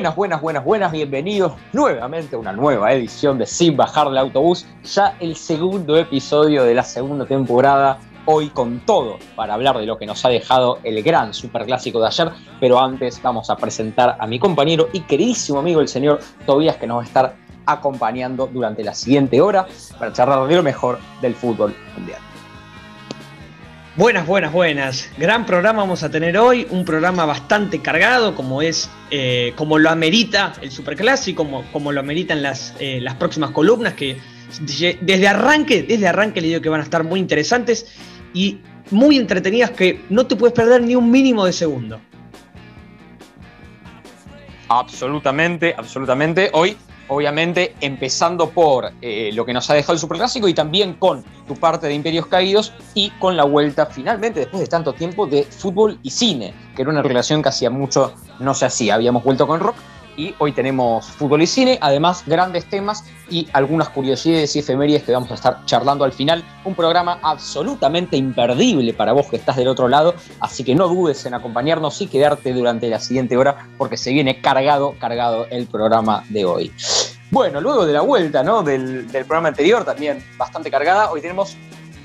Buenas, 0.00 0.16
buenas, 0.16 0.40
buenas, 0.40 0.64
buenas, 0.64 0.92
bienvenidos 0.92 1.52
nuevamente 1.74 2.34
a 2.34 2.38
una 2.38 2.54
nueva 2.54 2.90
edición 2.90 3.36
de 3.36 3.44
Sin 3.44 3.76
Bajar 3.76 4.08
del 4.08 4.16
Autobús, 4.16 4.64
ya 4.82 5.14
el 5.20 5.36
segundo 5.36 5.94
episodio 5.94 6.64
de 6.64 6.72
la 6.72 6.84
segunda 6.84 7.26
temporada, 7.26 7.98
hoy 8.24 8.48
con 8.48 8.80
todo 8.86 9.18
para 9.36 9.52
hablar 9.52 9.76
de 9.76 9.84
lo 9.84 9.98
que 9.98 10.06
nos 10.06 10.24
ha 10.24 10.30
dejado 10.30 10.78
el 10.84 11.02
gran 11.02 11.34
superclásico 11.34 12.00
de 12.00 12.06
ayer, 12.06 12.30
pero 12.60 12.80
antes 12.80 13.20
vamos 13.20 13.50
a 13.50 13.56
presentar 13.56 14.16
a 14.18 14.26
mi 14.26 14.38
compañero 14.38 14.88
y 14.94 15.00
queridísimo 15.00 15.58
amigo 15.58 15.82
el 15.82 15.88
señor 15.88 16.20
Tobías 16.46 16.76
que 16.76 16.86
nos 16.86 16.96
va 16.96 17.02
a 17.02 17.04
estar 17.04 17.36
acompañando 17.66 18.46
durante 18.46 18.82
la 18.82 18.94
siguiente 18.94 19.42
hora 19.42 19.66
para 19.98 20.14
charlar 20.14 20.48
de 20.48 20.56
lo 20.56 20.62
mejor 20.62 20.98
del 21.20 21.34
fútbol 21.34 21.74
mundial. 21.94 22.29
Buenas, 23.96 24.24
buenas, 24.24 24.52
buenas. 24.52 25.10
Gran 25.18 25.44
programa 25.44 25.80
vamos 25.80 26.04
a 26.04 26.10
tener 26.10 26.38
hoy, 26.38 26.64
un 26.70 26.84
programa 26.84 27.24
bastante 27.26 27.82
cargado, 27.82 28.36
como 28.36 28.62
es, 28.62 28.88
eh, 29.10 29.52
como 29.56 29.78
lo 29.78 29.90
amerita 29.90 30.52
el 30.62 30.70
Superclásico, 30.70 31.44
como, 31.44 31.64
como 31.72 31.90
lo 31.90 31.98
ameritan 31.98 32.40
las, 32.40 32.72
eh, 32.78 33.00
las 33.00 33.16
próximas 33.16 33.50
columnas, 33.50 33.94
que 33.94 34.16
desde 35.00 35.26
arranque, 35.26 35.82
desde 35.82 36.06
arranque 36.06 36.40
le 36.40 36.48
digo 36.48 36.60
que 36.60 36.68
van 36.68 36.80
a 36.80 36.84
estar 36.84 37.02
muy 37.02 37.18
interesantes 37.18 37.86
y 38.32 38.60
muy 38.92 39.16
entretenidas 39.16 39.72
que 39.72 40.00
no 40.08 40.24
te 40.24 40.36
puedes 40.36 40.54
perder 40.54 40.82
ni 40.82 40.94
un 40.94 41.10
mínimo 41.10 41.44
de 41.44 41.52
segundo. 41.52 42.00
Absolutamente, 44.68 45.74
absolutamente. 45.76 46.48
Hoy 46.52 46.76
obviamente 47.10 47.74
empezando 47.80 48.50
por 48.50 48.92
eh, 49.02 49.30
lo 49.34 49.44
que 49.44 49.52
nos 49.52 49.68
ha 49.68 49.74
dejado 49.74 49.94
el 49.94 49.98
Superclásico 49.98 50.48
y 50.48 50.54
también 50.54 50.94
con 50.94 51.24
tu 51.46 51.56
parte 51.56 51.88
de 51.88 51.94
Imperios 51.94 52.26
Caídos 52.26 52.72
y 52.94 53.10
con 53.18 53.36
la 53.36 53.44
vuelta 53.44 53.86
finalmente, 53.86 54.40
después 54.40 54.60
de 54.60 54.68
tanto 54.68 54.92
tiempo, 54.92 55.26
de 55.26 55.42
fútbol 55.42 55.98
y 56.02 56.10
cine, 56.10 56.54
que 56.74 56.82
era 56.82 56.90
una 56.90 57.02
relación 57.02 57.42
que 57.42 57.48
hacía 57.48 57.68
mucho 57.68 58.14
no 58.38 58.54
se 58.54 58.64
hacía. 58.64 58.94
Habíamos 58.94 59.24
vuelto 59.24 59.46
con 59.46 59.60
rock 59.60 59.74
y 60.16 60.34
hoy 60.38 60.52
tenemos 60.52 61.06
fútbol 61.06 61.42
y 61.42 61.46
cine, 61.46 61.78
además 61.80 62.24
grandes 62.26 62.66
temas 62.66 63.04
y 63.28 63.48
algunas 63.52 63.88
curiosidades 63.88 64.54
y 64.56 64.58
efemérides 64.58 65.04
que 65.04 65.12
vamos 65.12 65.30
a 65.30 65.34
estar 65.34 65.64
charlando 65.64 66.04
al 66.04 66.12
final. 66.12 66.44
Un 66.64 66.74
programa 66.74 67.18
absolutamente 67.22 68.16
imperdible 68.16 68.92
para 68.92 69.12
vos 69.12 69.26
que 69.26 69.36
estás 69.36 69.56
del 69.56 69.68
otro 69.68 69.88
lado, 69.88 70.14
así 70.40 70.64
que 70.64 70.74
no 70.74 70.88
dudes 70.88 71.24
en 71.26 71.34
acompañarnos 71.34 72.00
y 72.00 72.06
quedarte 72.06 72.52
durante 72.52 72.88
la 72.88 73.00
siguiente 73.00 73.36
hora 73.36 73.68
porque 73.78 73.96
se 73.96 74.12
viene 74.12 74.40
cargado, 74.40 74.94
cargado 74.98 75.46
el 75.50 75.66
programa 75.66 76.24
de 76.28 76.44
hoy. 76.44 76.72
Bueno, 77.30 77.60
luego 77.60 77.86
de 77.86 77.92
la 77.92 78.00
vuelta 78.00 78.42
¿no? 78.42 78.62
del, 78.62 79.10
del 79.10 79.24
programa 79.24 79.48
anterior, 79.48 79.84
también 79.84 80.24
bastante 80.36 80.70
cargada, 80.70 81.10
hoy 81.10 81.20
tenemos 81.20 81.56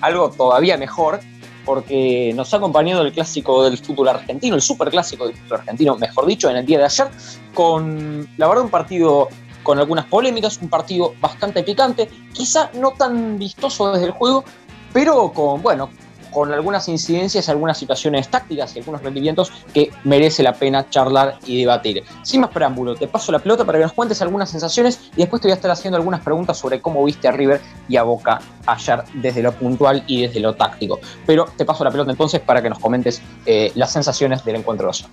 algo 0.02 0.30
todavía 0.30 0.78
mejor, 0.78 1.20
porque 1.66 2.32
nos 2.36 2.54
ha 2.54 2.58
acompañado 2.58 3.02
el 3.02 3.12
clásico 3.12 3.64
del 3.64 3.78
fútbol 3.78 4.10
argentino, 4.10 4.56
el 4.56 4.62
superclásico 4.62 5.28
del 5.28 5.36
fútbol 5.36 5.60
argentino, 5.60 5.98
mejor 5.98 6.26
dicho, 6.26 6.50
en 6.50 6.58
el 6.58 6.66
día 6.66 6.78
de 6.78 6.86
ayer, 6.86 7.08
con 7.54 8.28
la 8.38 8.48
verdad 8.48 8.64
un 8.64 8.70
partido 8.70 9.30
con 9.64 9.80
algunas 9.80 10.06
polémicas, 10.06 10.60
un 10.62 10.70
partido 10.70 11.16
bastante 11.20 11.64
picante, 11.64 12.08
quizá 12.32 12.70
no 12.76 12.92
tan 12.92 13.40
vistoso 13.40 13.92
desde 13.92 14.06
el 14.06 14.12
juego, 14.12 14.46
pero 14.94 15.34
con, 15.34 15.62
bueno, 15.62 15.90
con 16.36 16.52
algunas 16.52 16.90
incidencias, 16.90 17.48
algunas 17.48 17.78
situaciones 17.78 18.28
tácticas 18.28 18.76
y 18.76 18.80
algunos 18.80 19.02
rendimientos 19.02 19.54
que 19.74 19.90
merece 20.04 20.44
la 20.44 20.52
pena 20.52 20.90
charlar 20.90 21.40
y 21.46 21.62
debatir. 21.62 22.04
Sin 22.24 22.42
más 22.42 22.50
preámbulo, 22.50 22.94
te 22.94 23.08
paso 23.08 23.32
la 23.32 23.40
pelota 23.40 23.64
para 23.64 23.78
que 23.78 23.86
nos 23.86 23.94
cuentes 23.94 24.22
algunas 24.22 24.50
sensaciones 24.50 25.00
y 25.16 25.22
después 25.22 25.42
te 25.42 25.48
voy 25.48 25.54
a 25.54 25.56
estar 25.56 25.72
haciendo 25.72 25.96
algunas 25.96 26.20
preguntas 26.20 26.58
sobre 26.58 26.82
cómo 26.82 27.06
viste 27.06 27.30
a 27.30 27.32
River 27.32 27.62
y 27.88 27.96
a 27.96 28.04
Boca 28.04 28.42
ayer 28.66 29.02
desde 29.14 29.42
lo 29.42 29.54
puntual 29.54 30.04
y 30.08 30.24
desde 30.24 30.42
lo 30.42 30.56
táctico. 30.56 31.00
Pero 31.26 31.46
te 31.56 31.64
paso 31.64 31.86
la 31.86 31.92
pelota 31.92 32.12
entonces 32.12 32.42
para 32.42 32.62
que 32.62 32.70
nos 32.70 32.80
comentes 32.80 33.22
eh, 33.46 33.72
las 33.76 33.94
sensaciones 33.94 34.44
del 34.44 34.58
encuentro 34.58 34.88
de 34.88 34.92
ayer. 34.92 35.08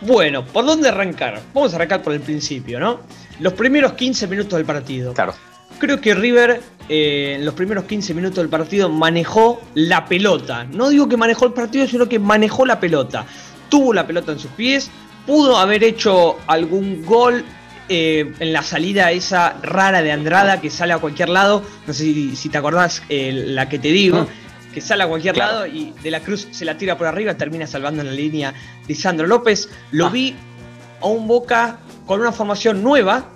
Bueno, 0.00 0.44
¿por 0.44 0.66
dónde 0.66 0.88
arrancar? 0.88 1.40
Vamos 1.54 1.72
a 1.74 1.76
arrancar 1.76 2.02
por 2.02 2.12
el 2.12 2.22
principio, 2.22 2.80
¿no? 2.80 2.98
Los 3.38 3.52
primeros 3.52 3.92
15 3.92 4.26
minutos 4.26 4.56
del 4.56 4.66
partido. 4.66 5.14
Claro. 5.14 5.32
Creo 5.80 5.98
que 5.98 6.14
River 6.14 6.60
eh, 6.90 7.36
en 7.36 7.44
los 7.46 7.54
primeros 7.54 7.84
15 7.84 8.12
minutos 8.12 8.36
del 8.36 8.50
partido 8.50 8.90
manejó 8.90 9.62
la 9.74 10.04
pelota. 10.04 10.64
No 10.64 10.90
digo 10.90 11.08
que 11.08 11.16
manejó 11.16 11.46
el 11.46 11.54
partido, 11.54 11.86
sino 11.86 12.06
que 12.06 12.18
manejó 12.18 12.66
la 12.66 12.78
pelota. 12.78 13.24
Tuvo 13.70 13.94
la 13.94 14.06
pelota 14.06 14.32
en 14.32 14.38
sus 14.38 14.50
pies, 14.50 14.90
pudo 15.26 15.56
haber 15.56 15.82
hecho 15.82 16.36
algún 16.46 17.02
gol 17.06 17.44
eh, 17.88 18.34
en 18.40 18.52
la 18.52 18.62
salida 18.62 19.10
esa 19.10 19.56
rara 19.62 20.02
de 20.02 20.12
Andrada 20.12 20.60
que 20.60 20.68
sale 20.68 20.92
a 20.92 20.98
cualquier 20.98 21.30
lado. 21.30 21.62
No 21.86 21.94
sé 21.94 22.04
si, 22.36 22.48
te 22.50 22.58
acordás 22.58 23.02
eh, 23.08 23.32
la 23.32 23.70
que 23.70 23.78
te 23.78 23.88
digo. 23.88 24.28
Que 24.74 24.82
sale 24.82 25.02
a 25.02 25.08
cualquier 25.08 25.36
lado 25.36 25.66
y 25.66 25.94
de 26.02 26.10
la 26.10 26.20
Cruz 26.20 26.46
se 26.50 26.64
la 26.64 26.76
tira 26.76 26.98
por 26.98 27.06
arriba, 27.06 27.34
termina 27.34 27.66
salvando 27.66 28.02
en 28.02 28.08
la 28.08 28.12
línea 28.12 28.52
Lisandro 28.86 29.26
López. 29.26 29.68
Lo 29.92 30.06
ah. 30.06 30.10
vi 30.10 30.36
a 31.00 31.06
un 31.06 31.26
Boca 31.26 31.78
con 32.06 32.20
una 32.20 32.32
formación 32.32 32.82
nueva, 32.82 33.30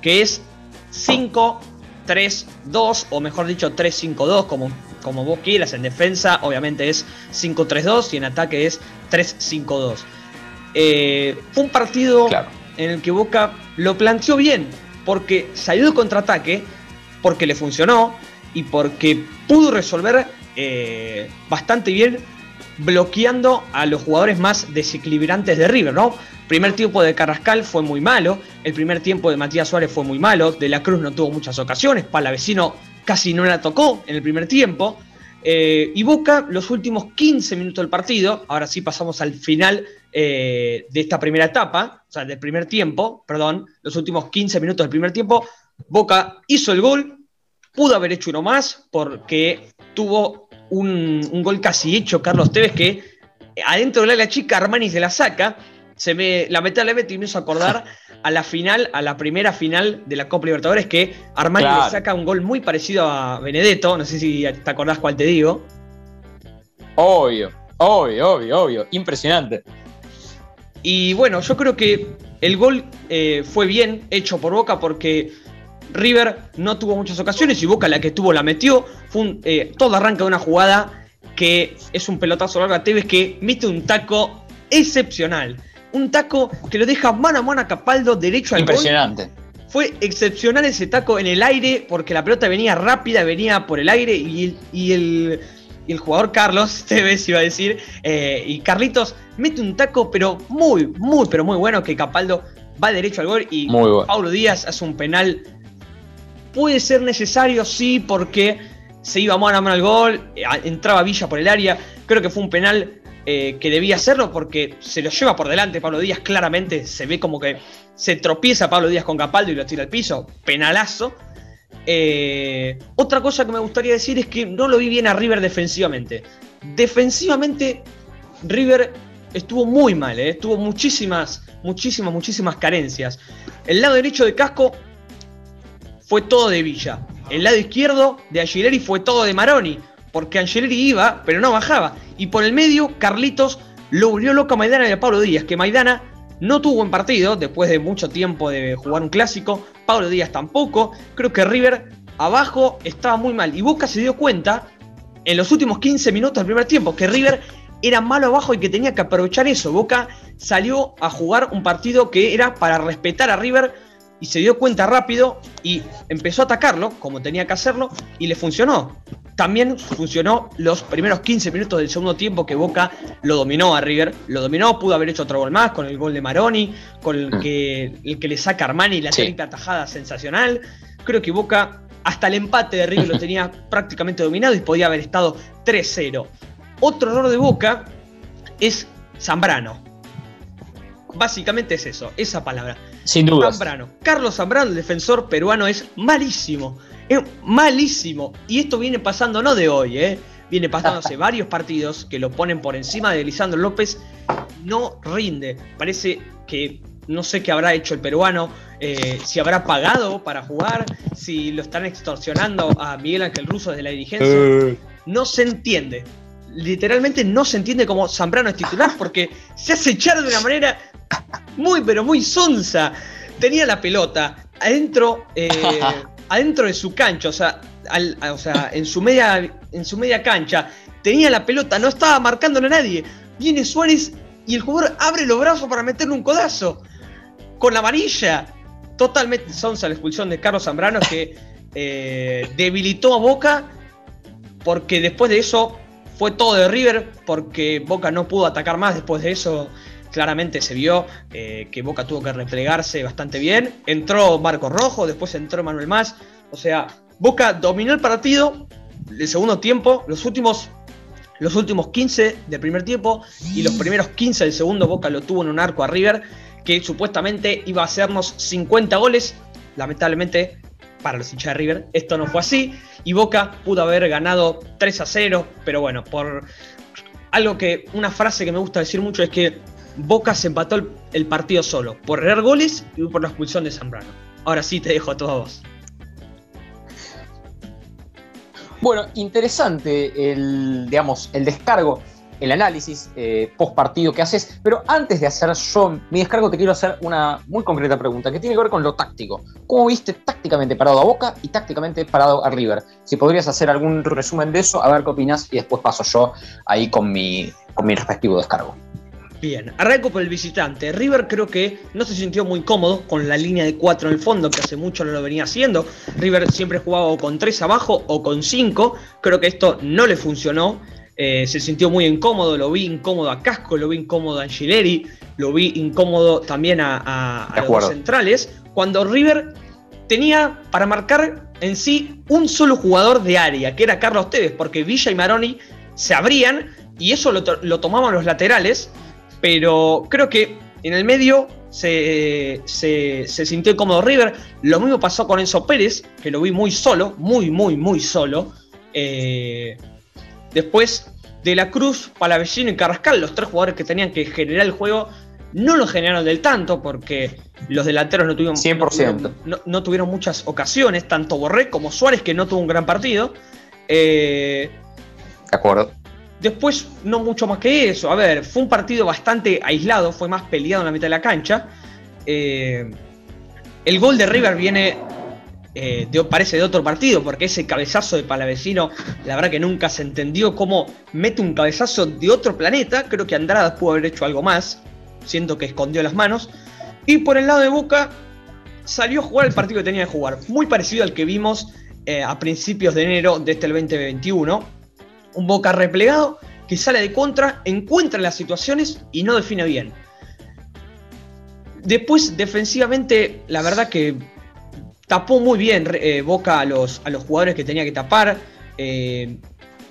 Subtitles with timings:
[0.00, 0.42] que es
[0.90, 1.60] 5
[2.06, 4.70] 3-2, o mejor dicho 3-5-2, como,
[5.02, 5.72] como vos quieras.
[5.72, 8.80] En defensa, obviamente es 5-3-2 y en ataque es
[9.10, 9.98] 3-5-2.
[10.74, 12.28] Eh, fue un partido
[12.76, 14.66] en el que Boca lo planteó bien,
[15.04, 16.62] porque salió de contraataque,
[17.22, 18.14] porque le funcionó
[18.54, 22.18] y porque pudo resolver eh, bastante bien
[22.84, 26.14] bloqueando a los jugadores más desequilibrantes de River, ¿no?
[26.48, 30.18] Primer tiempo de Carrascal fue muy malo, el primer tiempo de Matías Suárez fue muy
[30.18, 32.74] malo, De la Cruz no tuvo muchas ocasiones, Palavecino
[33.04, 34.98] casi no la tocó en el primer tiempo,
[35.42, 40.86] eh, y Boca los últimos 15 minutos del partido, ahora sí pasamos al final eh,
[40.90, 44.90] de esta primera etapa, o sea, del primer tiempo, perdón, los últimos 15 minutos del
[44.90, 45.46] primer tiempo,
[45.88, 47.18] Boca hizo el gol,
[47.72, 53.02] pudo haber hecho uno más porque tuvo un, gol casi hecho, Carlos Tevez, que
[53.66, 55.56] adentro de la chica Armani se la saca.
[55.96, 57.84] Se me, lamentablemente me hizo acordar
[58.22, 62.14] a la final, a la primera final de la Copa Libertadores, que Armani le saca
[62.14, 63.98] un gol muy parecido a Benedetto.
[63.98, 65.64] No sé si te acordás cuál te digo.
[66.94, 68.86] Obvio, obvio, obvio, obvio.
[68.90, 69.62] Impresionante.
[70.82, 72.06] Y bueno, yo creo que
[72.40, 75.32] el gol eh, fue bien hecho por Boca porque
[75.92, 78.86] River no tuvo muchas ocasiones y Boca la que tuvo la metió.
[79.08, 81.00] Fue eh, todo arranca de una jugada
[81.36, 85.56] que es un pelotazo largo a Tevez que mete un taco excepcional.
[85.92, 89.30] Un taco que lo deja mano a mano a Capaldo derecho al Impresionante.
[89.68, 93.88] Fue excepcional ese taco en el aire porque la pelota venía rápida, venía por el
[93.88, 94.56] aire y,
[94.92, 95.40] el,
[95.98, 101.26] jugador Carlos Tevez iba a decir, eh, y Carlitos mete un taco pero muy, muy,
[101.30, 102.42] pero muy bueno que Capaldo
[102.82, 105.42] va derecho al gol y Paulo Díaz hace un penal
[106.52, 108.58] Puede ser necesario, sí, porque
[109.02, 111.78] se iba mano a mano al gol, eh, entraba Villa por el área.
[112.06, 115.80] Creo que fue un penal eh, que debía hacerlo porque se lo lleva por delante
[115.80, 116.20] Pablo Díaz.
[116.20, 117.58] Claramente se ve como que
[117.94, 120.26] se tropieza Pablo Díaz con Capaldo y lo tira al piso.
[120.44, 121.14] Penalazo.
[121.86, 125.40] Eh, otra cosa que me gustaría decir es que no lo vi bien a River
[125.40, 126.22] defensivamente.
[126.74, 127.82] Defensivamente,
[128.42, 128.92] River
[129.32, 133.18] estuvo muy mal, tuvo muchísimas, muchísimas, muchísimas carencias.
[133.66, 134.72] El lado derecho de Casco
[136.10, 137.06] fue todo de Villa.
[137.30, 139.78] El lado izquierdo de Angeleri fue todo de Maroni,
[140.10, 141.94] porque Angeleri iba, pero no bajaba.
[142.18, 143.60] Y por el medio, Carlitos
[143.90, 146.02] lo volvió loco a Maidana y a Pablo Díaz, que Maidana
[146.40, 149.64] no tuvo buen partido después de mucho tiempo de jugar un clásico.
[149.86, 150.90] Pablo Díaz tampoco.
[151.14, 153.56] Creo que River abajo estaba muy mal.
[153.56, 154.66] Y Boca se dio cuenta
[155.24, 157.40] en los últimos 15 minutos del primer tiempo que River
[157.82, 159.70] era malo abajo y que tenía que aprovechar eso.
[159.70, 160.08] Boca
[160.38, 163.89] salió a jugar un partido que era para respetar a River
[164.20, 168.34] y se dio cuenta rápido y empezó a atacarlo como tenía que hacerlo y le
[168.34, 168.96] funcionó.
[169.34, 172.90] También funcionó los primeros 15 minutos del segundo tiempo que Boca
[173.22, 176.12] lo dominó a River, lo dominó, pudo haber hecho otro gol más con el gol
[176.12, 177.40] de Maroni, con el mm.
[177.40, 179.34] que, el que le saca Armani la sí.
[179.38, 180.60] atajada sensacional.
[181.04, 185.00] Creo que Boca hasta el empate de River lo tenía prácticamente dominado y podía haber
[185.00, 186.26] estado 3-0.
[186.80, 187.86] Otro error de Boca
[188.60, 188.86] es
[189.18, 189.82] Zambrano.
[191.14, 192.76] Básicamente es eso, esa palabra.
[193.10, 193.50] Sin duda.
[193.50, 193.88] Zambrano.
[194.04, 196.78] Carlos Zambrano, el defensor peruano, es malísimo.
[197.08, 198.32] Es malísimo.
[198.46, 200.18] Y esto viene pasando no de hoy, ¿eh?
[200.48, 203.98] Viene pasando hace varios partidos que lo ponen por encima de Lisandro López.
[204.62, 205.56] No rinde.
[205.76, 208.48] Parece que no sé qué habrá hecho el peruano,
[208.78, 210.86] eh, si habrá pagado para jugar,
[211.16, 214.28] si lo están extorsionando a Miguel Ángel Russo desde la dirigencia.
[214.32, 214.78] Eh.
[215.06, 216.04] No se entiende.
[216.52, 220.78] Literalmente no se entiende cómo Zambrano es titular porque se hace echar de una manera
[221.56, 222.92] muy, pero muy sonsa.
[223.38, 225.48] Tenía la pelota adentro, eh,
[226.28, 227.60] adentro de su cancha, o sea,
[228.32, 230.70] o sea en, su media, en su media cancha.
[231.02, 233.04] Tenía la pelota, no estaba marcándole a nadie.
[233.38, 234.12] Viene Suárez
[234.46, 236.82] y el jugador abre los brazos para meterle un codazo.
[237.58, 238.46] Con la amarilla.
[238.96, 241.34] Totalmente sonsa la expulsión de Carlos Zambrano que
[241.74, 243.64] eh, debilitó a Boca
[244.62, 245.78] porque después de eso
[246.18, 249.70] fue todo de River porque Boca no pudo atacar más después de eso
[250.10, 253.82] claramente se vio eh, que Boca tuvo que replegarse bastante bien.
[253.86, 256.16] Entró Marco Rojo, después entró Manuel Más.
[256.50, 256.86] O sea,
[257.18, 258.66] Boca dominó el partido
[259.10, 260.68] el segundo tiempo, los últimos,
[261.38, 263.24] los últimos 15 del primer tiempo
[263.54, 266.22] y los primeros 15 del segundo Boca lo tuvo en un arco a River
[266.64, 269.34] que supuestamente iba a hacernos 50 goles.
[269.76, 270.58] Lamentablemente
[271.02, 272.74] para los hinchas de River esto no fue así
[273.04, 276.44] y Boca pudo haber ganado 3 a 0, pero bueno, por
[277.30, 279.58] algo que una frase que me gusta decir mucho es que
[280.06, 280.76] Boca se empató
[281.12, 284.08] el, partido solo, por errar goles y por la expulsión de Zambrano.
[284.44, 285.62] Ahora sí te dejo a todos.
[288.80, 292.00] Bueno, interesante el, digamos, el descargo,
[292.40, 296.56] el análisis eh, post partido que haces, pero antes de hacer yo mi descargo te
[296.56, 299.42] quiero hacer una muy concreta pregunta que tiene que ver con lo táctico.
[299.66, 302.82] ¿Cómo viste tácticamente parado a Boca y tácticamente parado a River?
[303.04, 306.32] Si podrías hacer algún resumen de eso, a ver qué opinas y después paso yo
[306.64, 308.74] ahí con mi, con mi respectivo descargo.
[309.40, 310.92] Bien, arranco por el visitante.
[310.92, 314.20] River creo que no se sintió muy cómodo con la línea de 4 en el
[314.20, 315.86] fondo, que hace mucho no lo venía haciendo.
[316.18, 318.96] River siempre jugaba o con 3 abajo o con 5.
[319.22, 320.80] Creo que esto no le funcionó.
[321.16, 325.06] Eh, se sintió muy incómodo, lo vi incómodo a Casco, lo vi incómodo a Angileri,
[325.38, 328.50] lo vi incómodo también a, los centrales.
[328.74, 329.54] Cuando River
[330.06, 334.84] tenía para marcar en sí un solo jugador de área, que era Carlos Tevez, porque
[334.84, 335.58] Villa y Maroni
[335.94, 338.90] se abrían y eso lo, lo tomaban los laterales
[339.40, 342.62] pero creo que en el medio se,
[343.26, 344.34] sintió cómodo River.
[344.62, 348.52] Lo mismo pasó con Enzo Pérez, que lo vi muy solo, muy, muy, muy solo.
[348.92, 349.76] Eh,
[350.52, 351.10] después
[351.44, 355.08] de la Cruz, Palavecino y Carrascal, los tres jugadores que tenían que generar el juego,
[355.52, 359.62] no lo generaron del tanto porque los delanteros no tuvieron, 100%.
[359.66, 363.34] No, tuvieron, muchas ocasiones, tanto Borré como Suárez, que no tuvo un gran partido.
[363.88, 364.70] Eh,
[365.50, 365.92] de acuerdo.
[366.40, 368.10] Después, no mucho más que eso.
[368.10, 371.20] A ver, fue un partido bastante aislado, fue más peleado en la mitad de la
[371.20, 371.68] cancha.
[372.24, 372.90] Eh,
[373.84, 374.96] el gol de River viene,
[375.74, 378.90] eh, parece de otro partido, porque ese cabezazo de Palavecino,
[379.26, 383.04] la verdad que nunca se entendió cómo mete un cabezazo de otro planeta.
[383.04, 384.82] Creo que Andrada pudo haber hecho algo más.
[385.26, 386.48] Siento que escondió las manos.
[387.04, 388.10] Y por el lado de Boca,
[388.84, 390.38] salió a jugar el partido que tenía que jugar.
[390.48, 391.74] Muy parecido al que vimos
[392.06, 394.79] eh, a principios de enero de este 2021
[395.34, 396.38] un Boca replegado
[396.70, 399.92] que sale de contra, encuentra las situaciones y no define bien.
[401.82, 404.14] Después, defensivamente, la verdad que
[405.06, 408.38] tapó muy bien eh, Boca a los, a los, jugadores que tenía que tapar.
[408.78, 409.38] Eh,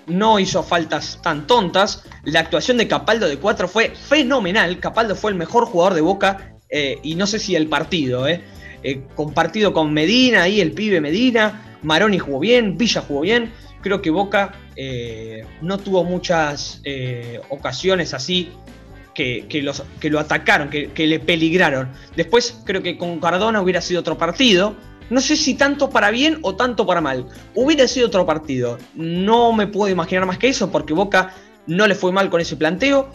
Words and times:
no 0.07 0.39
hizo 0.39 0.63
faltas 0.63 1.19
tan 1.21 1.45
tontas. 1.47 2.03
La 2.23 2.39
actuación 2.39 2.77
de 2.77 2.87
Capaldo 2.87 3.27
de 3.27 3.37
4 3.37 3.67
fue 3.67 3.89
fenomenal. 3.89 4.79
Capaldo 4.79 5.15
fue 5.15 5.31
el 5.31 5.37
mejor 5.37 5.65
jugador 5.65 5.93
de 5.95 6.01
Boca 6.01 6.55
eh, 6.69 6.99
y 7.03 7.15
no 7.15 7.27
sé 7.27 7.39
si 7.39 7.55
el 7.55 7.67
partido. 7.67 8.25
compartido 9.15 9.73
con 9.73 9.93
Medina 9.93 10.47
y 10.47 10.61
el 10.61 10.71
pibe 10.71 11.01
Medina. 11.01 11.77
Maroni 11.81 12.19
jugó 12.19 12.39
bien, 12.39 12.77
Villa 12.77 13.03
jugó 13.05 13.21
bien. 13.21 13.51
Creo 13.81 14.01
que 14.01 14.09
Boca 14.09 14.53
eh, 14.81 15.43
no 15.61 15.77
tuvo 15.77 16.05
muchas 16.05 16.79
eh, 16.85 17.41
ocasiones 17.49 18.13
así 18.13 18.49
que, 19.13 19.45
los, 19.61 19.83
que 19.99 20.09
lo 20.09 20.21
atacaron, 20.21 20.69
que, 20.69 21.05
le 21.05 21.19
peligraron. 21.19 21.89
Después 22.15 22.61
creo 22.63 22.81
que 22.81 22.97
con 22.97 23.19
Cardona 23.19 23.61
hubiera 23.61 23.81
sido 23.81 23.99
otro 23.99 24.17
partido. 24.17 24.77
No 25.09 25.19
sé 25.19 25.35
si 25.35 25.55
tanto 25.55 25.89
para 25.89 26.11
bien 26.11 26.39
o 26.43 26.55
tanto 26.55 26.85
para 26.85 27.01
mal. 27.01 27.25
Hubiera 27.55 27.89
sido 27.89 28.07
otro 28.07 28.25
partido. 28.25 28.77
No 28.95 29.51
me 29.51 29.67
puedo 29.67 29.91
imaginar 29.91 30.25
más 30.25 30.37
que 30.37 30.47
eso 30.47 30.71
porque 30.71 30.93
Boca 30.93 31.33
no 31.67 31.85
le 31.85 31.93
fue 31.93 32.13
mal 32.13 32.29
con 32.29 32.39
ese 32.39 32.55
planteo. 32.55 33.09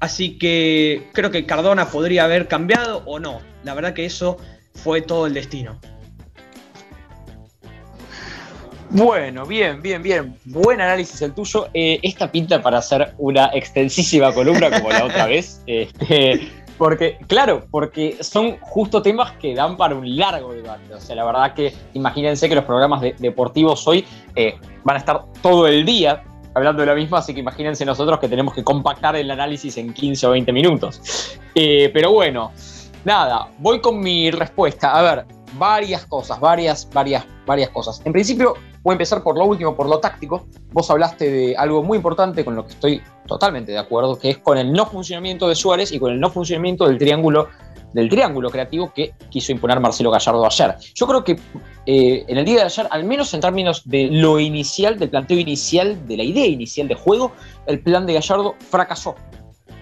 Así 0.00 0.36
que 0.36 1.06
creo 1.12 1.30
que 1.30 1.46
Cardona 1.46 1.90
podría 1.90 2.24
haber 2.24 2.48
cambiado 2.48 3.04
o 3.06 3.20
no. 3.20 3.40
La 3.62 3.74
verdad 3.74 3.94
que 3.94 4.04
eso 4.04 4.38
fue 4.74 5.00
todo 5.00 5.28
el 5.28 5.34
destino. 5.34 5.78
Bueno, 8.90 9.44
bien, 9.44 9.82
bien, 9.82 10.02
bien. 10.02 10.34
Buen 10.46 10.80
análisis 10.80 11.20
el 11.20 11.34
tuyo. 11.34 11.68
Eh, 11.74 11.98
esta 12.02 12.32
pinta 12.32 12.62
para 12.62 12.78
hacer 12.78 13.14
una 13.18 13.50
extensísima 13.52 14.32
columna 14.32 14.70
como 14.70 14.90
la 14.90 15.04
otra 15.04 15.26
vez. 15.26 15.62
Este, 15.66 16.50
porque, 16.78 17.18
claro, 17.26 17.66
porque 17.70 18.16
son 18.20 18.56
justo 18.60 19.02
temas 19.02 19.32
que 19.32 19.54
dan 19.54 19.76
para 19.76 19.94
un 19.94 20.16
largo 20.16 20.54
debate. 20.54 20.94
O 20.94 21.00
sea, 21.00 21.16
la 21.16 21.24
verdad 21.24 21.52
que 21.52 21.74
imagínense 21.94 22.48
que 22.48 22.54
los 22.54 22.64
programas 22.64 23.02
deportivos 23.18 23.86
hoy 23.86 24.06
eh, 24.36 24.54
van 24.84 24.96
a 24.96 24.98
estar 25.00 25.24
todo 25.42 25.66
el 25.66 25.84
día 25.84 26.22
hablando 26.54 26.82
de 26.82 26.86
lo 26.86 26.94
mismo, 26.94 27.16
así 27.16 27.34
que 27.34 27.40
imagínense 27.40 27.84
nosotros 27.84 28.20
que 28.20 28.28
tenemos 28.28 28.54
que 28.54 28.62
compactar 28.62 29.16
el 29.16 29.30
análisis 29.30 29.76
en 29.76 29.92
15 29.92 30.26
o 30.28 30.30
20 30.30 30.52
minutos. 30.52 31.38
Eh, 31.54 31.90
pero 31.92 32.12
bueno, 32.12 32.52
nada, 33.04 33.48
voy 33.58 33.80
con 33.80 33.98
mi 34.00 34.30
respuesta. 34.30 34.96
A 34.96 35.02
ver, 35.02 35.26
varias 35.54 36.06
cosas, 36.06 36.38
varias, 36.38 36.88
varias, 36.92 37.26
varias 37.44 37.70
cosas. 37.70 38.00
En 38.04 38.12
principio, 38.12 38.54
voy 38.88 38.94
a 38.94 38.96
empezar 38.96 39.22
por 39.22 39.36
lo 39.36 39.44
último, 39.44 39.76
por 39.76 39.86
lo 39.86 39.98
táctico. 39.98 40.46
Vos 40.72 40.90
hablaste 40.90 41.30
de 41.30 41.56
algo 41.58 41.82
muy 41.82 41.96
importante 41.96 42.42
con 42.42 42.56
lo 42.56 42.64
que 42.64 42.72
estoy 42.72 43.02
totalmente 43.26 43.70
de 43.70 43.76
acuerdo, 43.76 44.18
que 44.18 44.30
es 44.30 44.38
con 44.38 44.56
el 44.56 44.72
no 44.72 44.86
funcionamiento 44.86 45.46
de 45.46 45.54
Suárez 45.54 45.92
y 45.92 45.98
con 45.98 46.10
el 46.10 46.18
no 46.18 46.30
funcionamiento 46.30 46.88
del 46.88 46.96
triángulo 46.96 47.48
del 47.92 48.08
triángulo 48.08 48.50
creativo 48.50 48.92
que 48.94 49.12
quiso 49.30 49.52
imponer 49.52 49.80
Marcelo 49.80 50.10
Gallardo 50.10 50.44
ayer. 50.44 50.74
Yo 50.94 51.06
creo 51.06 51.24
que 51.24 51.38
eh, 51.86 52.24
en 52.28 52.38
el 52.38 52.44
día 52.44 52.56
de 52.56 52.62
ayer, 52.62 52.86
al 52.90 53.04
menos 53.04 53.32
en 53.34 53.40
términos 53.40 53.82
de 53.84 54.08
lo 54.10 54.38
inicial, 54.40 54.98
del 54.98 55.10
planteo 55.10 55.38
inicial, 55.38 56.06
de 56.06 56.16
la 56.16 56.22
idea 56.22 56.46
inicial 56.46 56.88
de 56.88 56.94
juego, 56.94 57.32
el 57.66 57.80
plan 57.80 58.06
de 58.06 58.14
Gallardo 58.14 58.54
fracasó. 58.70 59.16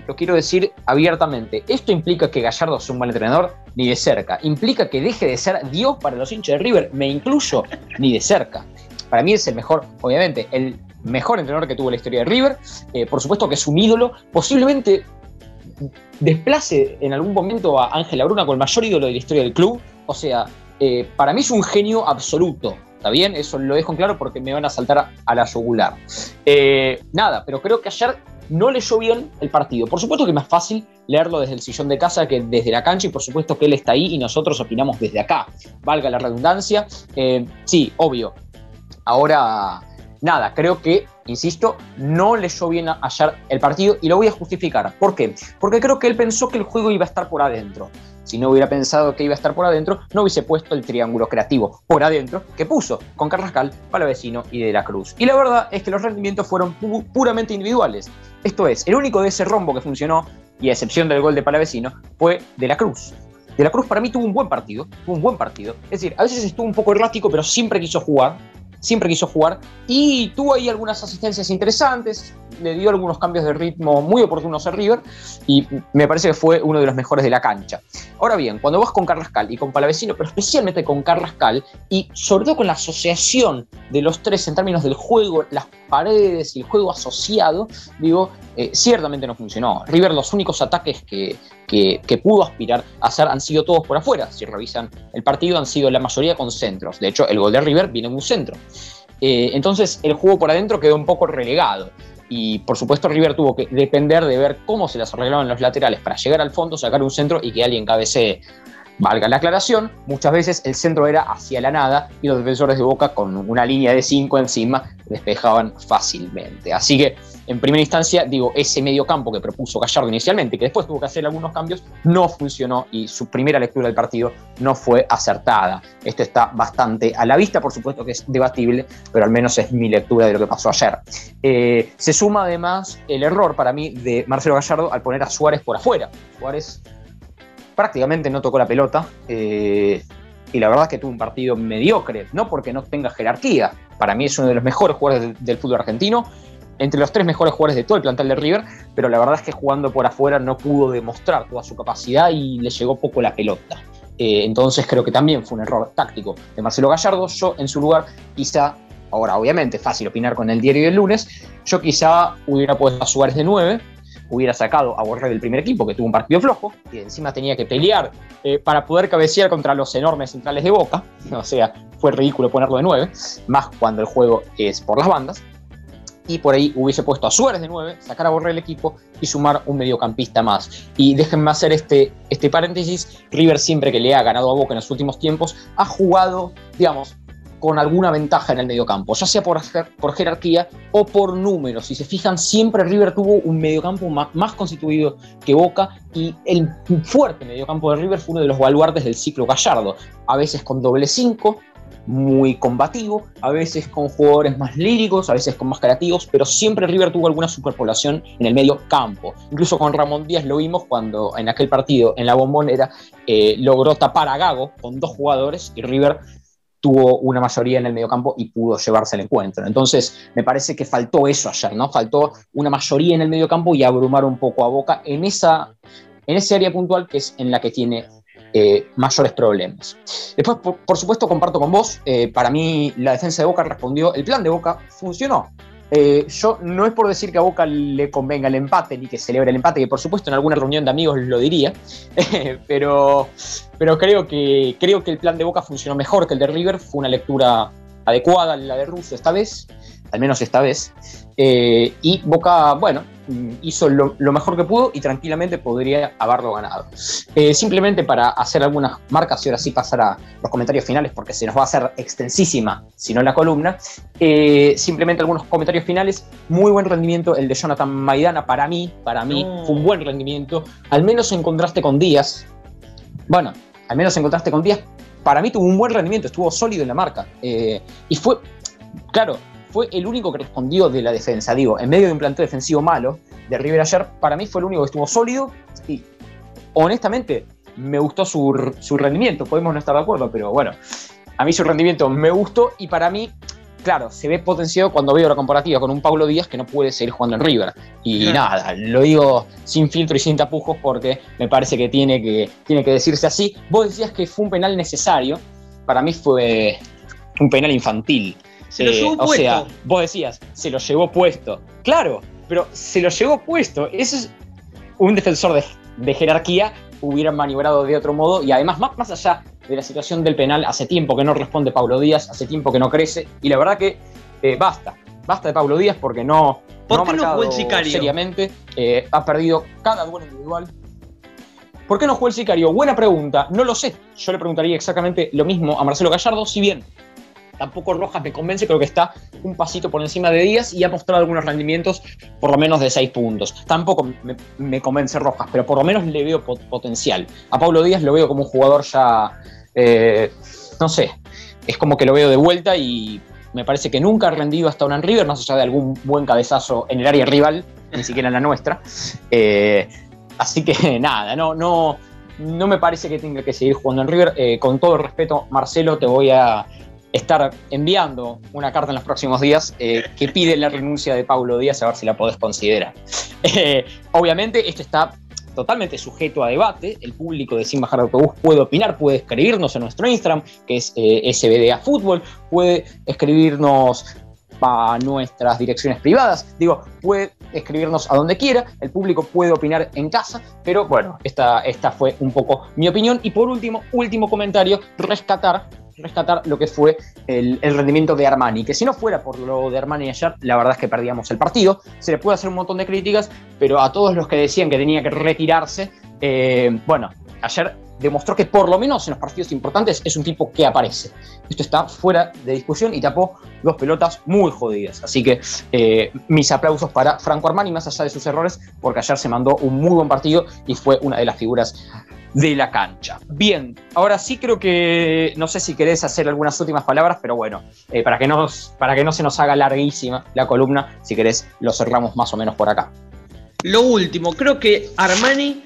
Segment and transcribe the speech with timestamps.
[0.07, 1.65] Lo quiero decir abiertamente.
[1.67, 3.57] ¿Esto implica que Gallardo sea un mal entrenador?
[3.75, 4.39] Ni de cerca.
[4.43, 6.91] ¿Implica que deje de ser Dios para los hinchas de River?
[6.93, 7.65] Me incluyo,
[7.99, 8.65] ni de cerca.
[9.09, 12.59] Para mí es el mejor, obviamente, el mejor entrenador que tuvo la historia de River.
[12.93, 14.13] Eh, por supuesto que es un ídolo.
[14.33, 15.05] Posiblemente
[16.21, 19.53] desplace en algún momento a Ángel Bruna con el mayor ídolo de la historia del
[19.53, 19.81] club.
[20.07, 20.47] O sea,
[20.81, 22.77] eh, para mí es un genio absoluto.
[22.97, 23.37] ¿Está bien?
[23.37, 25.95] Eso lo dejo en claro porque me van a saltar a, la yugular.
[26.45, 28.17] Eh, nada, pero creo que ayer
[28.49, 29.87] no leyó bien el partido.
[29.87, 32.83] Por supuesto que es más fácil leerlo desde el sillón de casa que desde la
[32.83, 35.47] cancha y por supuesto que él está ahí y nosotros opinamos desde acá.
[35.83, 36.87] Valga la redundancia.
[37.65, 38.35] Sí, obvio.
[39.09, 39.83] Ahora,
[40.21, 44.93] nada, creo que insisto, no leyó bien ayer el partido y lo voy a justificar.
[44.99, 45.33] ¿Por qué?
[45.61, 47.89] Porque creo que él pensó que el juego iba a estar por adentro.
[48.25, 51.29] Si no hubiera pensado que iba a estar por adentro, no hubiese puesto el triángulo
[51.29, 55.15] creativo por adentro que puso con Carrascal, Palavecino y De la Cruz.
[55.19, 56.75] Y la verdad es que los rendimientos fueron
[57.13, 58.11] puramente individuales.
[58.43, 60.27] Esto es, el único de ese rombo que funcionó,
[60.61, 63.15] y a excepción del gol de Palavecino, fue De la Cruz.
[63.57, 65.77] De la Cruz para mí tuvo un buen partido, tuvo un buen partido.
[65.85, 68.37] Es decir, a veces estuvo un poco errático, pero siempre quiso jugar
[68.81, 74.01] siempre quiso jugar y tuvo ahí algunas asistencias interesantes, le dio algunos cambios de ritmo
[74.01, 75.01] muy oportunos a River
[75.47, 77.81] y me parece que fue uno de los mejores de la cancha.
[78.19, 82.45] Ahora bien, cuando vas con Carrascal y con Palavecino, pero especialmente con Carrascal y sobre
[82.45, 86.67] todo con la asociación de los tres en términos del juego, las paredes y el
[86.67, 87.69] juego asociado,
[87.99, 89.85] digo, eh, ciertamente no funcionó.
[89.87, 91.37] River los únicos ataques que,
[91.67, 94.31] que, pudo aspirar a hacer han sido todos por afuera.
[94.31, 97.01] Si revisan el partido han sido la mayoría con centros.
[97.01, 98.57] De hecho, el gol de River viene en un centro.
[99.21, 101.91] Eh, entonces el juego por adentro quedó un poco relegado.
[102.29, 106.01] Y por supuesto River tuvo que depender de ver cómo se las arreglaban los laterales
[106.01, 108.41] para llegar al fondo, sacar un centro y que alguien cabecee.
[108.99, 112.83] Valga la aclaración, muchas veces el centro era hacia la nada y los defensores de
[112.83, 116.73] Boca con una línea de 5 encima despejaban fácilmente.
[116.73, 117.15] Así que
[117.47, 121.07] en primera instancia, digo, ese medio campo que propuso Gallardo inicialmente, que después tuvo que
[121.07, 125.83] hacer algunos cambios, no funcionó y su primera lectura del partido no fue acertada.
[126.05, 129.73] Esto está bastante a la vista, por supuesto que es debatible, pero al menos es
[129.73, 130.99] mi lectura de lo que pasó ayer.
[131.43, 135.63] Eh, se suma además el error para mí de Marcelo Gallardo al poner a Suárez
[135.63, 136.11] por afuera.
[136.39, 136.83] Suárez
[137.75, 139.07] prácticamente no tocó la pelota.
[139.29, 140.03] Eh,
[140.53, 143.73] y la verdad es que tuvo un partido mediocre, no porque no tenga jerarquía.
[143.99, 146.25] Para mí es uno de los mejores jugadores del, fútbol argentino,
[146.79, 148.65] entre los tres mejores jugadores de todo el plantel de River,
[148.95, 152.59] pero la verdad es que jugando por afuera no pudo demostrar toda su capacidad y
[152.59, 153.83] le llegó poco la pelota.
[154.19, 157.27] Eh, entonces creo que también fue un error táctico de Marcelo Gallardo.
[157.29, 158.75] Yo en su lugar quizá,
[159.11, 163.37] ahora obviamente fácil opinar con el diario del lunes, yo quizá hubiera puesto a Suárez
[163.37, 163.81] de 9,
[164.31, 167.57] hubiera sacado a Borré del primer equipo, que tuvo un partido flojo, y encima tenía
[167.57, 168.11] que pelear
[168.43, 172.77] eh, para poder cabecear contra los enormes centrales de Boca, o sea, fue ridículo ponerlo
[172.77, 173.11] de 9,
[173.47, 175.43] más cuando el juego es por las bandas,
[176.29, 179.27] y por ahí hubiese puesto a Suárez de 9, sacar a Borré del equipo y
[179.27, 180.89] sumar un mediocampista más.
[180.97, 184.77] Y déjenme hacer este, este paréntesis, River siempre que le ha ganado a Boca en
[184.77, 187.17] los últimos tiempos, ha jugado, digamos,
[187.61, 189.61] con alguna ventaja en el mediocampo, ya sea por,
[189.99, 191.87] por jerarquía o por números.
[191.87, 196.69] Si se fijan, siempre River tuvo un mediocampo más, más constituido que Boca y el
[197.05, 200.83] fuerte mediocampo de River fue uno de los baluartes del ciclo Gallardo, a veces con
[200.83, 201.59] doble 5,
[202.07, 206.87] muy combativo, a veces con jugadores más líricos, a veces con más creativos, pero siempre
[206.87, 209.35] River tuvo alguna superpoblación en el medio campo.
[209.51, 212.91] Incluso con Ramón Díaz lo vimos cuando en aquel partido en la bombonera
[213.27, 216.21] eh, logró tapar a Gago con dos jugadores y River
[216.81, 219.67] tuvo una mayoría en el mediocampo y pudo llevarse el encuentro.
[219.67, 221.91] Entonces, me parece que faltó eso ayer, ¿no?
[221.91, 225.75] Faltó una mayoría en el mediocampo y abrumar un poco a Boca en esa,
[226.27, 228.05] en ese área puntual que es en la que tiene
[228.59, 229.99] eh, mayores problemas.
[230.35, 234.25] Después, por, supuesto, comparto con vos, eh, para mí la defensa de Boca respondió, el
[234.25, 235.51] plan de Boca funcionó.
[235.91, 239.19] Eh, yo no es por decir que a Boca le convenga el empate ni que
[239.19, 241.75] celebre el empate, que por supuesto en alguna reunión de amigos lo diría,
[242.67, 243.29] pero,
[243.77, 246.79] pero creo, que, creo que el plan de Boca funcionó mejor que el de River,
[246.79, 247.71] fue una lectura
[248.07, 249.69] adecuada la de Russo esta vez,
[250.13, 250.93] al menos esta vez,
[251.37, 253.03] eh, y Boca, bueno,
[253.61, 256.87] hizo lo, mejor que pudo y tranquilamente podría haberlo ganado.
[257.35, 261.33] Eh, simplemente para hacer algunas marcas y ahora sí pasar a los comentarios finales porque
[261.33, 263.77] se nos va a hacer extensísima, si no la columna,
[264.19, 266.27] eh, simplemente algunos comentarios finales.
[266.49, 270.65] Muy buen rendimiento el de Jonathan Maidana para mí, para mí fue un buen rendimiento,
[270.91, 272.47] al menos en contraste con Díaz.
[273.29, 273.53] Bueno,
[273.89, 274.81] al menos en contraste con Díaz,
[275.23, 277.27] para mí tuvo un buen rendimiento, estuvo sólido en la marca.
[277.43, 278.39] y fue,
[279.13, 279.37] claro,
[279.77, 281.55] fue el único que respondió de la defensa.
[281.55, 283.19] Digo, en medio de un planteo defensivo malo
[283.51, 285.51] de River ayer, para mí fue el único que estuvo sólido
[285.87, 286.03] y
[286.73, 287.45] honestamente
[287.77, 288.55] me gustó su,
[288.97, 289.45] rendimiento.
[289.45, 290.71] Podemos no estar de acuerdo, pero bueno,
[291.37, 293.31] a mí su rendimiento me gustó y para mí
[293.85, 296.91] claro, se ve potenciado cuando veo la comparativa con un Pablo Díaz que no puede
[296.91, 297.75] seguir jugando en River.
[298.03, 302.49] Y nada, lo digo sin filtro y sin tapujos porque me parece que tiene, que
[302.65, 303.55] tiene que decirse así.
[303.69, 305.39] Vos decías que fue un penal necesario,
[305.85, 306.79] para mí fue
[307.39, 308.39] un penal infantil.
[308.69, 309.33] Se lo llevó puesto.
[309.33, 311.61] O sea, vos decías, se lo llevó puesto.
[311.83, 313.89] Claro, pero se lo llevó puesto.
[313.93, 314.31] Eso es
[314.99, 315.63] un defensor
[315.99, 320.25] de, jerarquía hubiera maniobrado de otro modo y además más, más allá de la situación
[320.25, 323.49] del penal, hace tiempo que no responde Pablo Díaz, hace tiempo que no crece y
[323.49, 323.99] la verdad que
[324.43, 324.95] eh, basta,
[325.27, 327.93] basta de Pablo Díaz porque no, ¿Por qué no jugó el sicario?
[327.93, 330.69] seriamente, eh, ha perdido cada duelo individual.
[331.87, 332.73] ¿Por qué no jugó el sicario?
[332.73, 333.95] Buena pregunta, no lo sé.
[334.17, 336.85] Yo le preguntaría exactamente lo mismo a Marcelo Gallardo, si bien
[337.59, 340.89] Tampoco Rojas me convence, creo que está un pasito por encima de Díaz y ha
[340.89, 342.03] mostrado algunos rendimientos
[342.41, 343.65] por lo menos de 6 puntos.
[343.67, 344.09] Tampoco
[344.59, 347.27] me, convence Rojas, pero por lo menos le veo potencial.
[347.51, 349.33] A Pablo Díaz lo veo como un jugador ya,
[349.75, 350.31] eh,
[350.81, 351.11] no sé,
[351.67, 353.21] es como que lo veo de vuelta y
[353.53, 356.87] me parece que nunca ha rendido hasta en River, más allá de algún buen cabezazo
[356.91, 358.81] en el área rival, ni siquiera en la nuestra.
[359.31, 359.89] Eh,
[360.39, 361.97] así que nada, no, no,
[362.39, 364.35] no me parece que tenga que seguir jugando en River.
[364.37, 366.67] Eh, con todo el respeto, Marcelo, te voy a
[367.17, 371.59] estar enviando una carta en los próximos días eh, que pide la renuncia de Paulo
[371.59, 372.95] Díaz, a ver si la podés considerar.
[373.43, 375.13] Eh, obviamente, esto está
[375.55, 376.97] totalmente sujeto a debate.
[377.01, 380.93] El público de Sin Bajar Autobús puede opinar, puede escribirnos en nuestro Instagram, que es
[380.97, 384.05] eh, SBDA Fútbol, puede escribirnos
[384.61, 386.55] a nuestras direcciones privadas.
[386.59, 391.61] Digo, puede escribirnos a donde quiera, el público puede opinar en casa, pero bueno, esta,
[391.61, 393.21] esta fue un poco mi opinión.
[393.23, 398.75] Y por último, último comentario, rescatar rescatar lo que fue el, rendimiento de Armani, que
[398.75, 401.81] si no fuera por lo de Armani ayer, la verdad es que perdíamos el partido.
[401.99, 404.77] Se le puede hacer un montón de críticas, pero a todos los que decían que
[404.77, 405.91] tenía que retirarse,
[406.21, 407.11] eh, bueno,
[407.43, 411.11] ayer demostró que por lo menos en los partidos importantes es un tipo que aparece.
[411.49, 415.03] Esto está fuera de discusión y tapó dos pelotas muy jodidas.
[415.03, 415.41] Así que
[415.73, 419.57] eh, mis aplausos para Franco Armani, más allá de sus errores, porque ayer se mandó
[419.57, 421.75] un muy buen partido y fue una de las figuras
[422.35, 423.19] de la cancha.
[423.29, 427.63] Bien, ahora sí creo que, no sé si querés hacer algunas últimas palabras, pero bueno,
[427.91, 428.47] eh, para, que no,
[428.79, 432.37] para que no se nos haga larguísima la columna, si querés lo cerramos más o
[432.37, 432.91] menos por acá.
[433.63, 435.65] Lo último, creo que Armani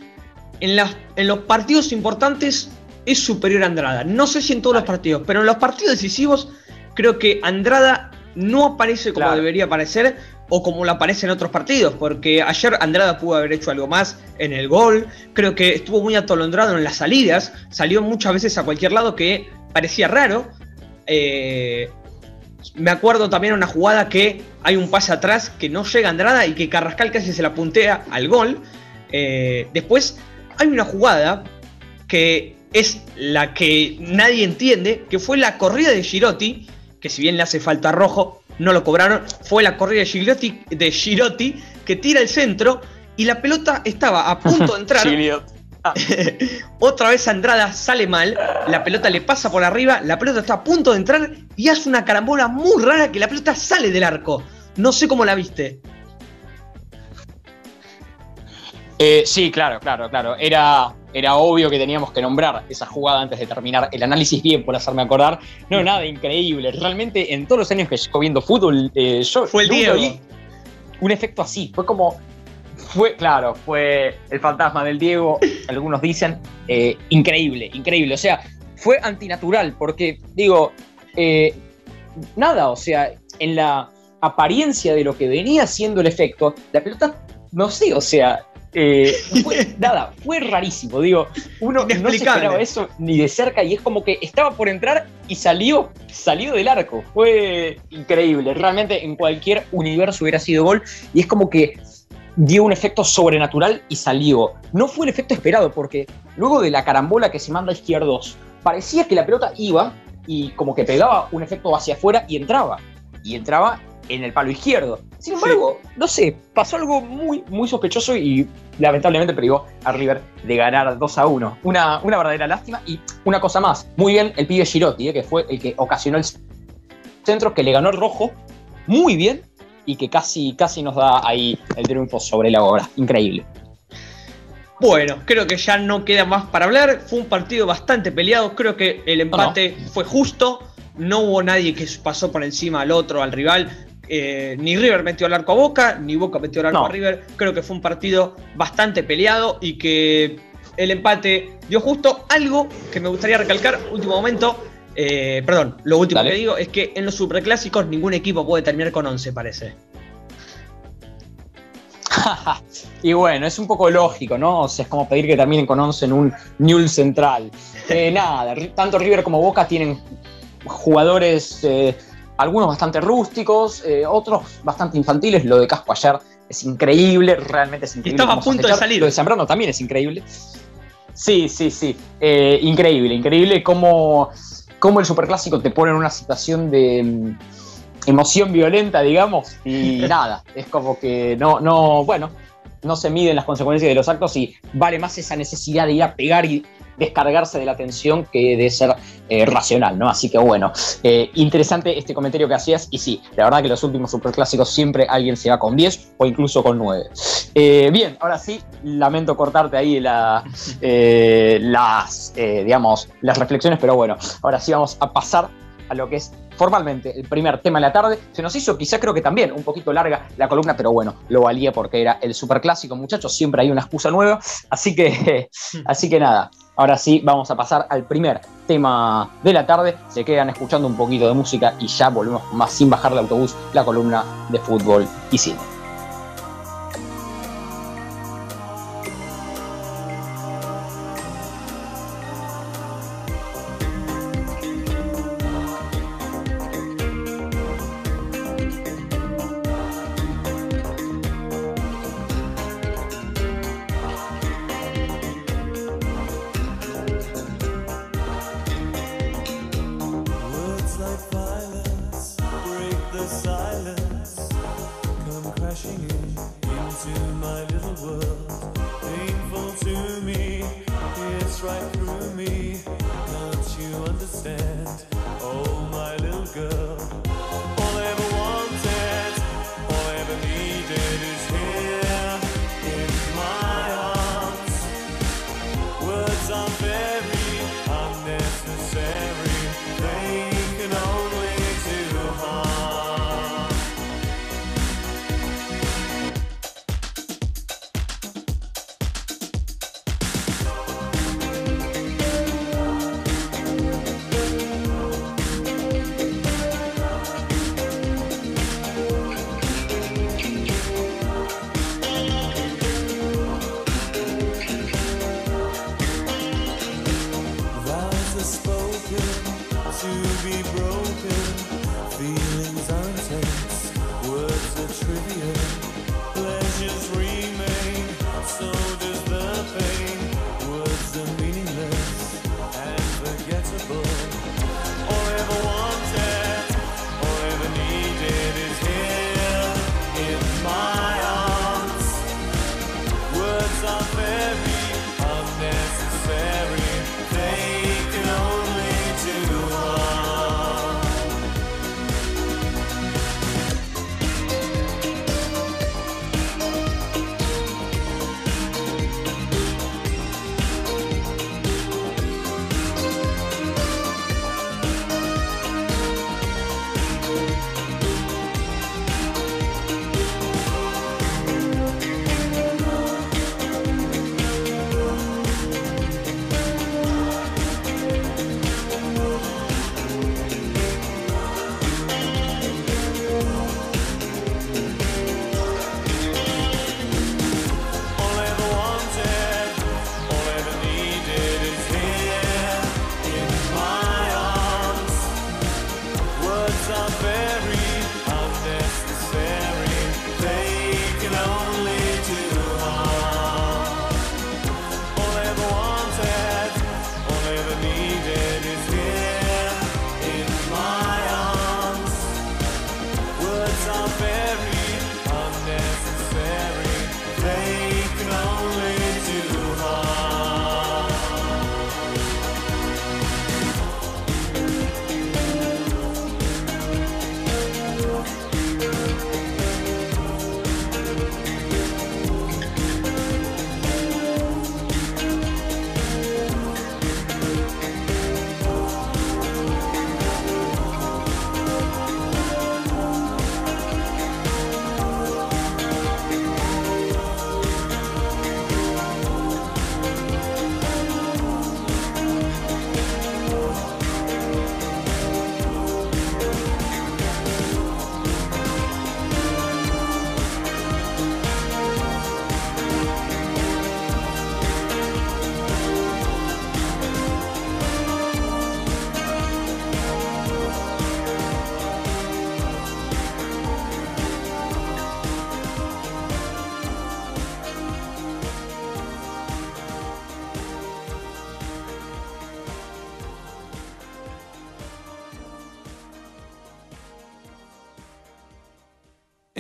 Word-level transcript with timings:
en, 0.61 0.79
en 1.17 1.27
los 1.27 1.41
partidos 1.41 1.93
importantes 1.93 2.71
es 3.07 3.19
superior 3.19 3.63
a 3.63 3.67
Andrada. 3.67 4.05
No 4.05 4.27
sé 4.27 4.43
si 4.43 4.53
en 4.53 4.63
todos 4.63 4.77
los 4.77 4.85
partidos, 4.85 5.23
pero 5.27 5.41
en 5.41 5.47
los 5.47 5.57
partidos 5.57 5.93
decisivos 5.93 6.49
creo 6.95 7.19
que 7.19 7.41
Andrada 7.43 8.11
no 8.35 8.65
aparece 8.65 9.13
como 9.13 9.35
debería 9.35 9.65
aparecer 9.65 10.17
o 10.49 10.63
como 10.63 10.85
lo 10.85 10.91
aparece 10.93 11.27
en 11.27 11.31
otros 11.31 11.51
partidos, 11.51 11.95
porque 11.99 12.43
ayer 12.43 12.77
Andrada 12.81 13.19
pudo 13.19 13.37
haber 13.37 13.53
hecho 13.53 13.71
algo 13.71 13.87
más 13.87 14.19
en 14.39 14.53
el 14.53 14.69
gol, 14.69 15.07
creo 15.33 15.55
que 15.55 15.75
estuvo 15.75 16.03
muy 16.03 16.17
atolondrado 16.17 16.77
en 16.77 16.83
las 16.83 16.97
salidas, 16.97 17.53
salió 17.71 18.03
muchas 18.03 18.33
veces 18.33 18.59
a 18.59 18.65
cualquier 18.65 18.93
lado 18.93 19.15
que 19.15 19.49
parecía 19.73 20.09
raro. 20.09 20.49
Eh, 21.07 21.89
me 22.75 22.91
acuerdo 22.91 23.31
también 23.31 23.55
una 23.55 23.67
jugada 23.67 24.09
que 24.09 24.43
hay 24.63 24.77
un 24.77 24.91
pase 24.91 25.13
atrás 25.13 25.51
que 25.51 25.69
no 25.69 25.85
llega 25.85 26.09
Andrada 26.09 26.45
y 26.47 26.55
que 26.55 26.69
Carrascal 26.69 27.13
casi 27.13 27.33
se 27.33 27.43
la 27.43 27.55
puntea 27.55 28.05
al 28.11 28.29
gol. 28.29 28.61
Eh, 29.13 29.69
después 29.73 30.19
hay 30.61 30.69
una 30.69 30.85
jugada 30.85 31.43
que 32.07 32.55
es 32.73 33.01
la 33.17 33.55
que 33.55 33.97
nadie 33.99 34.45
entiende, 34.45 35.07
que 35.09 35.19
fue 35.19 35.39
la 35.39 35.57
corrida 35.57 35.91
de 35.91 36.03
Girotti, 36.03 36.67
que 37.01 37.09
si 37.09 37.23
bien 37.23 37.37
le 37.39 37.43
hace 37.43 37.61
falta 37.61 37.93
rojo, 37.93 38.43
no 38.59 38.75
lo 38.75 38.85
cobraron, 38.85 39.23
fue 39.43 39.63
la 39.63 39.79
corrida 39.79 40.01
de 40.01 40.07
Girotti, 40.07 40.61
de 40.69 40.91
Girotti 40.91 41.63
que 41.87 41.97
tira 41.97 42.21
el 42.21 42.29
centro 42.29 42.83
y 43.17 43.25
la 43.25 43.41
pelota 43.41 43.81
estaba 43.87 44.31
a 44.31 44.39
punto 44.39 44.75
de 44.75 44.81
entrar. 44.81 45.09
Otra 46.79 47.09
vez 47.09 47.27
Andrada 47.27 47.73
sale 47.73 48.07
mal, 48.07 48.39
la 48.69 48.85
pelota 48.85 49.09
le 49.09 49.23
pasa 49.23 49.51
por 49.51 49.65
arriba, 49.65 50.03
la 50.05 50.19
pelota 50.19 50.41
está 50.41 50.55
a 50.55 50.65
punto 50.65 50.91
de 50.91 50.99
entrar 50.99 51.31
y 51.57 51.71
hace 51.71 51.89
una 51.89 52.05
carambola 52.05 52.49
muy 52.49 52.83
rara 52.85 53.11
que 53.11 53.19
la 53.19 53.29
pelota 53.29 53.55
sale 53.55 53.91
del 53.91 54.05
arco. 54.05 54.43
No 54.77 54.93
sé 54.93 55.09
cómo 55.09 55.25
la 55.25 55.35
viste. 55.35 55.81
Eh, 59.03 59.23
sí, 59.25 59.51
claro, 59.51 59.81
claro, 59.81 60.11
claro. 60.11 60.37
Era, 60.37 60.95
era 61.15 61.37
obvio 61.37 61.71
que 61.71 61.79
teníamos 61.79 62.13
que 62.13 62.21
nombrar 62.21 62.65
esa 62.69 62.85
jugada 62.85 63.23
antes 63.23 63.39
de 63.39 63.47
terminar 63.47 63.89
el 63.93 64.03
análisis 64.03 64.43
bien 64.43 64.63
por 64.63 64.77
hacerme 64.77 65.01
acordar. 65.01 65.41
No, 65.71 65.83
nada 65.83 66.05
increíble. 66.05 66.71
Realmente 66.73 67.33
en 67.33 67.47
todos 67.47 67.61
los 67.61 67.71
años 67.71 67.89
que 67.89 67.97
llevo 67.97 68.19
viendo 68.19 68.43
fútbol, 68.43 68.93
eh, 68.95 69.23
yo 69.23 69.47
fue 69.47 69.63
el 69.63 69.71
Diego. 69.71 69.95
un 71.01 71.11
efecto 71.11 71.41
así. 71.41 71.73
Fue 71.75 71.87
como, 71.87 72.21
fue, 72.77 73.17
claro, 73.17 73.55
fue 73.55 74.19
el 74.29 74.39
fantasma 74.39 74.85
del 74.85 74.99
Diego. 74.99 75.39
Algunos 75.69 76.03
dicen 76.03 76.39
eh, 76.69 76.95
increíble, 77.09 77.71
increíble. 77.73 78.13
O 78.13 78.19
sea, 78.19 78.43
fue 78.77 78.99
antinatural 79.03 79.77
porque 79.79 80.19
digo, 80.35 80.73
nada, 82.37 82.69
o 82.69 82.77
sea, 82.77 83.15
en 83.39 83.57
la 83.57 83.89
apariencia 84.21 84.95
de 84.95 85.05
lo 85.05 85.17
que 85.17 85.27
venía 85.27 85.67
siendo 85.67 86.03
el 86.03 86.07
efecto, 86.07 86.55
la 86.73 86.83
pelota, 86.85 87.15
no 87.53 87.71
sé, 87.71 87.95
o 87.95 88.01
sea, 88.03 88.45
Eh, 88.73 89.15
nada, 89.79 90.13
fue 90.25 90.39
rarísimo, 90.39 91.01
digo, 91.01 91.27
uno 91.61 91.87
no 92.01 92.11
se 92.11 92.17
esperaba 92.17 92.61
eso 92.61 92.89
ni 92.99 93.19
de 93.19 93.27
cerca 93.29 93.65
y 93.65 93.75
es 93.75 93.81
como 93.81 94.05
que 94.05 94.19
estaba 94.23 94.53
por 94.53 94.69
entrar 94.69 95.09
y 95.27 95.35
salió, 95.35 95.91
salió 96.09 96.55
del 96.55 96.69
arco. 96.69 97.03
Fue 97.13 97.81
increíble, 97.91 98.55
realmente 98.55 99.05
en 99.05 99.17
cualquier 99.17 99.65
universo 99.73 100.25
hubiera 100.25 100.39
sido 100.39 100.65
gol 100.65 100.83
y 101.13 101.21
es 101.21 101.27
como 101.27 101.51
que 101.51 101.79
dio 102.37 102.63
un 102.63 102.73
efecto 102.73 103.03
sobrenatural 103.03 103.83
y 103.89 103.97
salió. 103.97 104.53
No 104.73 104.87
fue 104.87 105.07
el 105.07 105.11
efecto 105.11 105.35
esperado 105.35 105.73
porque 105.73 106.07
luego 106.37 106.61
de 106.61 106.71
la 106.71 106.85
carambola 106.85 107.31
que 107.31 107.39
se 107.41 107.51
manda 107.51 107.73
a 107.73 107.75
izquierdos, 107.75 108.37
parecía 108.63 109.07
que 109.09 109.15
la 109.15 109.27
pelota 109.27 109.53
iba 109.57 109.93
y 110.27 110.51
como 110.51 110.75
que 110.75 110.85
pegaba 110.85 111.29
un 111.33 111.43
efecto 111.43 111.75
hacia 111.75 111.95
afuera 111.95 112.25
y 112.29 112.37
entraba. 112.37 112.79
Y 113.25 113.35
entraba 113.35 113.81
en 114.11 114.25
el 114.25 114.33
palo 114.33 114.51
izquierdo. 114.51 115.01
Sin 115.19 115.35
embargo, 115.35 115.81
no 115.97 116.09
sé, 116.09 116.37
pasó 116.55 116.77
algo 116.77 117.01
muy, 117.01 117.45
muy 117.49 117.69
sospechoso 117.69 118.17
y 118.17 118.47
lamentablemente 118.79 119.35
privó 119.35 119.67
a 119.85 119.93
River 119.93 120.21
de 120.43 120.57
ganar 120.57 120.99
2 120.99 121.19
a 121.19 121.27
1. 121.27 121.59
Una, 121.63 122.01
una 122.03 122.17
verdadera 122.17 122.47
lástima. 122.47 122.83
Y 122.87 123.01
una 123.25 123.41
cosa 123.41 123.61
más, 123.61 123.89
muy 123.97 124.15
bien 124.15 124.33
el 124.37 124.47
pibe 124.47 124.65
Girotti, 124.65 125.09
eh, 125.09 125.13
que 125.13 125.23
fue 125.23 125.47
el 125.49 125.61
que 125.61 125.75
ocasionó 125.77 126.19
el 126.19 126.25
centro, 127.25 127.55
que 127.55 127.63
le 127.63 127.73
ganó 127.73 127.91
el 127.91 127.97
rojo 127.97 128.33
muy 128.87 129.17
bien 129.17 129.43
y 129.87 129.97
que 129.97 130.09
casi, 130.09 130.55
casi 130.57 130.83
nos 130.83 130.97
da 130.97 131.27
ahí 131.27 131.59
el 131.77 131.87
triunfo 131.87 132.21
sobre 132.21 132.51
la 132.51 132.63
obra. 132.63 132.89
Increíble. 132.97 133.45
Bueno, 134.81 135.19
creo 135.27 135.47
que 135.47 135.57
ya 135.57 135.77
no 135.77 136.05
queda 136.05 136.25
más 136.25 136.47
para 136.47 136.65
hablar. 136.65 137.03
Fue 137.07 137.19
un 137.19 137.27
partido 137.27 137.67
bastante 137.67 138.11
peleado. 138.11 138.55
Creo 138.55 138.77
que 138.77 139.03
el 139.07 139.21
empate 139.21 139.77
fue 139.93 140.05
justo. 140.05 140.61
No 140.97 141.21
hubo 141.21 141.43
nadie 141.43 141.75
que 141.75 141.87
pasó 142.03 142.33
por 142.33 142.43
encima 142.43 142.81
al 142.81 142.91
otro, 142.91 143.23
al 143.23 143.31
rival. 143.31 143.71
Eh, 144.13 144.57
ni 144.59 144.77
River 144.77 145.05
metió 145.05 145.29
al 145.29 145.35
arco 145.35 145.53
a 145.53 145.55
Boca, 145.55 145.95
ni 145.95 146.17
Boca 146.17 146.41
metió 146.41 146.61
al 146.63 146.67
arco 146.67 146.87
a 146.87 146.89
River. 146.89 147.25
Creo 147.37 147.55
que 147.55 147.63
fue 147.63 147.77
un 147.77 147.83
partido 147.83 148.35
bastante 148.57 149.05
peleado 149.05 149.59
y 149.61 149.79
que 149.79 150.37
el 150.77 150.91
empate 150.91 151.59
dio 151.69 151.81
justo. 151.81 152.25
Algo 152.29 152.69
que 152.93 152.99
me 152.99 153.09
gustaría 153.09 153.39
recalcar, 153.39 153.79
último 153.93 154.17
momento, 154.17 154.65
eh, 154.97 155.45
perdón, 155.47 155.77
lo 155.85 155.99
último 155.99 156.25
que 156.25 156.33
digo 156.33 156.57
es 156.57 156.67
que 156.67 156.93
en 156.97 157.05
los 157.05 157.15
superclásicos 157.15 157.87
ningún 157.87 158.13
equipo 158.13 158.45
puede 158.45 158.65
terminar 158.65 158.91
con 158.91 159.07
11, 159.07 159.33
parece. 159.33 159.75
y 163.05 163.13
bueno, 163.13 163.47
es 163.47 163.61
un 163.61 163.69
poco 163.69 163.91
lógico, 163.91 164.37
¿no? 164.37 164.63
O 164.63 164.69
sea, 164.69 164.83
es 164.83 164.89
como 164.89 165.09
pedir 165.09 165.29
que 165.29 165.37
terminen 165.37 165.67
con 165.67 165.79
11 165.79 166.05
en 166.07 166.13
un 166.13 166.35
Newell 166.59 166.89
Central. 166.89 167.49
Eh, 167.89 168.11
nada, 168.13 168.57
tanto 168.75 168.99
River 168.99 169.23
como 169.23 169.41
Boca 169.41 169.69
tienen 169.69 170.01
jugadores 170.65 171.65
algunos 172.43 172.69
bastante 172.69 173.01
rústicos, 173.01 173.85
eh, 173.85 174.07
otros 174.07 174.43
bastante 174.63 174.97
infantiles. 174.99 175.45
Lo 175.45 175.59
de 175.59 175.67
Casco 175.67 175.93
ayer 175.93 176.19
es 176.49 176.65
increíble, 176.65 177.37
realmente 177.37 177.87
es 177.87 177.97
increíble. 177.97 178.23
Estaba 178.23 178.41
a 178.41 178.45
punto 178.45 178.67
de 178.67 178.75
salir. 178.75 179.01
Lo 179.01 179.07
de 179.07 179.13
Zambrano 179.13 179.47
también 179.47 179.71
es 179.71 179.81
increíble. 179.81 180.23
Sí, 181.15 181.49
sí, 181.49 181.71
sí. 181.71 181.97
Eh, 182.21 182.59
increíble, 182.63 183.15
increíble 183.15 183.63
cómo, 183.63 184.31
cómo 184.79 185.01
el 185.01 185.07
superclásico 185.07 185.61
te 185.61 185.71
pone 185.71 185.91
en 185.91 185.99
una 185.99 186.11
situación 186.11 186.71
de 186.71 187.03
mm, 187.03 187.39
emoción 188.07 188.53
violenta, 188.53 189.03
digamos, 189.03 189.57
y 189.65 189.99
nada, 190.09 190.43
es 190.55 190.67
como 190.67 190.99
que 190.99 191.37
no, 191.37 191.61
no, 191.61 192.05
bueno, 192.05 192.31
no 192.83 192.97
se 192.97 193.11
miden 193.11 193.37
las 193.37 193.45
consecuencias 193.45 193.89
de 193.89 193.95
los 193.95 194.09
actos 194.09 194.37
y 194.37 194.55
vale 194.73 194.99
más 194.99 195.17
esa 195.19 195.37
necesidad 195.37 195.87
de 195.87 195.93
ir 195.93 196.03
a 196.03 196.15
pegar 196.15 196.45
y 196.45 196.65
descargarse 197.01 197.59
de 197.59 197.65
la 197.65 197.77
tensión 197.77 198.27
que 198.31 198.57
de 198.57 198.71
ser 198.71 198.95
eh, 199.29 199.47
racional, 199.47 199.99
¿no? 199.99 200.09
Así 200.09 200.29
que 200.31 200.39
bueno, 200.39 200.71
eh, 201.03 201.31
interesante 201.35 201.99
este 201.99 202.15
comentario 202.15 202.47
que 202.47 202.55
hacías 202.55 202.89
y 202.91 202.99
sí, 202.99 203.23
la 203.37 203.45
verdad 203.45 203.63
que 203.63 203.69
los 203.69 203.83
últimos 203.83 204.11
superclásicos 204.11 204.71
siempre 204.71 205.07
alguien 205.09 205.37
se 205.37 205.51
va 205.51 205.59
con 205.59 205.77
10 205.77 206.13
o 206.19 206.27
incluso 206.27 206.63
con 206.63 206.79
9. 206.79 207.07
Eh, 207.55 207.91
bien, 207.93 208.17
ahora 208.21 208.39
sí, 208.39 208.61
lamento 208.85 209.37
cortarte 209.37 209.77
ahí 209.79 209.99
la, 209.99 210.45
las, 210.81 212.35
digamos, 212.35 213.09
las 213.23 213.39
reflexiones, 213.39 213.79
pero 213.81 213.97
bueno, 213.97 214.17
ahora 214.43 214.61
sí 214.61 214.73
vamos 214.73 214.97
a 215.01 215.13
pasar 215.13 215.49
a 215.89 215.95
lo 215.95 216.09
que 216.09 216.17
es 216.17 216.33
formalmente 216.61 217.19
el 217.19 217.27
primer 217.27 217.63
tema 217.63 217.79
de 217.79 217.87
la 217.87 217.91
tarde. 217.91 218.19
Se 218.33 218.43
nos 218.43 218.55
hizo 218.55 218.77
quizá 218.77 219.01
creo 219.01 219.15
que 219.15 219.23
también 219.23 219.51
un 219.51 219.63
poquito 219.63 219.95
larga 219.95 220.29
la 220.37 220.47
columna, 220.47 220.77
pero 220.77 220.93
bueno, 220.93 221.15
lo 221.31 221.41
valía 221.41 221.73
porque 221.73 222.03
era 222.03 222.19
el 222.21 222.35
superclásico, 222.35 222.95
muchachos, 222.97 223.35
siempre 223.35 223.63
hay 223.63 223.71
una 223.71 223.81
excusa 223.81 224.11
nueva. 224.11 224.41
Así 224.69 224.95
que, 224.95 225.49
así 225.87 226.11
que 226.11 226.21
nada, 226.21 226.51
ahora 226.77 226.99
sí 226.99 227.23
vamos 227.25 227.51
a 227.51 227.57
pasar 227.57 227.87
al 227.89 228.05
primer 228.05 228.43
tema 228.67 229.31
de 229.43 229.55
la 229.55 229.65
tarde. 229.65 229.97
Se 230.11 230.23
quedan 230.23 230.51
escuchando 230.51 230.87
un 230.87 230.99
poquito 230.99 231.27
de 231.27 231.33
música 231.33 231.73
y 231.81 231.87
ya 231.87 232.11
volvemos 232.11 232.43
más 232.53 232.71
sin 232.73 232.91
bajar 232.91 233.13
el 233.13 233.19
autobús, 233.21 233.57
la 233.73 233.83
columna 233.83 234.23
de 234.51 234.59
fútbol 234.59 235.09
y 235.31 235.39
cine. 235.39 235.80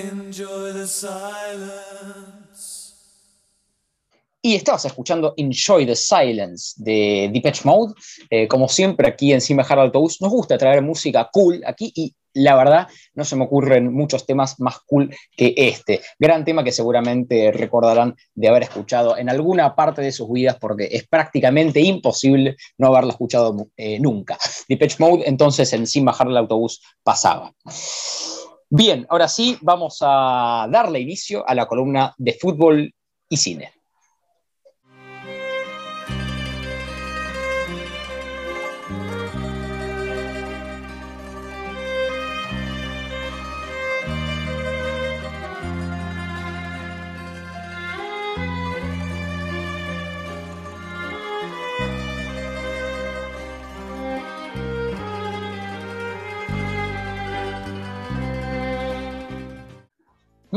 Enjoy 0.00 0.72
the 0.72 0.86
silence. 0.86 2.80
Y 4.42 4.54
estabas 4.54 4.86
escuchando 4.86 5.34
Enjoy 5.36 5.84
the 5.84 5.94
Silence 5.94 6.72
de 6.78 7.28
Depeche 7.30 7.62
Mode. 7.64 7.92
Eh, 8.30 8.48
como 8.48 8.68
siempre, 8.68 9.06
aquí 9.06 9.34
en 9.34 9.42
Sin 9.42 9.58
Bajar 9.58 9.78
Autobús, 9.78 10.22
nos 10.22 10.30
gusta 10.30 10.56
traer 10.56 10.80
música 10.80 11.28
cool 11.30 11.62
aquí 11.66 11.92
y 11.94 12.14
la 12.32 12.56
verdad 12.56 12.88
no 13.12 13.24
se 13.24 13.36
me 13.36 13.44
ocurren 13.44 13.92
muchos 13.92 14.24
temas 14.24 14.58
más 14.58 14.78
cool 14.86 15.14
que 15.36 15.52
este. 15.56 16.00
Gran 16.18 16.46
tema 16.46 16.64
que 16.64 16.72
seguramente 16.72 17.52
recordarán 17.52 18.16
de 18.34 18.48
haber 18.48 18.62
escuchado 18.62 19.18
en 19.18 19.28
alguna 19.28 19.74
parte 19.74 20.00
de 20.00 20.12
sus 20.12 20.30
vidas 20.32 20.56
porque 20.58 20.88
es 20.90 21.06
prácticamente 21.06 21.80
imposible 21.80 22.56
no 22.78 22.86
haberlo 22.86 23.10
escuchado 23.10 23.68
eh, 23.76 23.98
nunca. 24.00 24.38
Depeche 24.66 24.96
Mode 24.98 25.24
entonces 25.26 25.70
en 25.74 25.86
Sin 25.86 26.06
Bajar 26.06 26.28
el 26.28 26.36
Autobús 26.38 26.80
pasaba. 27.02 27.52
Bien, 28.72 29.04
ahora 29.10 29.26
sí 29.26 29.58
vamos 29.62 29.98
a 30.00 30.68
darle 30.70 31.00
inicio 31.00 31.46
a 31.48 31.56
la 31.56 31.66
columna 31.66 32.14
de 32.18 32.34
fútbol 32.34 32.94
y 33.28 33.36
cine. 33.36 33.72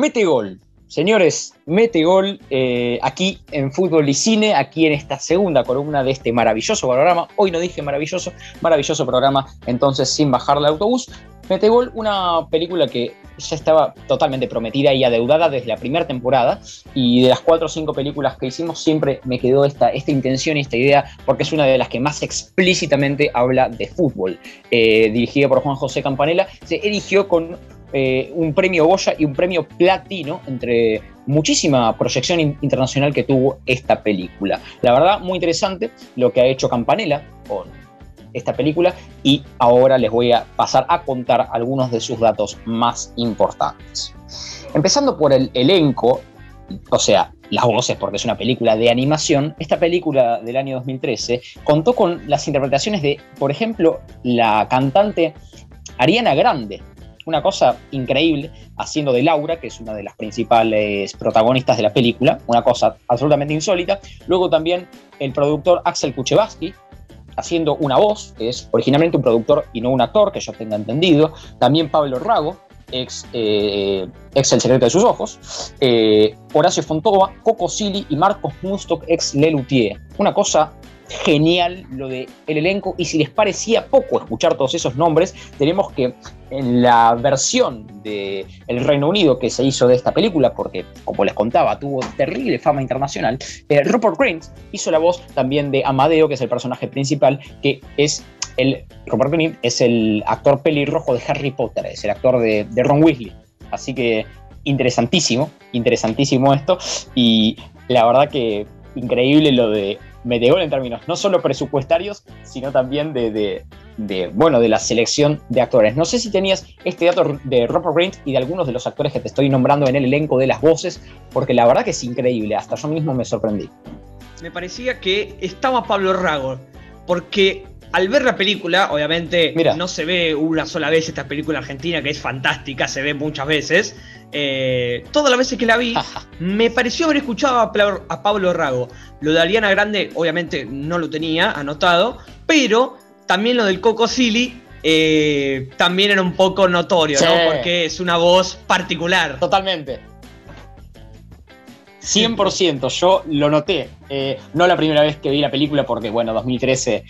Mete 0.04 0.26
gol. 0.26 0.60
Señores, 0.88 1.54
mete 1.66 2.04
gol 2.04 2.38
eh, 2.50 3.00
aquí 3.02 3.39
en 3.54 3.72
Fútbol 3.72 4.10
y 4.10 4.13
Cine, 4.13 4.54
aquí 4.54 4.86
en 4.86 4.92
esta 4.92 5.18
segunda 5.18 5.63
columna 5.63 6.04
de 6.04 6.12
este 6.12 6.34
maravilloso 6.34 6.89
programa. 6.89 7.30
Hoy 7.38 7.52
no 7.52 7.60
dije 7.62 7.82
maravilloso, 7.82 8.34
maravilloso 8.60 9.06
programa, 9.06 9.48
entonces 9.66 10.10
sin 10.10 10.30
bajar 10.30 10.58
el 10.58 10.66
autobús. 10.66 11.10
Mete 11.50 11.70
gol, 11.70 11.89
una 11.94 12.46
película 12.50 12.88
que 12.88 13.13
ya 13.38 13.56
estaba 13.56 13.94
totalmente 14.08 14.48
prometida 14.48 14.94
y 14.94 15.06
adeudada 15.06 15.50
desde 15.50 15.68
la 15.68 15.78
primera 15.78 16.06
temporada. 16.06 16.60
Y 16.94 17.22
de 17.22 17.30
las 17.30 17.39
cuatro 17.39 17.68
o 17.68 17.70
cinco 17.70 17.94
películas 17.94 18.38
que 18.38 18.48
hicimos, 18.48 18.84
siempre 18.84 19.22
me 19.24 19.39
quedó 19.39 19.63
esta, 19.63 19.88
esta 19.88 20.12
intención 20.12 20.58
y 20.58 20.62
esta 20.62 20.76
idea, 20.76 21.06
porque 21.26 21.44
es 21.44 21.54
una 21.54 21.66
de 21.66 21.78
las 21.78 21.88
que 21.88 22.02
más 22.02 22.24
explícitamente 22.24 23.32
habla 23.34 23.70
de 23.70 23.88
fútbol. 23.88 24.38
Eh, 24.70 25.12
dirigida 25.12 25.48
por 25.48 25.62
Juan 25.62 25.78
José 25.78 26.04
Campanella, 26.04 26.48
se 26.66 26.86
erigió 26.86 27.30
con 27.30 27.58
eh, 27.93 28.32
un 28.36 28.53
premio 28.53 28.86
Goya 28.86 29.13
y 29.17 29.25
un 29.25 29.34
premio 29.34 29.67
Platino 29.67 30.41
entre 30.47 31.01
muchísima 31.27 31.95
proyección 31.97 32.39
internacional 32.39 33.13
que 33.13 33.23
tuvo 33.23 33.60
esta 33.65 34.01
película. 34.01 34.60
La 34.82 34.93
verdad, 34.93 35.19
muy 35.19 35.36
interesante 35.36 35.91
lo 36.15 36.34
que 36.34 36.41
ha 36.41 36.45
hecho 36.45 36.67
Campanella 36.67 37.23
con 37.47 37.67
esta 38.34 38.53
película 38.53 38.93
y 39.21 39.43
ahora 39.60 39.97
les 39.97 40.12
voy 40.12 40.32
a 40.32 40.45
pasar 40.56 40.86
a 40.89 41.03
contar 41.03 41.49
algunos 41.51 41.91
de 41.91 41.99
sus 41.99 42.19
datos 42.19 42.58
más 42.65 43.13
importantes. 43.15 44.13
Empezando 44.73 45.17
por 45.17 45.32
el 45.32 45.51
elenco, 45.53 46.21
o 46.89 46.99
sea, 46.99 47.32
las 47.51 47.65
voces, 47.65 47.95
porque 47.97 48.17
es 48.17 48.25
una 48.25 48.38
película 48.38 48.75
de 48.75 48.89
animación, 48.89 49.56
esta 49.60 49.79
película 49.79 50.41
del 50.41 50.58
año 50.58 50.77
2013 50.77 51.41
contó 51.63 51.93
con 51.93 52.27
las 52.27 52.47
interpretaciones 52.47 53.03
de, 53.03 53.19
por 53.38 53.51
ejemplo, 53.51 54.01
la 54.23 54.67
cantante 54.67 55.36
Ariana 55.99 56.34
Grande, 56.34 56.82
una 57.25 57.41
cosa 57.41 57.77
increíble, 57.91 58.51
haciendo 58.77 59.13
de 59.13 59.23
Laura, 59.23 59.59
que 59.59 59.67
es 59.67 59.79
una 59.79 59.93
de 59.93 60.03
las 60.03 60.15
principales 60.15 61.13
protagonistas 61.13 61.77
de 61.77 61.83
la 61.83 61.93
película, 61.93 62.39
una 62.47 62.63
cosa 62.63 62.97
absolutamente 63.07 63.53
insólita. 63.53 63.99
Luego 64.27 64.49
también 64.49 64.88
el 65.19 65.33
productor 65.33 65.81
Axel 65.86 66.13
Kuchevaski, 66.13 66.73
haciendo 67.36 67.75
una 67.75 67.97
voz, 67.97 68.33
que 68.38 68.49
es 68.49 68.67
originalmente 68.71 69.17
un 69.17 69.23
productor 69.23 69.65
y 69.73 69.81
no 69.81 69.89
un 69.89 70.01
actor, 70.01 70.31
que 70.31 70.39
yo 70.39 70.53
tenga 70.53 70.75
entendido. 70.75 71.33
También 71.59 71.89
Pablo 71.89 72.19
Rago, 72.19 72.57
ex, 72.91 73.25
eh, 73.33 74.07
ex 74.36 74.53
El 74.53 74.62
secreto 74.62 74.86
de 74.86 74.91
sus 74.91 75.03
ojos. 75.03 75.73
Eh, 75.79 76.36
Horacio 76.53 76.83
Fontova, 76.83 77.33
Coco 77.43 77.67
Silly 77.67 78.05
y 78.09 78.15
Marcos 78.15 78.53
Mustok, 78.62 79.03
ex 79.07 79.33
Lelutier. 79.33 79.99
Una 80.17 80.33
cosa 80.33 80.71
genial 81.13 81.86
lo 81.91 82.08
de 82.08 82.28
el 82.47 82.58
elenco 82.58 82.95
y 82.97 83.06
si 83.06 83.17
les 83.17 83.30
parecía 83.30 83.88
poco 83.88 84.19
escuchar 84.19 84.56
todos 84.56 84.73
esos 84.73 84.95
nombres, 84.95 85.34
tenemos 85.58 85.91
que 85.91 86.13
en 86.49 86.82
la 86.82 87.15
versión 87.15 87.88
de 88.04 88.45
El 88.67 88.84
Reino 88.84 89.10
Unido 89.10 89.39
que 89.39 89.49
se 89.49 89.63
hizo 89.63 89.88
de 89.88 89.95
esta 89.95 90.12
película, 90.12 90.54
porque 90.54 90.86
como 91.04 91.23
les 91.26 91.34
contaba, 91.34 91.80
tuvo 91.80 92.02
terrible 92.15 92.60
fama 92.60 92.82
internacional, 92.82 93.39
eh, 93.69 93.84
Rupert 93.84 94.17
Grint 94.17 94.43
hizo 94.71 94.91
la 94.91 94.99
voz 94.99 95.26
también 95.34 95.71
de 95.71 95.84
Amadeo, 95.86 96.28
que 96.28 96.36
es 96.36 96.41
el 96.41 96.49
personaje 96.49 96.88
principal, 96.88 97.39
que 97.62 97.82
es 97.97 98.23
el 98.58 98.86
Rupert 99.08 99.32
Grint 99.32 99.58
es 99.63 99.82
el 99.82 100.23
actor 100.28 100.62
pelirrojo 100.62 101.15
de 101.15 101.21
Harry 101.28 101.52
Potter, 101.52 101.88
es 101.88 102.04
el 102.04 102.12
actor 102.12 102.39
de, 102.39 102.65
de 102.69 102.84
Ron 102.84 103.04
Weasley. 103.04 103.32
Así 103.71 103.95
que 103.95 104.26
interesantísimo, 104.63 105.49
interesantísimo 105.71 106.54
esto 106.54 106.78
y 107.15 107.58
la 107.88 108.06
verdad 108.06 108.30
que 108.30 108.65
increíble 108.95 109.52
lo 109.52 109.69
de 109.69 109.97
Meteor 110.23 110.62
en 110.62 110.69
términos 110.69 111.01
no 111.07 111.15
solo 111.15 111.41
presupuestarios, 111.41 112.23
sino 112.43 112.71
también 112.71 113.13
de, 113.13 113.65
bueno, 114.33 114.59
de 114.59 114.69
la 114.69 114.79
selección 114.79 115.41
de 115.49 115.62
actores. 115.62 115.95
No 115.95 116.05
sé 116.05 116.19
si 116.19 116.31
tenías 116.31 116.65
este 116.83 117.05
dato 117.05 117.39
de 117.43 117.67
Robert 117.67 117.95
Grint 117.95 118.15
y 118.25 118.31
de 118.31 118.38
algunos 118.38 118.65
de 118.67 118.73
los 118.73 118.88
actores 118.88 119.13
que 119.13 119.19
te 119.19 119.27
estoy 119.27 119.49
nombrando 119.49 119.88
en 119.88 119.95
el 119.95 120.05
elenco 120.05 120.38
de 120.38 120.47
las 120.47 120.62
voces, 120.62 121.01
porque 121.31 121.53
la 121.53 121.65
verdad 121.65 121.83
que 121.83 121.91
es 121.91 122.03
increíble, 122.03 122.55
hasta 122.55 122.75
yo 122.75 122.88
mismo 122.88 123.13
me 123.13 123.25
sorprendí. 123.25 123.69
Me 124.41 124.51
parecía 124.51 124.99
que 124.99 125.36
estaba 125.41 125.83
Pablo 125.83 126.13
Rago, 126.13 126.59
porque 127.05 127.65
al 127.91 128.09
ver 128.09 128.23
la 128.23 128.36
película, 128.36 128.91
obviamente 128.91 129.53
no 129.77 129.88
se 129.88 130.03
ve 130.03 130.33
una 130.33 130.65
sola 130.65 130.89
vez 130.89 131.07
esta 131.07 131.27
película 131.27 131.59
argentina 131.59 132.01
que 132.01 132.09
es 132.09 132.19
fantástica, 132.19 132.88
se 132.88 133.03
ve 133.03 133.13
muchas 133.13 133.45
veces. 133.45 133.95
Eh, 134.34 135.06
todas 135.12 135.30
las 135.30 135.38
veces 135.38 135.58
que 135.58 135.65
la 135.65 135.78
vi, 135.78 135.93
me 136.39 136.72
pareció 136.72 137.06
haber 137.06 137.17
escuchado 137.17 137.60
a, 137.60 138.24
Pablo 138.24 138.54
Rago. 138.54 138.89
Lo 139.22 139.32
de 139.32 139.39
Ariana 139.39 139.69
Grande, 139.69 140.12
obviamente 140.15 140.65
no 140.65 140.98
lo 140.98 141.10
tenía 141.10 141.52
anotado, 141.52 142.17
pero 142.46 142.98
también 143.28 143.58
lo 143.58 143.65
del 143.65 143.80
Coco 143.80 144.08
Silly 144.08 144.62
eh, 144.84 145.69
también 145.78 146.12
era 146.12 146.22
un 146.22 146.34
poco 146.34 146.67
notorio, 146.67 147.19
¿no? 147.22 147.52
Porque 147.52 147.86
es 147.86 148.00
una 148.00 148.17
voz 148.17 148.56
particular. 148.67 149.39
Totalmente. 149.39 150.12
100%, 152.04 152.89
yo 152.89 153.24
lo 153.28 153.50
noté. 153.50 153.89
Eh, 154.10 154.38
no 154.54 154.68
la 154.68 154.76
primera 154.76 155.02
vez 155.02 155.18
que 155.18 155.30
vi 155.30 155.39
la 155.39 155.50
película, 155.50 155.86
porque 155.86 156.10
bueno, 156.10 156.34
2013, 156.34 157.06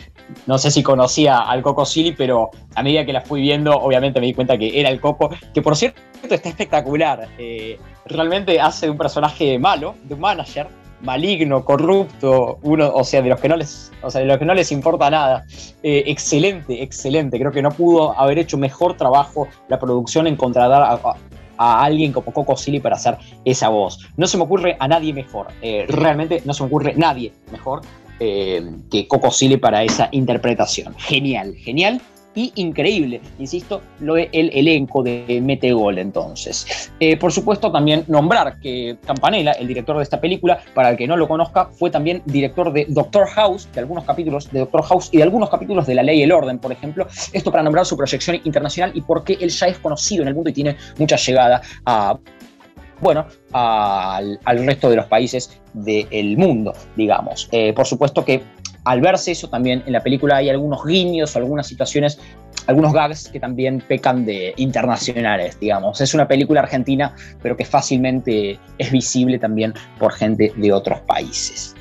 no 0.46 0.58
sé 0.58 0.70
si 0.70 0.84
conocía 0.84 1.40
al 1.40 1.62
Coco 1.64 1.86
Silly, 1.86 2.12
pero 2.12 2.52
a 2.76 2.84
medida 2.84 3.06
que 3.06 3.14
la 3.14 3.22
fui 3.22 3.42
viendo, 3.42 3.76
obviamente 3.76 4.20
me 4.20 4.28
di 4.28 4.34
cuenta 4.34 4.58
que 4.58 4.80
era 4.80 4.90
el 4.90 5.02
Coco, 5.02 5.32
que 5.54 5.62
por 5.62 5.76
cierto 5.76 6.00
está 6.30 6.50
espectacular. 6.50 7.28
Eh, 7.38 7.80
realmente 8.06 8.60
hace 8.62 8.90
un 8.90 8.98
personaje 8.98 9.58
malo, 9.58 9.96
de 10.04 10.14
un 10.14 10.20
manager, 10.20 10.68
maligno, 11.02 11.66
corrupto, 11.66 12.60
uno, 12.62 12.92
o 12.94 13.04
sea, 13.04 13.22
de 13.22 13.30
los 13.30 13.40
que 13.40 13.50
no 13.50 13.58
les, 13.58 13.92
o 14.02 14.10
sea, 14.10 14.22
de 14.22 14.28
los 14.28 14.38
que 14.38 14.46
no 14.46 14.54
les 14.54 14.72
importa 14.72 15.10
nada. 15.10 15.44
Eh, 15.84 16.04
excelente, 16.08 16.82
excelente. 16.82 17.38
Creo 17.40 17.52
que 17.52 17.62
no 17.62 17.72
pudo 17.72 18.18
haber 18.18 18.40
hecho 18.40 18.58
mejor 18.58 18.96
trabajo 18.96 19.48
la 19.68 19.80
producción 19.80 20.28
en 20.28 20.36
contratar 20.36 21.00
alguien 21.64 22.12
como 22.12 22.32
Coco 22.32 22.56
Silly 22.56 22.80
para 22.80 22.96
hacer 22.96 23.18
esa 23.46 23.70
voz. 23.70 24.00
No 24.18 24.28
se 24.28 24.38
me 24.38 24.44
ocurre 24.44 24.76
a 24.80 24.88
nadie 24.88 25.14
mejor, 25.14 25.48
eh, 25.62 25.86
realmente 25.88 26.42
no 26.46 26.54
se 26.54 26.64
me 26.64 26.68
ocurre 26.68 26.94
nadie 26.96 27.32
mejor 27.52 27.82
eh, 28.20 28.64
que 28.92 29.08
Coco 29.08 29.32
Silly 29.32 29.58
para 29.58 29.84
esa 29.84 30.10
interpretación. 30.12 30.96
Genial, 30.98 31.56
genial 31.56 32.02
y 32.36 32.52
increíble, 32.56 33.22
insisto, 33.40 33.82
lo 34.00 34.16
de 34.16 34.30
el 34.32 34.50
elenco 34.54 35.04
de 35.04 35.40
Metegol 35.44 36.00
entonces. 36.00 36.92
Eh, 37.00 37.18
por 37.18 37.32
supuesto, 37.32 37.72
también 37.72 38.06
nombrar 38.08 38.60
que 38.60 38.98
Campanella, 39.06 39.52
el 39.54 39.68
director 39.68 39.98
de 39.98 40.04
esta 40.04 40.20
película, 40.20 40.60
para 40.74 40.90
el 40.90 40.98
que 40.98 41.08
no 41.08 41.18
lo 41.18 41.28
conozca, 41.28 41.70
fue 41.72 41.90
también 41.90 42.22
director 42.26 42.72
de 42.72 42.86
Doctor 42.90 43.28
House, 43.28 43.68
de 43.74 43.80
algunos 43.80 44.04
capítulos 44.04 44.52
de 44.52 44.60
Doctor 44.60 44.84
House 44.84 45.10
y 45.12 45.18
de 45.18 45.24
algunos 45.24 45.50
capítulos 45.50 45.86
de 45.86 45.96
La 45.96 46.04
Ley 46.04 46.20
y 46.20 46.24
el 46.24 46.32
Orden, 46.32 46.60
por 46.60 46.72
ejemplo. 46.72 47.08
Esto 47.32 47.52
para 47.52 47.64
nombrar 47.64 47.86
su 47.86 47.96
proyección 47.96 48.40
internacional 48.44 48.92
y 48.94 49.02
porque 49.02 49.38
él 49.40 49.50
ya 49.50 49.68
es 49.68 49.78
conocido 49.80 50.24
en 50.24 50.30
el 50.30 50.36
mundo 50.36 50.50
y 50.50 50.54
tiene 50.54 50.76
mucha 50.98 51.16
llegada 51.16 51.62
a 51.86 52.18
bueno, 53.02 53.26
al, 53.52 54.40
resto 54.46 54.90
de 54.90 54.96
los 54.96 55.08
países 55.08 55.62
del 55.74 56.38
mundo, 56.38 56.74
digamos. 56.96 57.50
Eh, 57.52 57.74
por 57.74 57.86
supuesto 57.86 58.24
que 58.24 58.44
al 58.86 59.02
verse 59.02 59.32
eso 59.32 59.50
también 59.50 59.84
en 59.86 59.94
la 59.94 60.02
película 60.02 60.38
hay 60.38 60.50
algunos 60.50 60.86
guiños, 60.86 61.36
algunas 61.36 61.68
situaciones, 61.68 62.20
algunos 62.68 62.94
gags 62.94 63.30
que 63.30 63.40
también 63.40 63.82
pecan 63.88 64.26
de 64.26 64.54
internacionales, 64.58 65.60
digamos. 65.60 66.02
Es 66.02 66.14
una 66.14 66.28
película 66.28 66.62
argentina, 66.62 67.16
pero 67.42 67.56
que 67.56 67.66
fácilmente 67.66 68.60
es 68.78 68.92
visible 68.92 69.40
también 69.40 69.74
por 70.00 70.14
gente 70.14 70.54
de 70.56 70.74
otros 70.74 71.00
países. 71.02 71.76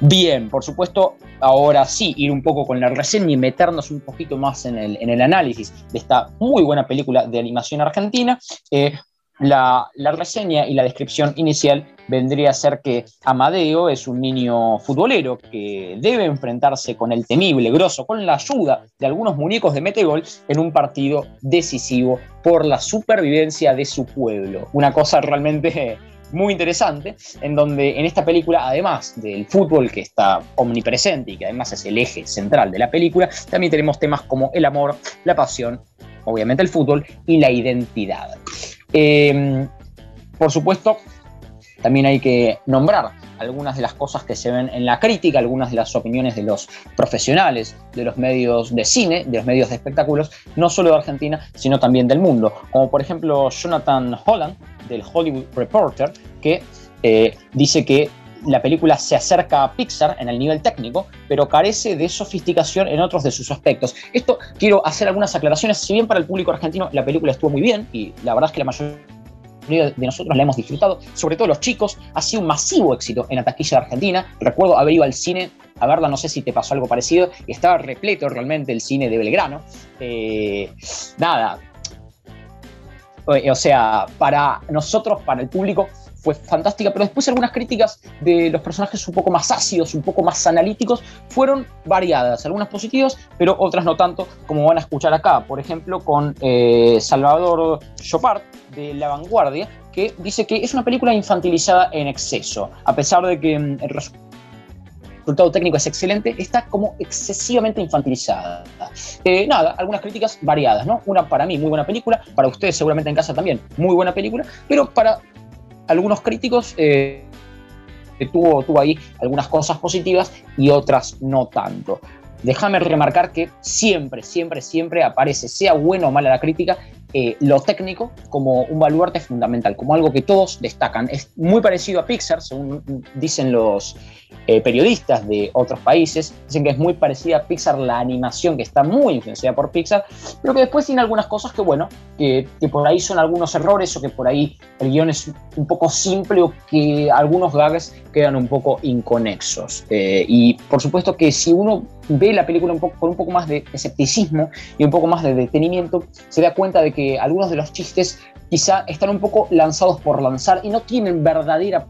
Bien, 0.00 0.48
por 0.48 0.64
supuesto, 0.64 1.16
ahora 1.40 1.84
sí, 1.84 2.14
ir 2.16 2.30
un 2.30 2.42
poco 2.42 2.66
con 2.66 2.80
la 2.80 2.88
reseña 2.88 3.32
y 3.32 3.36
meternos 3.36 3.90
un 3.90 4.00
poquito 4.00 4.38
más 4.38 4.64
en 4.64 4.78
el, 4.78 5.20
análisis 5.20 5.72
de 5.92 5.98
esta 5.98 6.28
muy 6.38 6.62
buena 6.62 6.86
película 6.86 7.26
de 7.26 7.38
animación 7.38 7.82
argentina. 7.82 8.38
Eh, 8.70 8.94
la, 9.40 9.90
reseña 10.16 10.66
y 10.66 10.74
la 10.74 10.82
descripción 10.82 11.32
inicial 11.36 11.86
vendría 12.08 12.50
a 12.50 12.54
ser 12.54 12.80
que 12.82 13.04
Amadeo 13.24 13.88
es 13.88 14.06
un 14.06 14.20
niño 14.20 14.78
futbolero 14.80 15.38
que 15.38 15.96
debe 16.00 16.24
enfrentarse 16.24 16.96
con 16.96 17.12
el 17.12 17.26
temible 17.26 17.70
grosso, 17.70 18.06
con 18.06 18.24
la 18.26 18.34
ayuda 18.34 18.84
de 18.98 19.06
algunos 19.06 19.36
muñecos 19.36 19.74
de 19.74 19.80
Metegol 19.80 20.22
en 20.48 20.58
un 20.58 20.72
partido 20.72 21.26
decisivo 21.40 22.18
por 22.42 22.66
la 22.66 22.78
supervivencia 22.78 23.74
de 23.74 23.84
su 23.84 24.04
pueblo. 24.04 24.68
Una 24.72 24.92
cosa 24.92 25.20
realmente 25.20 25.98
muy 26.32 26.52
interesante, 26.52 27.16
en 27.40 27.56
donde 27.56 27.98
en 27.98 28.04
esta 28.04 28.24
película, 28.24 28.68
además 28.68 29.20
del 29.20 29.46
fútbol 29.46 29.90
que 29.90 30.00
está 30.00 30.40
omnipresente 30.56 31.32
y 31.32 31.36
que 31.36 31.46
además 31.46 31.72
es 31.72 31.84
el 31.86 31.98
eje 31.98 32.26
central 32.26 32.70
de 32.70 32.78
la 32.78 32.90
película, 32.90 33.28
también 33.50 33.70
tenemos 33.70 33.98
temas 33.98 34.22
como 34.22 34.50
el 34.54 34.64
amor, 34.64 34.96
la 35.24 35.34
pasión, 35.34 35.80
obviamente 36.24 36.62
el 36.62 36.68
fútbol 36.68 37.04
y 37.26 37.40
la 37.40 37.50
identidad. 37.50 38.36
Eh, 38.92 39.66
por 40.38 40.50
supuesto, 40.50 40.98
también 41.82 42.06
hay 42.06 42.20
que 42.20 42.58
nombrar 42.66 43.10
algunas 43.38 43.76
de 43.76 43.82
las 43.82 43.94
cosas 43.94 44.22
que 44.24 44.36
se 44.36 44.50
ven 44.50 44.68
en 44.72 44.84
la 44.84 45.00
crítica, 45.00 45.38
algunas 45.38 45.70
de 45.70 45.76
las 45.76 45.96
opiniones 45.96 46.36
de 46.36 46.42
los 46.42 46.68
profesionales 46.94 47.74
de 47.94 48.04
los 48.04 48.18
medios 48.18 48.74
de 48.74 48.84
cine, 48.84 49.24
de 49.24 49.38
los 49.38 49.46
medios 49.46 49.70
de 49.70 49.76
espectáculos, 49.76 50.30
no 50.56 50.68
solo 50.68 50.90
de 50.90 50.96
Argentina, 50.96 51.40
sino 51.54 51.80
también 51.80 52.06
del 52.06 52.18
mundo, 52.18 52.52
como 52.70 52.90
por 52.90 53.00
ejemplo 53.00 53.48
Jonathan 53.48 54.16
Holland, 54.24 54.56
del 54.88 55.02
Hollywood 55.10 55.44
Reporter, 55.54 56.12
que 56.42 56.62
eh, 57.02 57.36
dice 57.54 57.84
que 57.84 58.10
la 58.46 58.62
película 58.62 58.96
se 58.96 59.16
acerca 59.16 59.64
a 59.64 59.72
Pixar 59.72 60.16
en 60.18 60.28
el 60.28 60.38
nivel 60.38 60.62
técnico, 60.62 61.06
pero 61.28 61.48
carece 61.48 61.96
de 61.96 62.08
sofisticación 62.08 62.88
en 62.88 63.00
otros 63.00 63.22
de 63.22 63.30
sus 63.30 63.50
aspectos. 63.50 63.94
Esto 64.12 64.38
quiero 64.58 64.84
hacer 64.86 65.08
algunas 65.08 65.34
aclaraciones. 65.34 65.78
Si 65.78 65.92
bien 65.92 66.06
para 66.06 66.20
el 66.20 66.26
público 66.26 66.50
argentino 66.50 66.88
la 66.92 67.04
película 67.04 67.32
estuvo 67.32 67.50
muy 67.50 67.60
bien, 67.60 67.88
y 67.92 68.12
la 68.24 68.34
verdad 68.34 68.50
es 68.50 68.54
que 68.54 68.60
la 68.60 68.64
mayoría 68.66 68.96
de 69.68 70.06
nosotros 70.06 70.36
la 70.36 70.42
hemos 70.42 70.56
disfrutado, 70.56 71.00
sobre 71.14 71.36
todo 71.36 71.48
los 71.48 71.60
chicos, 71.60 71.98
ha 72.14 72.22
sido 72.22 72.42
un 72.42 72.48
masivo 72.48 72.94
éxito 72.94 73.26
en 73.28 73.36
la 73.36 73.44
taquilla 73.44 73.78
de 73.78 73.84
Argentina. 73.84 74.26
Recuerdo 74.40 74.78
haber 74.78 74.94
ido 74.94 75.04
al 75.04 75.12
cine 75.12 75.50
a 75.78 75.86
verla, 75.86 76.08
no 76.08 76.16
sé 76.16 76.28
si 76.28 76.42
te 76.42 76.52
pasó 76.52 76.74
algo 76.74 76.86
parecido, 76.86 77.30
y 77.46 77.52
estaba 77.52 77.78
repleto 77.78 78.28
realmente 78.28 78.72
el 78.72 78.80
cine 78.80 79.08
de 79.08 79.18
Belgrano. 79.18 79.62
Eh, 79.98 80.72
nada, 81.18 81.58
o 83.26 83.54
sea, 83.54 84.06
para 84.18 84.60
nosotros, 84.70 85.22
para 85.22 85.40
el 85.40 85.48
público, 85.48 85.88
fue 86.20 86.34
fantástica, 86.34 86.92
pero 86.92 87.04
después 87.04 87.26
algunas 87.28 87.50
críticas 87.50 88.00
de 88.20 88.50
los 88.50 88.60
personajes 88.60 89.06
un 89.08 89.14
poco 89.14 89.30
más 89.30 89.50
ácidos, 89.50 89.94
un 89.94 90.02
poco 90.02 90.22
más 90.22 90.46
analíticos, 90.46 91.02
fueron 91.28 91.66
variadas, 91.84 92.44
algunas 92.46 92.68
positivas, 92.68 93.16
pero 93.38 93.56
otras 93.58 93.84
no 93.84 93.96
tanto, 93.96 94.28
como 94.46 94.66
van 94.66 94.78
a 94.78 94.80
escuchar 94.80 95.14
acá, 95.14 95.44
por 95.46 95.58
ejemplo, 95.60 96.00
con 96.00 96.34
eh, 96.40 96.98
Salvador 97.00 97.78
Chopard 97.96 98.42
de 98.74 98.94
La 98.94 99.08
Vanguardia, 99.08 99.68
que 99.92 100.14
dice 100.18 100.46
que 100.46 100.56
es 100.56 100.74
una 100.74 100.84
película 100.84 101.12
infantilizada 101.12 101.88
en 101.92 102.06
exceso, 102.06 102.70
a 102.84 102.94
pesar 102.94 103.24
de 103.24 103.40
que 103.40 103.58
mm, 103.58 103.78
el 103.80 103.88
resultado 103.88 105.50
técnico 105.50 105.76
es 105.76 105.86
excelente, 105.86 106.34
está 106.38 106.66
como 106.66 106.94
excesivamente 106.98 107.80
infantilizada. 107.80 108.64
Eh, 109.24 109.46
nada, 109.46 109.72
algunas 109.72 110.00
críticas 110.00 110.38
variadas, 110.42 110.86
¿no? 110.86 111.02
Una 111.06 111.28
para 111.28 111.46
mí 111.46 111.58
muy 111.58 111.68
buena 111.68 111.86
película, 111.86 112.20
para 112.34 112.48
ustedes 112.48 112.76
seguramente 112.76 113.10
en 113.10 113.16
casa 113.16 113.34
también 113.34 113.60
muy 113.76 113.94
buena 113.94 114.12
película, 114.12 114.44
pero 114.68 114.92
para 114.92 115.20
algunos 115.90 116.20
críticos 116.20 116.74
eh, 116.76 117.24
tuvo, 118.32 118.62
tuvo 118.62 118.80
ahí 118.80 118.98
algunas 119.20 119.48
cosas 119.48 119.78
positivas 119.78 120.32
y 120.56 120.70
otras 120.70 121.20
no 121.20 121.46
tanto. 121.46 122.00
Déjame 122.42 122.78
remarcar 122.78 123.32
que 123.32 123.50
siempre, 123.60 124.22
siempre, 124.22 124.62
siempre 124.62 125.02
aparece, 125.02 125.48
sea 125.48 125.74
bueno 125.74 126.08
o 126.08 126.10
mala 126.10 126.30
la 126.30 126.40
crítica, 126.40 126.78
eh, 127.12 127.36
lo 127.40 127.60
técnico 127.60 128.12
como 128.30 128.62
un 128.62 128.78
baluarte 128.78 129.20
fundamental, 129.20 129.76
como 129.76 129.94
algo 129.94 130.12
que 130.12 130.22
todos 130.22 130.60
destacan. 130.60 131.08
Es 131.10 131.32
muy 131.36 131.60
parecido 131.60 132.00
a 132.00 132.06
Pixar, 132.06 132.40
según 132.40 133.04
dicen 133.14 133.52
los 133.52 133.96
eh, 134.46 134.60
periodistas 134.60 135.26
de 135.28 135.50
otros 135.52 135.78
países, 135.80 136.34
dicen 136.46 136.64
que 136.64 136.70
es 136.70 136.78
muy 136.78 136.94
parecida 136.94 137.38
a 137.38 137.42
Pixar 137.44 137.78
la 137.78 138.00
animación, 138.00 138.56
que 138.56 138.62
está 138.62 138.82
muy 138.82 139.14
influenciada 139.14 139.54
por 139.54 139.70
Pixar, 139.70 140.04
pero 140.42 140.54
que 140.54 140.60
después 140.60 140.86
tiene 140.86 141.00
algunas 141.00 141.26
cosas 141.26 141.52
que, 141.52 141.62
bueno, 141.62 141.88
que, 142.18 142.46
por 142.70 142.86
ahí 142.86 143.00
son 143.00 143.18
algunos 143.18 143.54
errores 143.54 143.96
o 143.96 144.00
que 144.00 144.08
por 144.08 144.28
ahí 144.28 144.56
el 144.80 144.90
guion 144.90 145.10
es 145.10 145.32
un 145.56 145.66
poco 145.66 145.88
simple 145.88 146.42
o 146.42 146.52
que 146.68 147.10
algunos 147.10 147.52
gags 147.54 147.94
quedan 148.12 148.36
un 148.36 148.48
poco 148.48 148.78
inconexos. 148.82 149.84
Eh, 149.90 150.24
y 150.28 150.54
por 150.68 150.80
supuesto 150.82 151.16
que 151.16 151.32
si 151.32 151.52
uno 151.52 151.84
ve 152.08 152.32
la 152.32 152.44
película 152.44 152.74
con 152.78 153.10
un 153.10 153.16
poco 153.16 153.30
más 153.30 153.46
de 153.46 153.64
escepticismo 153.72 154.50
y 154.78 154.84
un 154.84 154.90
poco 154.90 155.06
más 155.06 155.22
de 155.22 155.34
detenimiento, 155.34 156.04
se 156.28 156.42
da 156.42 156.54
cuenta 156.54 156.82
de 156.82 156.92
que 156.92 157.18
algunos 157.18 157.50
de 157.50 157.56
los 157.56 157.72
chistes 157.72 158.18
quizá 158.50 158.84
están 158.88 159.10
un 159.10 159.20
poco 159.20 159.46
lanzados 159.50 160.00
por 160.00 160.20
lanzar 160.20 160.60
y 160.64 160.70
no 160.70 160.80
tienen 160.80 161.22
verdadera, 161.22 161.86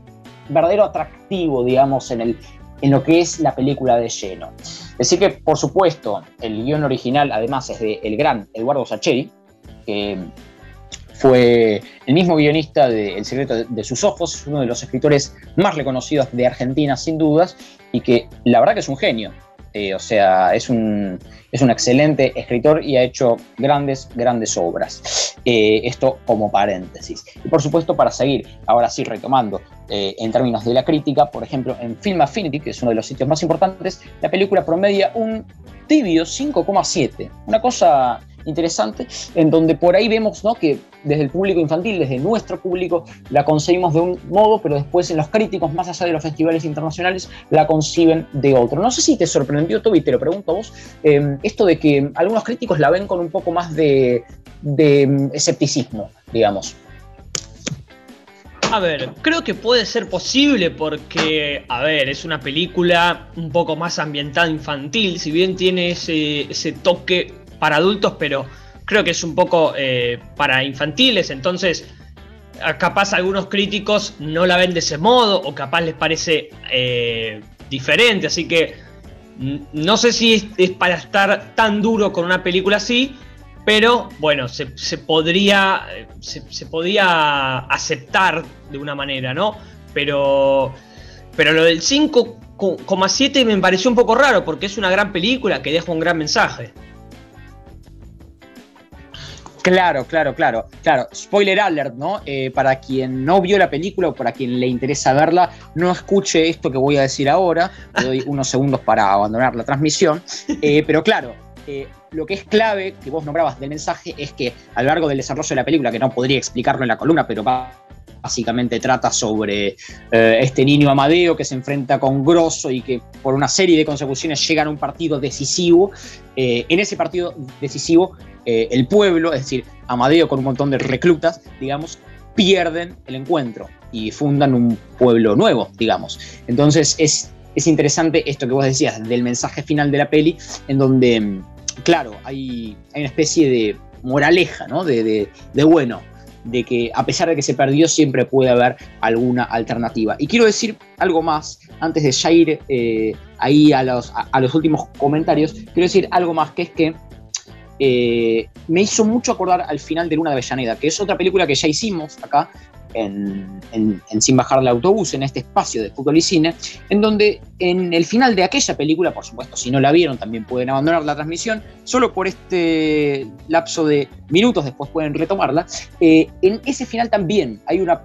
verdadero 0.51 0.85
atractivo, 0.85 1.65
digamos, 1.65 2.11
en, 2.11 2.21
el, 2.21 2.39
en 2.83 2.91
lo 2.91 3.03
que 3.03 3.21
es 3.21 3.41
la 3.41 3.55
película 3.55 3.97
de 3.97 4.09
lleno. 4.09 4.53
Así 4.99 5.19
que, 5.19 5.31
por 5.31 5.57
supuesto, 5.57 6.23
el 6.41 6.65
guion 6.65 6.85
original 6.85 7.33
además 7.33 7.71
es 7.71 7.81
de 7.81 8.01
el 8.03 8.17
gran 8.17 8.49
Eduardo 8.53 8.85
Sacheri, 8.85 9.31
que 9.87 10.19
fue 11.15 11.83
el 12.07 12.15
mismo 12.15 12.37
guionista 12.37 12.89
de 12.89 13.19
El 13.19 13.25
secreto 13.27 13.65
de 13.65 13.85
sus 13.85 14.05
ojos, 14.05 14.47
uno 14.47 14.61
de 14.61 14.67
los 14.67 14.83
escritores 14.83 15.37
más 15.57 15.75
reconocidos 15.75 16.29
de 16.33 16.47
Argentina, 16.47 16.97
sin 16.97 17.19
dudas, 17.19 17.57
y 17.93 18.01
que 18.01 18.29
la 18.45 18.61
verdad 18.61 18.75
que 18.75 18.81
es 18.81 18.89
un 18.89 18.97
genio. 18.97 19.33
Eh, 19.73 19.95
o 19.95 19.99
sea, 19.99 20.55
es 20.55 20.69
un, 20.69 21.19
es 21.53 21.63
un 21.63 21.71
excelente 21.71 22.33
escritor 22.35 22.85
y 22.85 22.97
ha 22.97 23.03
hecho 23.03 23.37
grandes, 23.57 24.09
grandes 24.15 24.57
obras. 24.57 25.37
Eh, 25.45 25.83
esto 25.85 26.19
como 26.27 26.51
paréntesis. 26.51 27.25
Y 27.45 27.49
por 27.49 27.63
supuesto, 27.63 27.97
para 27.97 28.11
seguir, 28.11 28.47
ahora 28.67 28.91
sí 28.91 29.05
retomando, 29.05 29.61
eh, 29.89 30.15
en 30.19 30.33
términos 30.33 30.65
de 30.65 30.75
la 30.75 30.85
crítica, 30.85 31.31
por 31.31 31.43
ejemplo, 31.43 31.77
en 31.81 31.97
Film 31.97 32.21
Affinity, 32.21 32.61
que 32.61 32.71
es 32.71 32.83
uno 32.83 32.91
de 32.91 32.97
los 32.97 33.07
sitios 33.07 33.29
más 33.29 33.43
importantes, 33.43 34.03
la 34.21 34.31
película 34.31 34.65
promedia 34.65 35.13
un 35.15 35.45
tibio 35.87 36.25
5,7. 36.25 37.31
Una 37.47 37.61
cosa 37.61 38.21
interesante, 38.45 39.07
en 39.35 39.51
donde 39.51 39.75
por 39.75 39.97
ahí 39.97 40.09
vemos 40.09 40.45
¿no? 40.45 40.55
que 40.55 40.79
desde 41.05 41.23
el 41.25 41.31
público 41.31 41.61
infantil, 41.61 41.99
desde 41.99 42.19
nuestro 42.19 42.61
público, 42.61 43.05
la 43.31 43.45
concebimos 43.45 43.95
de 43.95 44.01
un 44.01 44.19
modo, 44.29 44.61
pero 44.61 44.75
después 44.77 45.11
en 45.11 45.17
los 45.17 45.29
críticos, 45.29 45.73
más 45.73 45.89
allá 45.89 46.07
de 46.07 46.13
los 46.13 46.23
festivales 46.23 46.65
internacionales, 46.65 47.31
la 47.51 47.67
conciben 47.67 48.27
de 48.33 48.55
otro. 48.55 48.83
No 48.83 48.91
sé 48.91 49.03
si 49.03 49.17
te 49.17 49.27
sorprendió, 49.27 49.83
Toby, 49.83 50.01
te 50.01 50.13
lo 50.13 50.19
pregunto 50.19 50.53
a 50.53 50.55
vos, 50.55 50.73
em, 51.03 51.39
esto 51.43 51.65
de 51.65 51.79
que 51.79 52.11
algunos 52.15 52.45
críticos 52.45 52.79
la 52.79 52.91
ven 52.91 53.07
con 53.07 53.21
un 53.21 53.31
poco 53.31 53.51
más 53.51 53.75
de, 53.75 54.25
de 54.63 55.03
em, 55.03 55.31
escepticismo, 55.33 56.11
digamos. 56.33 56.77
A 58.73 58.79
ver, 58.79 59.11
creo 59.21 59.43
que 59.43 59.55
puede 59.55 59.85
ser 59.85 60.09
posible 60.09 60.71
porque, 60.71 61.65
a 61.67 61.83
ver, 61.83 62.09
es 62.09 62.25
una 62.25 62.39
película 62.39 63.29
un 63.35 63.51
poco 63.51 63.75
más 63.75 63.99
ambientada 63.99 64.49
infantil, 64.49 65.19
si 65.19 65.33
bien 65.33 65.57
tiene 65.57 65.91
ese, 65.91 66.43
ese 66.43 66.71
toque 66.71 67.35
para 67.61 67.77
adultos, 67.77 68.15
pero 68.19 68.47
creo 68.85 69.05
que 69.05 69.13
es 69.13 69.23
un 69.23 69.37
poco 69.37 69.75
eh, 69.77 70.19
para 70.37 70.65
infantiles, 70.65 71.31
entonces 71.31 71.87
capaz 72.79 73.13
algunos 73.15 73.47
críticos 73.47 74.15
no 74.19 74.45
la 74.47 74.57
ven 74.57 74.75
de 74.75 74.81
ese 74.81 74.99
modo 74.99 75.41
o 75.41 75.55
capaz 75.55 75.81
les 75.81 75.95
parece 75.95 76.51
eh, 76.71 77.41
diferente, 77.71 78.27
así 78.27 78.47
que 78.47 78.75
no 79.73 79.97
sé 79.97 80.13
si 80.13 80.53
es, 80.59 80.71
para 80.73 80.97
estar 80.97 81.55
tan 81.55 81.81
duro 81.81 82.13
con 82.13 82.25
una 82.25 82.43
película 82.43 82.77
así, 82.77 83.17
pero 83.65 84.09
bueno, 84.19 84.49
se, 84.49 84.67
podría, 84.99 85.87
se, 86.21 86.43
aceptar 87.69 88.45
de 88.71 88.79
una 88.79 88.95
manera, 88.95 89.33
¿no? 89.33 89.57
Pero, 89.95 90.75
pero 91.37 91.53
lo 91.53 91.65
del 91.65 91.81
5,7 91.81 93.45
me 93.45 93.57
pareció 93.59 93.91
un 93.91 93.97
poco 93.97 94.15
raro 94.15 94.45
porque 94.45 94.67
es 94.67 94.77
una 94.77 94.91
gran 94.91 95.13
película 95.13 95.63
que 95.63 95.73
deja 95.73 95.91
un 95.91 96.01
gran 96.01 96.19
mensaje. 96.19 96.73
Claro, 99.63 100.05
claro, 100.05 100.35
claro. 100.35 100.67
Claro, 100.83 101.07
spoiler 101.15 101.61
alert, 101.61 101.95
¿no? 101.95 102.21
Eh, 102.25 102.51
para 102.51 102.81
quien 102.81 103.25
no 103.25 103.41
vio 103.41 103.59
la 103.59 103.69
película 103.69 104.09
o 104.09 104.15
para 104.15 104.33
quien 104.33 104.59
le 104.59 104.67
interesa 104.67 105.13
verla, 105.13 105.51
no 105.75 105.91
escuche 105.91 106.49
esto 106.49 106.71
que 106.71 106.79
voy 106.79 106.97
a 106.97 107.03
decir 107.03 107.29
ahora. 107.29 107.71
Le 107.99 108.05
doy 108.05 108.25
unos 108.27 108.49
segundos 108.49 108.81
para 108.81 109.13
abandonar 109.13 109.55
la 109.55 109.65
transmisión. 109.65 110.23
Eh, 110.63 110.83
pero 110.87 111.03
claro, 111.03 111.35
eh, 111.67 111.87
lo 112.13 112.27
que 112.27 112.35
es 112.35 112.45
clave 112.45 112.95
que 113.03 113.11
vos 113.11 113.25
nombrabas 113.25 113.61
del 113.61 113.69
mensaje 113.69 114.15
es 114.17 114.33
que 114.33 114.53
a 114.75 114.83
lo 114.83 114.89
largo 114.89 115.09
del 115.09 115.19
desarrollo 115.19 115.49
de 115.49 115.55
la 115.57 115.65
película, 115.65 115.93
que 115.93 115.99
no 115.99 116.11
podría 116.11 116.39
explicarlo 116.39 116.83
en 116.83 116.89
la 116.89 116.97
columna, 116.97 117.27
pero 117.27 117.45
va 117.45 117.71
básicamente 118.23 118.81
trata 118.81 119.11
sobre 119.11 119.77
este 120.11 120.65
niño 120.65 120.91
Amadeo 120.91 121.37
que 121.37 121.45
se 121.45 121.55
enfrenta 121.55 121.99
con 121.99 122.25
Grosso 122.25 122.71
y 122.71 122.83
que 122.83 123.01
por 123.23 123.35
una 123.35 123.49
serie 123.49 123.77
de 123.77 123.85
consecuciones 123.85 124.47
llega 124.47 124.65
a 124.65 124.69
un 124.69 124.77
partido 124.77 125.19
decisivo. 125.21 125.91
en 126.37 126.81
ese 126.81 126.97
partido 126.97 127.35
decisivo 127.61 128.17
eh, 128.47 128.69
el 128.71 128.87
pueblo, 128.87 129.33
es 129.33 129.41
decir, 129.43 129.65
Amadeo 129.87 130.29
con 130.29 130.39
un 130.39 130.47
montón 130.47 130.71
de 130.71 130.79
reclutas, 130.79 131.41
digamos, 131.61 131.99
pierden 132.35 132.97
el 133.07 133.17
encuentro 133.17 133.69
y 133.93 134.11
fundan 134.11 134.55
un 134.55 134.79
pueblo 134.99 135.37
nuevo, 135.37 135.69
digamos. 135.79 136.19
Entonces 136.47 136.95
es, 136.99 137.31
es 137.55 137.67
interesante 137.67 138.29
esto 138.31 138.47
que 138.47 138.55
vos 138.55 138.65
decías 138.65 139.07
del 139.07 139.23
mensaje 139.23 139.63
final 139.63 139.91
de 139.91 139.99
la 139.99 140.09
peli, 140.09 140.39
en 140.69 140.79
donde, 140.79 141.41
claro, 141.83 142.13
hay, 142.25 142.77
hay 142.95 143.03
una 143.03 143.09
especie 143.09 143.51
de 143.51 143.77
moraleja, 144.03 144.67
¿no? 144.69 144.85
De, 144.85 145.29
de, 145.53 145.65
bueno, 145.65 146.01
de 146.45 146.65
que 146.65 146.91
a 146.95 147.05
pesar 147.05 147.29
de 147.29 147.37
que 147.37 147.43
se 147.43 147.55
perdió, 147.55 147.89
siempre 147.89 148.25
puede 148.25 148.51
haber 148.51 148.77
alguna 149.01 149.45
alternativa. 149.45 150.17
Y 150.19 150.27
quiero 150.27 150.45
decir 150.45 150.77
algo 150.99 151.23
más, 151.23 151.61
antes 151.81 152.03
de 152.03 152.13
ya 152.13 152.31
ir 152.31 152.59
eh, 152.69 153.13
ahí 153.39 153.73
a 153.73 153.83
los, 153.83 154.13
a, 154.15 154.41
los 154.41 154.55
últimos 154.55 154.89
comentarios, 154.99 155.53
quiero 155.53 155.83
decir 155.83 156.09
algo 156.11 156.35
más, 156.35 156.53
que 156.53 156.63
es 156.63 156.71
que 156.71 156.95
eh, 157.79 158.49
me 158.69 158.83
hizo 158.83 159.05
mucho 159.05 159.33
acordar 159.33 159.63
al 159.63 159.79
final 159.79 160.09
de 160.09 160.17
Luna 160.17 160.31
de 160.31 160.35
Avellaneda, 160.35 160.77
que 160.77 160.89
es 160.89 161.01
otra 161.01 161.17
película 161.17 161.47
que 161.47 161.55
ya 161.55 161.67
hicimos 161.67 162.19
acá, 162.23 162.51
en, 162.95 163.61
Sin 164.19 164.37
Bajar 164.37 164.59
del 164.59 164.69
Autobús, 164.69 165.15
en 165.15 165.23
este 165.23 165.41
espacio 165.41 165.83
de 165.83 165.91
fútbol 165.91 166.17
y 166.17 166.21
cine, 166.21 166.55
en 166.89 167.01
donde 167.01 167.41
en 167.59 167.93
el 167.93 168.05
final 168.05 168.35
de 168.37 168.45
aquella 168.45 168.77
película, 168.77 169.13
por 169.13 169.25
supuesto, 169.25 169.57
si 169.57 169.71
no 169.71 169.81
la 169.81 169.93
vieron 169.93 170.19
también 170.19 170.45
pueden 170.45 170.71
abandonar 170.71 171.05
la 171.05 171.15
transmisión, 171.15 171.63
solo 171.85 172.13
por 172.13 172.27
este 172.27 173.27
lapso 173.49 173.85
de 173.85 174.09
minutos 174.29 174.65
después 174.65 174.91
pueden 174.91 175.15
retomarla, 175.15 175.67
eh, 176.01 176.29
en 176.43 176.61
ese 176.65 176.87
final 176.87 177.11
también 177.11 177.61
hay 177.67 177.81
una 177.81 178.03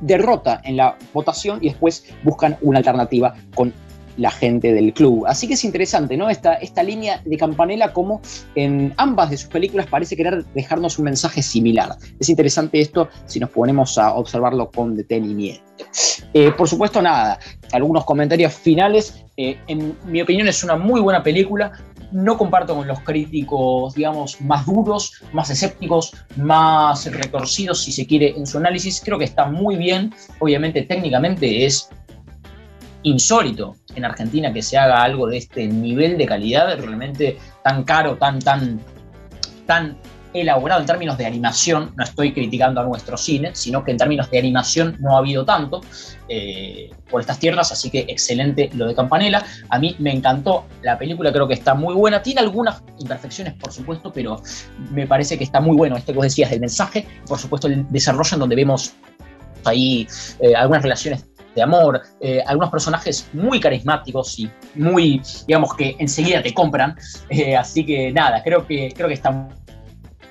derrota 0.00 0.60
en 0.64 0.76
la 0.76 0.96
votación 1.12 1.58
y 1.60 1.68
después 1.68 2.04
buscan 2.22 2.56
una 2.60 2.78
alternativa 2.78 3.34
con 3.54 3.72
la 4.18 4.30
gente 4.30 4.74
del 4.74 4.92
club. 4.92 5.24
Así 5.26 5.48
que 5.48 5.54
es 5.54 5.64
interesante, 5.64 6.16
¿no? 6.16 6.28
Esta, 6.28 6.54
esta 6.54 6.82
línea 6.82 7.22
de 7.24 7.36
Campanella, 7.36 7.92
como 7.92 8.20
en 8.54 8.92
ambas 8.96 9.30
de 9.30 9.38
sus 9.38 9.48
películas 9.48 9.86
parece 9.86 10.16
querer 10.16 10.44
dejarnos 10.54 10.98
un 10.98 11.06
mensaje 11.06 11.42
similar. 11.42 11.96
Es 12.20 12.28
interesante 12.28 12.80
esto 12.80 13.08
si 13.26 13.40
nos 13.40 13.50
ponemos 13.50 13.96
a 13.96 14.14
observarlo 14.14 14.70
con 14.70 14.96
detenimiento. 14.96 15.62
Eh, 16.34 16.52
por 16.52 16.68
supuesto, 16.68 17.00
nada, 17.00 17.38
algunos 17.72 18.04
comentarios 18.04 18.52
finales. 18.52 19.24
Eh, 19.36 19.58
en 19.68 19.96
mi 20.06 20.20
opinión 20.20 20.48
es 20.48 20.62
una 20.64 20.76
muy 20.76 21.00
buena 21.00 21.22
película. 21.22 21.72
No 22.10 22.38
comparto 22.38 22.74
con 22.74 22.88
los 22.88 23.00
críticos, 23.00 23.94
digamos, 23.94 24.40
más 24.40 24.64
duros, 24.64 25.22
más 25.32 25.50
escépticos, 25.50 26.12
más 26.36 27.04
retorcidos, 27.12 27.82
si 27.82 27.92
se 27.92 28.06
quiere, 28.06 28.30
en 28.30 28.46
su 28.46 28.58
análisis. 28.58 29.00
Creo 29.04 29.18
que 29.18 29.26
está 29.26 29.44
muy 29.46 29.76
bien. 29.76 30.14
Obviamente, 30.40 30.82
técnicamente 30.82 31.66
es 31.66 31.90
insólito 33.02 33.76
en 33.94 34.04
Argentina 34.04 34.52
que 34.52 34.62
se 34.62 34.76
haga 34.76 35.02
algo 35.02 35.26
de 35.26 35.38
este 35.38 35.66
nivel 35.66 36.18
de 36.18 36.26
calidad, 36.26 36.78
realmente 36.78 37.38
tan 37.62 37.84
caro, 37.84 38.16
tan, 38.16 38.38
tan, 38.40 38.80
tan 39.66 39.96
elaborado 40.34 40.80
en 40.80 40.86
términos 40.86 41.16
de 41.16 41.26
animación, 41.26 41.92
no 41.96 42.04
estoy 42.04 42.32
criticando 42.32 42.80
a 42.80 42.84
nuestro 42.84 43.16
cine, 43.16 43.50
sino 43.54 43.82
que 43.82 43.92
en 43.92 43.96
términos 43.96 44.30
de 44.30 44.38
animación 44.38 44.96
no 45.00 45.14
ha 45.14 45.18
habido 45.18 45.44
tanto 45.44 45.80
eh, 46.28 46.90
por 47.10 47.20
estas 47.20 47.38
tierras, 47.38 47.72
así 47.72 47.90
que 47.90 48.00
excelente 48.08 48.70
lo 48.74 48.86
de 48.86 48.94
Campanella. 48.94 49.44
A 49.70 49.78
mí 49.78 49.96
me 49.98 50.12
encantó 50.12 50.66
la 50.82 50.98
película, 50.98 51.32
creo 51.32 51.48
que 51.48 51.54
está 51.54 51.74
muy 51.74 51.94
buena, 51.94 52.22
tiene 52.22 52.40
algunas 52.40 52.82
imperfecciones, 52.98 53.54
por 53.54 53.72
supuesto, 53.72 54.12
pero 54.12 54.42
me 54.90 55.06
parece 55.06 55.38
que 55.38 55.44
está 55.44 55.60
muy 55.60 55.76
bueno 55.76 55.96
esto 55.96 56.12
que 56.12 56.16
vos 56.16 56.26
decías 56.26 56.50
del 56.50 56.60
mensaje, 56.60 57.06
por 57.26 57.38
supuesto 57.38 57.66
el 57.68 57.86
desarrollo 57.90 58.34
en 58.34 58.40
donde 58.40 58.56
vemos 58.56 58.94
ahí 59.64 60.06
eh, 60.40 60.54
algunas 60.54 60.82
relaciones 60.82 61.24
de 61.58 61.62
amor, 61.64 62.02
eh, 62.20 62.42
algunos 62.46 62.70
personajes 62.70 63.28
muy 63.32 63.60
carismáticos 63.60 64.38
y 64.38 64.50
muy, 64.74 65.20
digamos 65.46 65.74
que 65.74 65.96
enseguida 65.98 66.42
te 66.42 66.54
compran. 66.54 66.96
Eh, 67.30 67.56
así 67.56 67.84
que 67.84 68.10
nada, 68.12 68.42
creo 68.42 68.66
que, 68.66 68.92
creo 68.96 69.08
que 69.08 69.14
está 69.14 69.48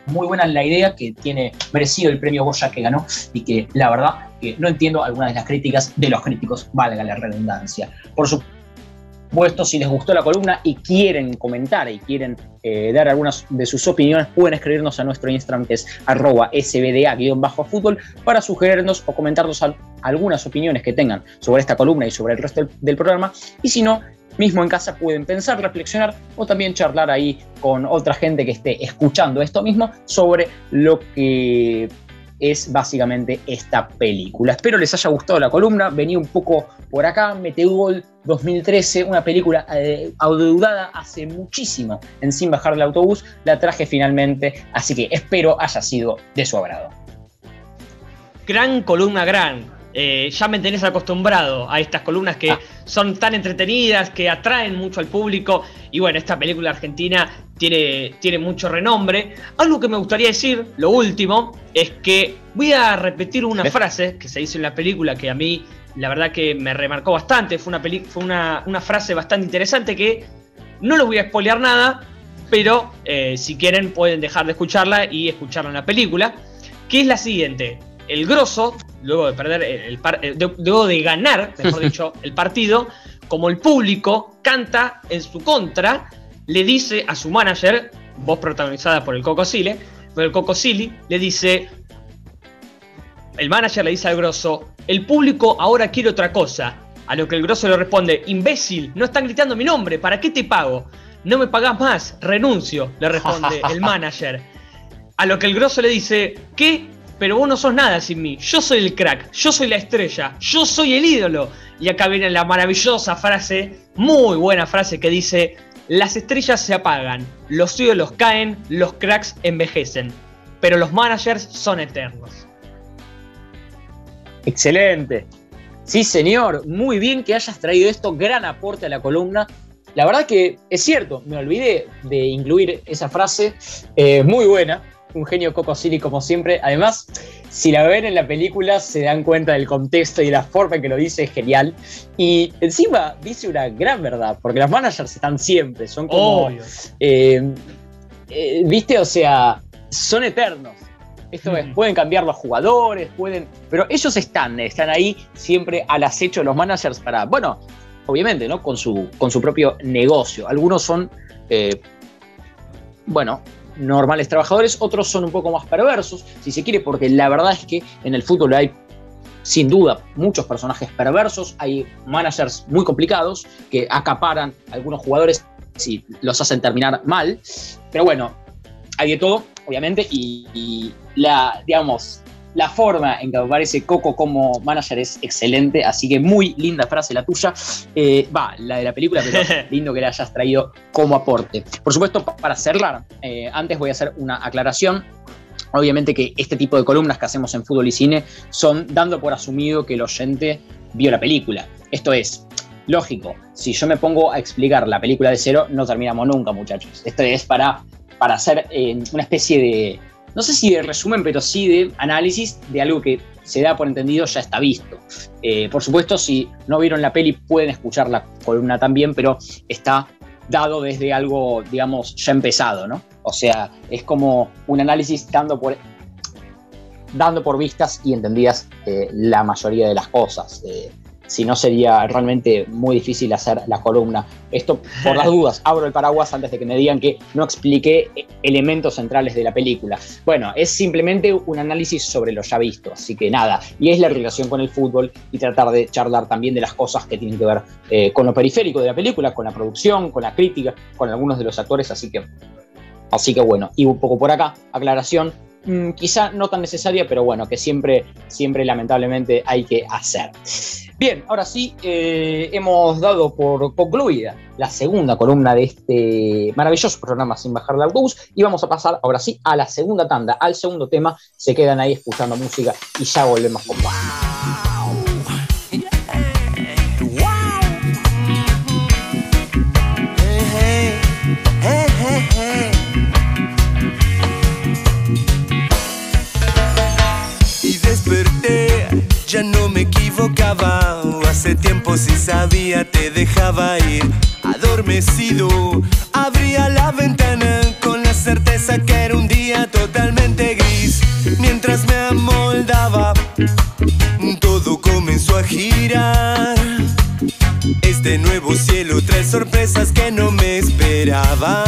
muy 0.08 0.26
buena 0.26 0.48
la 0.48 0.64
idea, 0.64 0.96
que 0.96 1.14
tiene 1.14 1.52
merecido 1.74 2.10
el 2.10 2.20
premio 2.20 2.44
Goya 2.44 2.72
que 2.72 2.82
ganó 2.82 3.06
y 3.34 3.42
que 3.42 3.68
la 3.74 3.90
verdad 3.90 4.12
que 4.42 4.56
no 4.58 4.68
entiendo 4.68 5.04
algunas 5.04 5.30
de 5.30 5.36
las 5.36 5.46
críticas 5.46 5.94
de 5.96 6.10
los 6.10 6.22
críticos, 6.22 6.70
valga 6.74 7.04
la 7.04 7.16
redundancia. 7.16 7.90
Por 8.16 8.28
supuesto 8.28 8.57
puesto, 9.30 9.66
si 9.66 9.80
les 9.80 9.88
gustó 9.88 10.14
la 10.14 10.24
columna 10.24 10.60
y 10.64 10.76
quieren 10.76 11.34
comentar 11.36 11.90
y 11.90 12.00
quieren 12.00 12.36
eh, 12.64 12.92
dar 12.94 13.10
algunas 13.10 13.46
de 13.50 13.66
sus 13.66 13.88
opiniones, 13.88 14.28
pueden 14.36 14.54
escribirnos 14.56 15.00
a 15.00 15.04
nuestro 15.04 15.30
Instagram 15.30 15.66
que 15.66 15.76
es 15.76 15.88
arroba 16.06 16.50
sbda-fútbol 16.52 17.98
para 18.24 18.42
sugerirnos 18.42 19.04
o 19.06 19.14
comentarnos 19.14 19.64
algunas 20.02 20.46
opiniones 20.46 20.84
que 20.84 20.94
tengan 20.94 21.24
sobre 21.40 21.62
esta 21.62 21.76
columna 21.76 22.08
y 22.08 22.12
sobre 22.12 22.34
el 22.34 22.40
resto 22.40 22.68
del, 22.82 22.98
programa. 22.98 23.32
Y 23.62 23.70
si 23.70 23.82
no, 23.82 24.02
mismo 24.38 24.64
en 24.64 24.70
casa 24.70 24.96
pueden 24.96 25.26
pensar, 25.26 25.62
reflexionar 25.62 26.16
o 26.36 26.46
también 26.46 26.74
charlar 26.74 27.10
ahí 27.10 27.40
con 27.62 27.86
otra 27.86 28.14
gente 28.14 28.46
que 28.46 28.52
esté 28.52 28.84
escuchando 28.84 29.42
esto 29.42 29.62
mismo 29.62 29.92
sobre 30.06 30.48
lo 30.72 31.00
que 31.14 31.90
es 32.40 32.72
básicamente 32.72 33.40
esta 33.48 33.88
película. 33.88 34.54
Espero 34.54 34.78
les 34.78 34.94
haya 34.94 35.10
gustado 35.10 35.40
la 35.40 35.50
columna, 35.50 35.90
venía 35.90 36.18
un 36.18 36.28
poco 36.28 36.68
por 36.90 37.06
acá, 37.06 37.34
Meteor 37.36 38.04
2013, 38.24 39.04
una 39.04 39.24
película 39.24 39.66
eh, 39.74 40.12
aududada 40.20 40.92
hace 40.94 41.26
muchísimo 41.26 42.00
en 42.22 42.32
Sin 42.32 42.52
Bajar 42.52 42.74
del 42.74 42.84
Autobús, 42.84 43.26
la 43.44 43.60
traje 43.60 43.86
finalmente, 43.86 44.66
así 44.74 44.96
que 44.96 45.08
espero 45.12 45.60
haya 45.60 45.82
sido 45.82 46.18
de 46.36 46.46
su 46.46 46.58
agrado. 46.58 46.90
Gran 48.46 48.82
columna, 48.84 49.26
gran. 49.26 49.77
Eh, 50.00 50.30
ya 50.30 50.48
me 50.48 50.60
tenés 50.60 50.84
acostumbrado 50.84 51.68
a 51.68 51.80
estas 51.80 52.04
columnas 52.04 52.38
que 52.38 52.52
ah. 52.52 52.60
son 52.86 53.18
tan 53.18 53.34
entretenidas, 53.34 54.12
que 54.12 54.30
atraen 54.30 54.76
mucho 54.76 55.00
al 55.00 55.08
público. 55.08 55.64
Y 55.90 56.00
bueno, 56.00 56.20
esta 56.20 56.38
película 56.38 56.70
argentina 56.70 57.28
tiene, 57.58 58.14
tiene 58.20 58.38
mucho 58.38 58.70
renombre. 58.70 59.34
Algo 59.58 59.80
que 59.80 59.88
me 59.88 59.98
gustaría 59.98 60.28
decir, 60.28 60.66
lo 60.78 60.92
último, 60.92 61.58
es 61.74 61.90
que 62.04 62.36
voy 62.54 62.74
a 62.74 62.96
repetir 62.96 63.44
una 63.44 63.66
frase 63.66 64.20
que 64.20 64.30
se 64.30 64.40
dice 64.42 64.60
en 64.60 64.62
la 64.62 64.76
película 64.76 65.16
que 65.16 65.32
a 65.32 65.34
mí 65.34 65.66
la 65.96 66.10
verdad 66.10 66.32
que 66.32 66.54
me 66.54 66.76
remarcó 66.76 67.14
bastante. 67.14 67.58
Fue 67.58 67.74
una, 67.74 67.82
fue 68.08 68.24
una, 68.24 68.82
frase 68.82 69.16
bastante 69.16 69.48
interesante 69.48 69.96
que 69.96 70.26
no 70.80 70.96
les 70.96 71.08
voy 71.08 71.18
a 71.18 71.30
spoilear 71.30 71.60
nada, 71.60 72.02
pero 72.52 72.92
eh, 73.04 73.36
si 73.36 73.58
quieren 73.58 73.94
pueden 73.94 74.22
dejar 74.22 74.46
de 74.46 74.52
escucharla 74.52 75.12
y 75.12 75.28
escucharla 75.28 75.72
en 75.72 75.74
la 75.74 75.86
película, 75.88 76.36
que 76.88 77.02
es 77.02 77.08
la 77.08 77.18
siguiente. 77.18 77.80
El 78.08 78.26
grosso, 78.26 78.76
luego 79.04 79.28
de 79.28 79.34
perder 79.34 79.64
el, 79.64 79.82
el 79.82 80.00
eh, 80.22 80.36
luego 80.58 80.88
de 80.88 81.02
ganar, 81.02 81.54
mejor 81.62 81.82
dicho, 81.84 82.14
el 82.22 82.34
partido, 82.34 82.88
como 83.28 83.50
el 83.50 83.58
público 83.58 84.38
canta 84.42 85.02
en 85.10 85.22
su 85.22 85.40
contra, 85.42 86.10
le 86.48 86.64
dice 86.64 87.06
a 87.08 87.16
su 87.16 87.30
manager, 87.30 87.92
voz 88.18 88.40
protagonizada 88.40 89.04
por 89.04 89.16
el 89.16 89.22
Coco 89.22 89.46
Sile, 89.46 89.78
el 90.24 90.32
Coco 90.32 90.54
le 91.10 91.20
dice, 91.20 91.70
el 93.38 93.50
manager 93.50 93.86
le 93.86 93.92
dice 93.92 94.08
al 94.08 94.18
grosso, 94.18 94.74
el 94.88 95.06
público 95.06 95.58
ahora 95.60 95.92
quiere 95.92 96.10
otra 96.10 96.32
cosa. 96.32 96.76
A 97.06 97.16
lo 97.16 97.28
que 97.28 97.36
el 97.36 97.44
grosso 97.44 97.70
le 97.70 97.78
responde, 97.78 98.24
imbécil, 98.28 98.92
no 98.96 99.06
están 99.06 99.26
gritando 99.26 99.56
mi 99.56 99.64
nombre, 99.64 99.98
¿para 100.00 100.20
qué 100.20 100.30
te 100.30 100.44
pago? 100.44 100.90
No 101.24 101.38
me 101.38 101.48
pagás 101.48 101.80
más, 101.80 102.18
renuncio, 102.20 102.92
le 103.00 103.10
responde 103.10 103.62
el 103.70 103.80
manager. 103.82 104.42
A 105.16 105.26
lo 105.26 105.40
que 105.40 105.48
el 105.48 105.54
grosso 105.54 105.82
le 105.82 105.90
dice, 105.90 106.36
¿qué? 106.56 106.88
Pero 107.20 107.38
vos 107.38 107.48
no 107.48 107.58
sos 107.58 107.74
nada 107.74 108.00
sin 108.00 108.22
mí, 108.22 108.38
yo 108.38 108.62
soy 108.62 108.80
el 108.80 108.96
crack, 108.96 109.32
yo 109.32 109.52
soy 109.52 109.68
la 109.68 109.78
estrella, 109.78 110.36
yo 110.40 110.66
soy 110.66 110.94
el 110.94 111.06
ídolo. 111.06 111.50
Y 111.80 111.90
acá 111.90 112.08
viene 112.08 112.30
la 112.30 112.46
maravillosa 112.46 113.16
frase, 113.16 113.80
muy 113.96 114.38
buena 114.38 114.66
frase 114.66 115.00
que 115.00 115.10
dice, 115.10 115.56
las 115.88 116.16
estrellas 116.16 116.62
se 116.62 116.74
apagan, 116.74 117.26
los 117.50 117.80
ídolos 117.80 118.12
caen, 118.14 118.58
los 118.70 118.94
cracks 118.94 119.36
envejecen, 119.44 120.12
pero 120.60 120.78
los 120.78 120.92
managers 120.92 121.44
son 121.44 121.80
eternos. 121.80 122.48
Excelente. 124.46 125.26
Sí, 125.84 126.04
señor. 126.04 126.66
Muy 126.68 127.00
bien 127.00 127.24
que 127.24 127.36
hayas 127.36 127.60
traído 127.60 127.90
esto. 127.90 128.16
Gran 128.16 128.46
aporte 128.46 128.86
a 128.86 128.90
la 128.90 129.02
columna. 129.02 129.46
La 129.94 130.06
verdad 130.06 130.26
que 130.26 130.58
es 130.70 130.84
cierto, 130.84 131.24
me 131.26 131.38
olvidé 131.38 131.88
de 132.04 132.18
incluir 132.18 132.82
esa 132.86 133.10
frase. 133.10 133.54
Eh, 133.96 134.24
muy 134.24 134.46
buena. 134.46 134.82
Un 135.18 135.26
genio 135.26 135.54
Coco 135.54 135.76
City 135.76 136.00
como 136.00 136.22
siempre. 136.22 136.60
Además, 136.64 137.08
si 137.50 137.72
la 137.72 137.88
ven 137.88 138.06
en 138.06 138.16
la 138.16 138.28
película 138.28 138.80
se 138.80 139.02
dan 139.02 139.24
cuenta 139.24 139.54
del 139.54 139.66
contexto 139.66 140.22
y 140.22 140.30
la 140.30 140.44
forma 140.44 140.76
en 140.76 140.84
que 140.84 140.90
lo 140.90 140.96
dice 140.96 141.24
es 141.24 141.32
genial. 141.32 141.74
Y 142.18 142.54
encima 142.62 143.16
dice 143.22 143.48
una 143.48 143.70
gran 143.70 144.02
verdad, 144.02 144.38
porque 144.42 144.60
los 144.60 144.70
managers 144.70 145.16
están 145.16 145.40
siempre, 145.40 145.88
son 145.88 146.08
como... 146.08 146.50
Eh, 147.00 147.54
eh, 148.30 148.64
¿Viste? 148.66 149.00
O 149.00 149.06
sea, 149.06 149.62
son 149.90 150.24
eternos. 150.24 150.74
Esto 151.32 151.56
es, 151.58 151.66
pueden 151.74 151.94
cambiar 151.94 152.24
los 152.24 152.36
jugadores, 152.36 153.10
pueden. 153.18 153.48
Pero 153.70 153.86
ellos 153.90 154.16
están, 154.16 154.60
están 154.60 154.90
ahí 154.90 155.18
siempre 155.34 155.86
al 155.88 156.04
acecho 156.04 156.42
de 156.42 156.46
los 156.46 156.56
managers 156.56 157.00
para. 157.00 157.26
Bueno, 157.26 157.60
obviamente, 158.06 158.48
¿no? 158.48 158.62
Con 158.62 158.78
su, 158.78 159.10
con 159.18 159.30
su 159.30 159.42
propio 159.42 159.78
negocio. 159.84 160.48
Algunos 160.48 160.84
son. 160.84 161.10
Eh, 161.50 161.82
bueno, 163.06 163.42
normales 163.80 164.28
trabajadores, 164.30 164.78
otros 164.80 165.08
son 165.08 165.26
un 165.26 165.32
poco 165.32 165.52
más 165.52 165.66
perversos, 165.66 166.26
si 166.42 166.52
se 166.52 166.64
quiere, 166.64 166.80
porque 166.80 167.10
la 167.10 167.30
verdad 167.30 167.52
es 167.52 167.66
que 167.66 167.84
en 168.04 168.14
el 168.14 168.24
fútbol 168.24 168.54
hay 168.54 168.72
sin 169.44 169.70
duda 169.70 170.04
muchos 170.16 170.46
personajes 170.46 170.90
perversos, 170.98 171.56
hay 171.60 171.88
managers 172.06 172.66
muy 172.68 172.84
complicados 172.84 173.48
que 173.72 173.88
acaparan 173.90 174.54
algunos 174.72 175.02
jugadores 175.02 175.46
y 175.86 176.04
los 176.22 176.42
hacen 176.42 176.60
terminar 176.60 177.02
mal, 177.06 177.40
pero 177.92 178.04
bueno, 178.04 178.34
hay 178.98 179.12
de 179.12 179.18
todo, 179.18 179.44
obviamente, 179.66 180.06
y, 180.10 180.92
la, 181.16 181.64
digamos, 181.66 182.22
la 182.56 182.70
forma 182.70 183.20
en 183.22 183.32
que 183.32 183.38
aparece 183.38 183.86
Coco 183.86 184.16
como 184.16 184.60
manager 184.62 185.00
es 185.00 185.20
excelente, 185.22 185.84
así 185.84 186.10
que 186.10 186.20
muy 186.20 186.56
linda 186.58 186.88
frase 186.88 187.14
la 187.14 187.24
tuya. 187.24 187.54
Eh, 187.96 188.28
va, 188.36 188.56
la 188.58 188.78
de 188.78 188.84
la 188.84 188.94
película, 188.94 189.22
pero 189.24 189.68
lindo 189.72 189.94
que 189.94 190.02
la 190.02 190.08
hayas 190.08 190.34
traído 190.34 190.72
como 190.92 191.16
aporte. 191.16 191.64
Por 191.84 191.94
supuesto, 191.94 192.24
para 192.26 192.56
cerrar, 192.56 193.04
eh, 193.22 193.50
antes 193.54 193.78
voy 193.78 193.90
a 193.90 193.92
hacer 193.92 194.14
una 194.18 194.44
aclaración. 194.46 195.04
obviamente 195.74 196.14
que 196.14 196.34
este 196.38 196.56
tipo 196.56 196.78
de 196.78 196.86
columnas 196.86 197.18
que 197.18 197.26
hacemos 197.26 197.54
en 197.54 197.64
fútbol 197.66 197.88
y 197.88 197.92
cine 197.92 198.24
son 198.50 198.88
dando 198.90 199.20
por 199.20 199.34
asumido 199.34 199.86
que 199.86 199.94
el 199.94 200.02
oyente 200.02 200.60
vio 200.94 201.12
la 201.12 201.20
película. 201.20 201.68
Esto 201.92 202.14
es, 202.14 202.48
lógico, 202.88 203.36
si 203.54 203.74
yo 203.74 203.86
me 203.86 203.98
pongo 203.98 204.32
a 204.32 204.40
explicar 204.40 204.88
la 204.88 205.00
película 205.00 205.30
de 205.30 205.38
cero, 205.38 205.68
no 205.70 205.86
terminamos 205.86 206.28
nunca, 206.28 206.52
muchachos. 206.52 207.04
Esto 207.06 207.24
es 207.24 207.46
para, 207.46 207.84
para 208.18 208.36
hacer 208.36 208.66
eh, 208.72 208.98
una 209.12 209.24
especie 209.24 209.60
de, 209.60 210.00
no 210.38 210.44
sé 210.44 210.54
si 210.54 210.70
de 210.70 210.84
resumen, 210.84 211.24
pero 211.24 211.42
sí 211.42 211.68
de 211.68 211.92
análisis 211.98 212.60
de 212.70 212.80
algo 212.80 213.02
que 213.02 213.20
se 213.42 213.64
da 213.64 213.76
por 213.76 213.88
entendido 213.88 214.24
ya 214.28 214.40
está 214.40 214.60
visto. 214.60 215.00
Eh, 215.42 215.68
por 215.68 215.82
supuesto, 215.82 216.16
si 216.16 216.48
no 216.68 216.78
vieron 216.78 217.02
la 217.02 217.12
peli, 217.12 217.34
pueden 217.34 217.72
escuchar 217.72 218.08
la 218.08 218.24
columna 218.46 218.78
también, 218.78 219.16
pero 219.16 219.40
está 219.68 220.08
dado 220.48 220.80
desde 220.82 221.12
algo, 221.12 221.64
digamos, 221.72 222.14
ya 222.14 222.34
empezado, 222.34 222.88
¿no? 222.88 223.02
O 223.24 223.34
sea, 223.34 223.72
es 223.90 224.04
como 224.04 224.52
un 224.68 224.80
análisis 224.80 225.28
dando 225.32 225.60
por, 225.60 225.76
dando 227.14 227.42
por 227.42 227.58
vistas 227.58 228.00
y 228.04 228.14
entendidas 228.14 228.68
eh, 228.86 229.10
la 229.14 229.44
mayoría 229.44 229.88
de 229.88 229.96
las 229.96 230.08
cosas. 230.10 230.62
Eh, 230.68 230.92
si 231.28 231.46
no 231.46 231.56
sería 231.56 232.08
realmente 232.08 232.66
muy 232.70 232.96
difícil 232.96 233.32
hacer 233.34 233.62
la 233.68 233.82
columna. 233.82 234.26
Esto, 234.52 234.82
por 235.04 235.16
las 235.16 235.26
dudas, 235.28 235.62
abro 235.64 235.86
el 235.86 235.92
paraguas 235.92 236.34
antes 236.34 236.52
de 236.52 236.60
que 236.60 236.66
me 236.66 236.76
digan 236.76 237.00
que 237.00 237.20
no 237.34 237.44
expliqué 237.44 238.10
elementos 238.44 238.96
centrales 238.96 239.36
de 239.36 239.44
la 239.44 239.54
película. 239.54 240.00
Bueno, 240.26 240.54
es 240.56 240.70
simplemente 240.70 241.34
un 241.34 241.60
análisis 241.60 242.04
sobre 242.04 242.32
lo 242.32 242.42
ya 242.42 242.58
visto, 242.58 242.94
así 242.94 243.16
que 243.16 243.30
nada, 243.30 243.60
y 243.80 243.92
es 243.92 244.00
la 244.00 244.10
relación 244.10 244.50
con 244.50 244.62
el 244.62 244.70
fútbol 244.70 245.12
y 245.32 245.38
tratar 245.38 245.70
de 245.70 245.88
charlar 245.88 246.28
también 246.28 246.56
de 246.56 246.62
las 246.62 246.74
cosas 246.74 247.06
que 247.06 247.18
tienen 247.18 247.38
que 247.38 247.46
ver 247.46 247.62
eh, 247.90 248.12
con 248.14 248.26
lo 248.26 248.34
periférico 248.34 248.80
de 248.80 248.88
la 248.88 248.96
película, 248.96 249.34
con 249.34 249.46
la 249.46 249.52
producción, 249.52 250.12
con 250.12 250.24
la 250.24 250.34
crítica, 250.34 250.74
con 250.96 251.10
algunos 251.10 251.38
de 251.38 251.44
los 251.44 251.60
actores, 251.60 251.92
así 251.92 252.10
que... 252.10 252.26
Así 253.10 253.34
que 253.34 253.40
bueno, 253.40 253.72
y 253.78 253.86
un 253.86 254.00
poco 254.00 254.20
por 254.20 254.32
acá, 254.32 254.54
aclaración, 254.74 255.32
mm, 255.66 255.92
quizá 255.92 256.30
no 256.32 256.50
tan 256.50 256.60
necesaria, 256.60 257.08
pero 257.08 257.24
bueno, 257.24 257.48
que 257.48 257.56
siempre, 257.56 258.04
siempre 258.28 258.66
lamentablemente 258.66 259.44
hay 259.46 259.64
que 259.64 259.86
hacer. 259.90 260.32
Bien, 261.00 261.24
ahora 261.28 261.46
sí, 261.46 261.76
eh, 261.84 262.50
hemos 262.54 263.00
dado 263.00 263.36
por 263.36 263.76
concluida 263.76 264.36
la 264.58 264.68
segunda 264.68 265.16
columna 265.16 265.54
de 265.54 265.64
este 265.64 266.54
maravilloso 266.56 267.00
programa 267.00 267.38
Sin 267.38 267.54
Bajar 267.54 267.78
la 267.78 267.86
Autobús 267.86 268.18
y 268.34 268.42
vamos 268.42 268.64
a 268.64 268.70
pasar 268.70 269.00
ahora 269.04 269.20
sí 269.20 269.40
a 269.44 269.56
la 269.56 269.68
segunda 269.68 270.08
tanda, 270.08 270.34
al 270.34 270.56
segundo 270.56 270.90
tema. 270.90 271.16
Se 271.36 271.54
quedan 271.54 271.80
ahí 271.80 271.94
escuchando 271.94 272.36
música 272.36 272.74
y 273.00 273.04
ya 273.04 273.26
volvemos 273.26 273.64
con 273.68 273.78
más. 273.84 274.68
ya 289.28 289.44
no 289.44 289.67
me 290.18 290.26
equivocaba. 290.26 291.02
Hace 291.30 291.56
tiempo 291.56 291.98
si 291.98 292.12
sabía 292.12 292.90
te 292.90 293.12
dejaba 293.12 293.78
ir. 293.80 294.04
Adormecido, 294.44 295.50
abría 296.14 296.70
la 296.70 296.92
ventana 296.92 297.62
con 297.82 298.04
la 298.04 298.14
certeza 298.14 298.80
que 298.80 298.94
era 298.94 299.16
un 299.16 299.28
día 299.28 299.68
totalmente 299.68 300.56
gris. 300.56 301.02
Mientras 301.40 301.86
me 301.86 301.96
amoldaba, 301.96 303.14
todo 304.40 304.80
comenzó 304.80 305.38
a 305.38 305.44
girar. 305.44 306.56
Este 307.82 308.18
nuevo 308.18 308.56
cielo 308.56 309.02
trae 309.02 309.24
sorpresas 309.24 309.92
que 309.92 310.12
no 310.12 310.32
me 310.32 310.60
esperaba. 310.60 311.66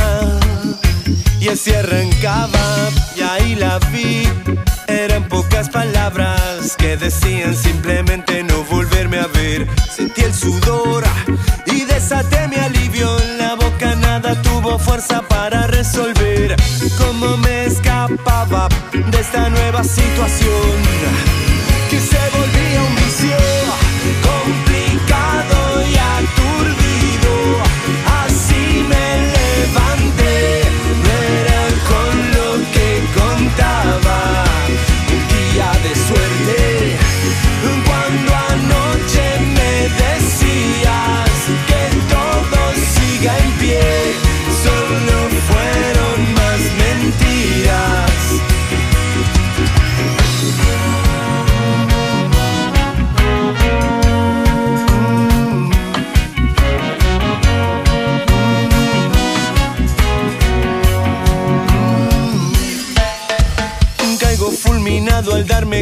Y 1.40 1.48
así 1.48 1.72
arrancaba, 1.72 2.90
y 3.16 3.22
ahí 3.22 3.56
la 3.56 3.80
vi 3.92 4.28
eran 4.88 5.28
pocas 5.30 5.70
palabras 5.70 6.59
que 6.80 6.98
decían 6.98 7.56
simplemente 7.56 8.44
no 8.44 8.64
volverme 8.64 9.20
a 9.20 9.28
ver. 9.28 9.68
Sentí 9.96 10.22
el 10.22 10.34
sudor 10.34 11.04
y 11.66 11.86
desaté 11.86 12.48
mi 12.48 12.56
alivio. 12.56 13.10
La 13.38 13.56
boca 13.56 13.96
nada 13.96 14.42
tuvo 14.42 14.80
fuerza 14.80 15.22
para 15.22 15.68
resolver 15.68 16.56
cómo 16.98 17.38
me 17.38 17.66
escapaba 17.66 18.70
de 18.94 19.20
esta 19.20 19.50
nueva 19.50 19.84
situación 19.84 21.49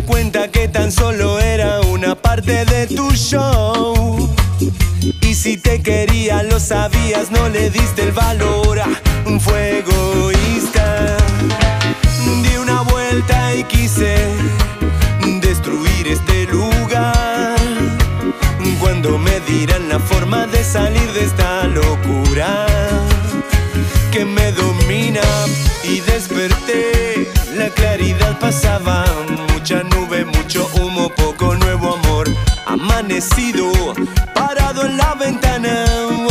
cuenta 0.01 0.49
que 0.49 0.67
tan 0.67 0.91
solo 0.91 1.39
era 1.39 1.81
una 1.81 2.15
parte 2.15 2.65
de 2.65 2.87
tu 2.87 3.09
show. 3.11 4.35
Y 5.21 5.33
si 5.33 5.57
te 5.57 5.81
quería, 5.81 6.43
lo 6.43 6.59
sabías, 6.59 7.31
no 7.31 7.49
le 7.49 7.69
diste 7.69 8.03
el 8.03 8.11
valor. 8.11 8.79
Fue 9.39 9.79
egoísta. 9.79 11.17
Di 12.43 12.57
una 12.57 12.81
vuelta 12.81 13.55
y 13.55 13.63
quise 13.63 14.17
destruir 15.41 16.07
este 16.07 16.45
lugar. 16.45 17.55
Cuando 18.79 19.17
me 19.17 19.39
dirán 19.41 19.89
la 19.89 19.99
forma 19.99 20.47
de 20.47 20.63
salir 20.63 21.11
de 21.13 21.23
esta 21.25 21.63
locura 21.67 22.67
que 24.11 24.25
me 24.25 24.51
domina 24.51 25.21
y 25.83 26.01
desperté. 26.01 27.31
La 27.55 27.69
claridad 27.69 28.37
pasaba, 28.39 29.05
Parado 34.36 34.86
en 34.86 34.95
la 34.95 35.15
ventana, 35.15 35.86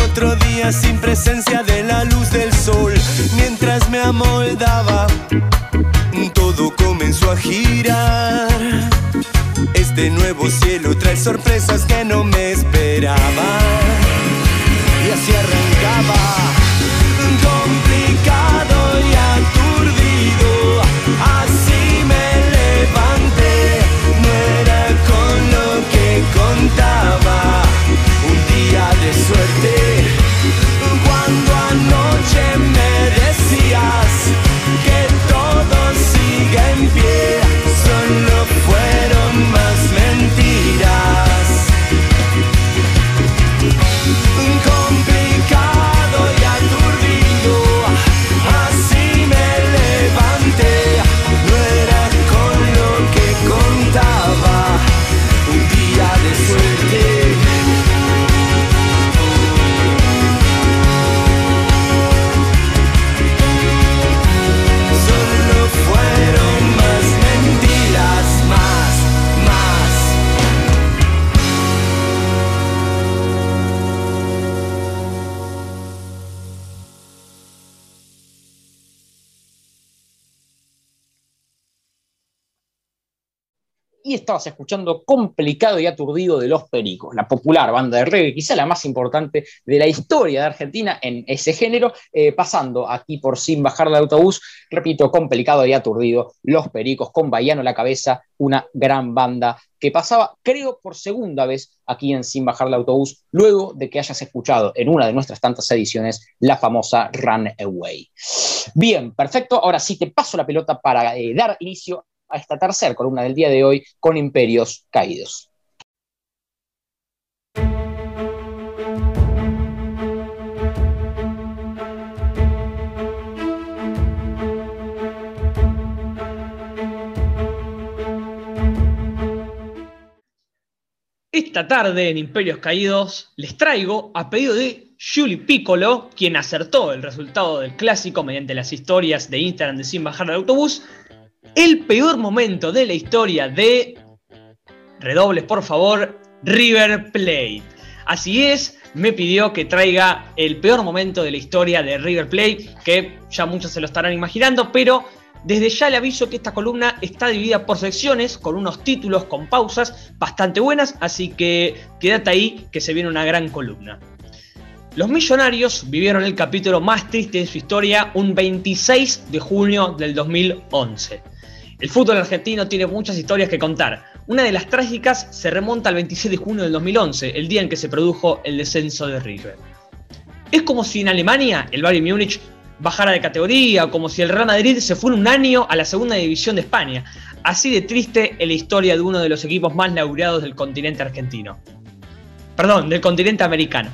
otro 0.05 0.37
día 0.37 0.71
sin 0.71 0.99
presencia 0.99 1.65
de 1.65 1.83
la 1.83 2.05
luz 2.05 2.31
del 2.31 2.53
sol. 2.53 2.95
Mientras 3.35 3.91
me 3.91 3.99
amoldaba, 3.99 5.09
todo 6.33 6.73
comenzó 6.77 7.33
a 7.33 7.37
girar. 7.37 8.49
Este 9.75 10.11
nuevo 10.11 10.49
cielo 10.49 10.97
trae 10.97 11.17
sorpresas 11.17 11.85
que 11.87 12.05
no 12.05 12.23
me 12.23 12.53
esperaba. 12.53 13.96
Estabas 84.27 84.47
escuchando 84.49 85.05
Complicado 85.05 85.79
y 85.79 85.87
Aturdido 85.87 86.41
de 86.41 86.49
Los 86.49 86.69
Pericos, 86.69 87.15
la 87.15 87.29
popular 87.29 87.71
banda 87.71 87.99
de 87.99 88.07
reggae, 88.07 88.35
quizá 88.35 88.57
la 88.57 88.67
más 88.67 88.85
importante 88.85 89.45
de 89.65 89.79
la 89.79 89.87
historia 89.87 90.41
de 90.41 90.47
Argentina 90.47 90.99
en 91.01 91.23
ese 91.29 91.53
género, 91.53 91.93
eh, 92.13 92.33
pasando 92.33 92.91
aquí 92.91 93.19
por 93.19 93.39
Sin 93.39 93.63
Bajar 93.63 93.87
del 93.87 93.99
Autobús, 93.99 94.43
repito, 94.69 95.13
Complicado 95.13 95.65
y 95.65 95.75
Aturdido, 95.75 96.33
Los 96.43 96.69
Pericos, 96.71 97.13
con 97.13 97.31
Bayano 97.31 97.63
la 97.63 97.73
cabeza, 97.73 98.21
una 98.39 98.67
gran 98.75 99.15
banda 99.15 99.57
que 99.79 99.93
pasaba, 99.93 100.35
creo, 100.43 100.81
por 100.83 100.97
segunda 100.97 101.47
vez 101.47 101.79
aquí 101.87 102.13
en 102.13 102.25
Sin 102.25 102.45
Bajar 102.45 102.67
del 102.67 102.75
Autobús, 102.75 103.25
luego 103.31 103.75
de 103.77 103.89
que 103.89 104.01
hayas 104.01 104.21
escuchado 104.21 104.73
en 104.75 104.89
una 104.89 105.07
de 105.07 105.13
nuestras 105.13 105.41
tantas 105.41 105.71
ediciones 105.71 106.27
la 106.41 106.57
famosa 106.57 107.11
Run 107.13 107.49
Away. 107.61 108.11
Bien, 108.75 109.15
perfecto. 109.15 109.63
Ahora 109.63 109.79
sí 109.79 109.97
te 109.97 110.09
paso 110.09 110.37
la 110.37 110.47
pelota 110.47 110.81
para 110.81 111.17
eh, 111.17 111.33
dar 111.33 111.57
inicio 111.61 112.07
a 112.29 112.37
esta 112.37 112.59
tercera 112.59 112.95
columna 112.95 113.23
del 113.23 113.35
día 113.35 113.49
de 113.49 113.65
hoy 113.65 113.85
con 114.01 114.17
imperios 114.17 114.87
caídos. 114.91 115.51
Esta 131.37 131.69
tarde 131.69 132.09
en 132.09 132.19
Imperios 132.19 132.59
Caídos 132.59 133.33
les 133.37 133.57
traigo, 133.59 134.11
a 134.15 134.31
pedido 134.31 134.55
de 134.55 134.89
Julie 134.99 135.37
Piccolo, 135.37 136.09
quien 136.17 136.37
acertó 136.37 136.93
el 136.93 137.03
resultado 137.03 137.61
del 137.61 137.77
clásico 137.77 138.23
mediante 138.23 138.55
las 138.55 138.73
historias 138.73 139.31
de 139.31 139.39
Instagram 139.41 139.77
de 139.77 139.85
Sin 139.85 140.03
Bajar 140.05 140.27
del 140.27 140.37
Autobús, 140.37 140.83
el 141.55 141.81
peor 141.87 142.17
momento 142.17 142.73
de 142.73 142.87
la 142.87 142.95
historia 142.95 143.49
de. 143.49 143.99
Redobles, 145.01 145.45
por 145.45 145.63
favor, 145.63 146.19
River 146.43 147.13
Plate. 147.13 147.63
Así 148.07 148.45
es, 148.45 148.79
me 148.95 149.13
pidió 149.13 149.53
que 149.53 149.65
traiga 149.65 150.33
el 150.37 150.57
peor 150.57 150.83
momento 150.83 151.23
de 151.23 151.31
la 151.31 151.37
historia 151.37 151.83
de 151.83 151.99
River 151.99 152.29
Plate, 152.29 152.71
que 152.85 153.19
ya 153.31 153.47
muchos 153.47 153.73
se 153.73 153.81
lo 153.81 153.87
estarán 153.87 154.13
imaginando, 154.13 154.73
pero 154.73 155.05
desde 155.45 155.69
ya 155.69 155.91
le 155.91 155.97
aviso 155.97 156.29
que 156.29 156.37
esta 156.37 156.55
columna 156.55 156.97
está 157.03 157.29
dividida 157.29 157.67
por 157.67 157.79
secciones, 157.79 158.39
con 158.39 158.57
unos 158.57 158.83
títulos, 158.83 159.25
con 159.25 159.49
pausas 159.49 160.13
bastante 160.19 160.61
buenas, 160.61 160.97
así 161.01 161.29
que 161.29 161.77
quédate 162.01 162.31
ahí 162.31 162.67
que 162.73 162.81
se 162.81 162.95
viene 162.95 163.09
una 163.09 163.25
gran 163.25 163.49
columna. 163.51 164.01
Los 164.97 165.09
millonarios 165.09 165.91
vivieron 165.91 166.25
el 166.25 166.35
capítulo 166.35 166.81
más 166.81 167.11
triste 167.11 167.39
de 167.39 167.47
su 167.47 167.59
historia 167.59 168.11
un 168.15 168.35
26 168.35 169.31
de 169.31 169.39
junio 169.39 169.95
del 169.99 170.15
2011. 170.15 171.23
El 171.79 171.91
fútbol 171.91 172.17
argentino 172.17 172.67
tiene 172.67 172.87
muchas 172.87 173.19
historias 173.19 173.51
que 173.51 173.59
contar. 173.59 174.03
Una 174.29 174.43
de 174.43 174.53
las 174.53 174.67
trágicas 174.67 175.29
se 175.31 175.51
remonta 175.51 175.91
al 175.91 175.97
26 175.97 176.31
de 176.31 176.37
junio 176.39 176.63
del 176.63 176.73
2011, 176.73 177.39
el 177.39 177.49
día 177.49 177.61
en 177.61 177.69
que 177.69 177.77
se 177.77 177.91
produjo 177.91 178.41
el 178.45 178.57
descenso 178.57 179.07
de 179.07 179.21
River. 179.21 179.57
Es 180.51 180.63
como 180.63 180.85
si 180.85 181.03
en 181.03 181.09
Alemania 181.09 181.67
el 181.73 181.83
Bayern 181.83 182.07
Múnich 182.07 182.41
bajara 182.79 183.13
de 183.13 183.21
categoría, 183.21 183.85
o 183.85 183.91
como 183.91 184.09
si 184.09 184.23
el 184.23 184.31
Real 184.31 184.47
Madrid 184.47 184.79
se 184.79 184.97
fuera 184.97 185.19
un 185.19 185.29
año 185.29 185.67
a 185.69 185.77
la 185.77 185.85
segunda 185.85 186.17
división 186.17 186.57
de 186.57 186.63
España. 186.63 187.05
Así 187.43 187.71
de 187.71 187.83
triste 187.83 188.37
es 188.39 188.47
la 188.47 188.55
historia 188.55 188.95
de 188.95 189.03
uno 189.03 189.19
de 189.19 189.29
los 189.29 189.45
equipos 189.45 189.75
más 189.75 189.93
laureados 189.93 190.43
del 190.43 190.55
continente 190.55 191.03
argentino. 191.03 191.59
Perdón, 192.57 192.89
del 192.89 193.03
continente 193.03 193.45
americano. 193.45 193.91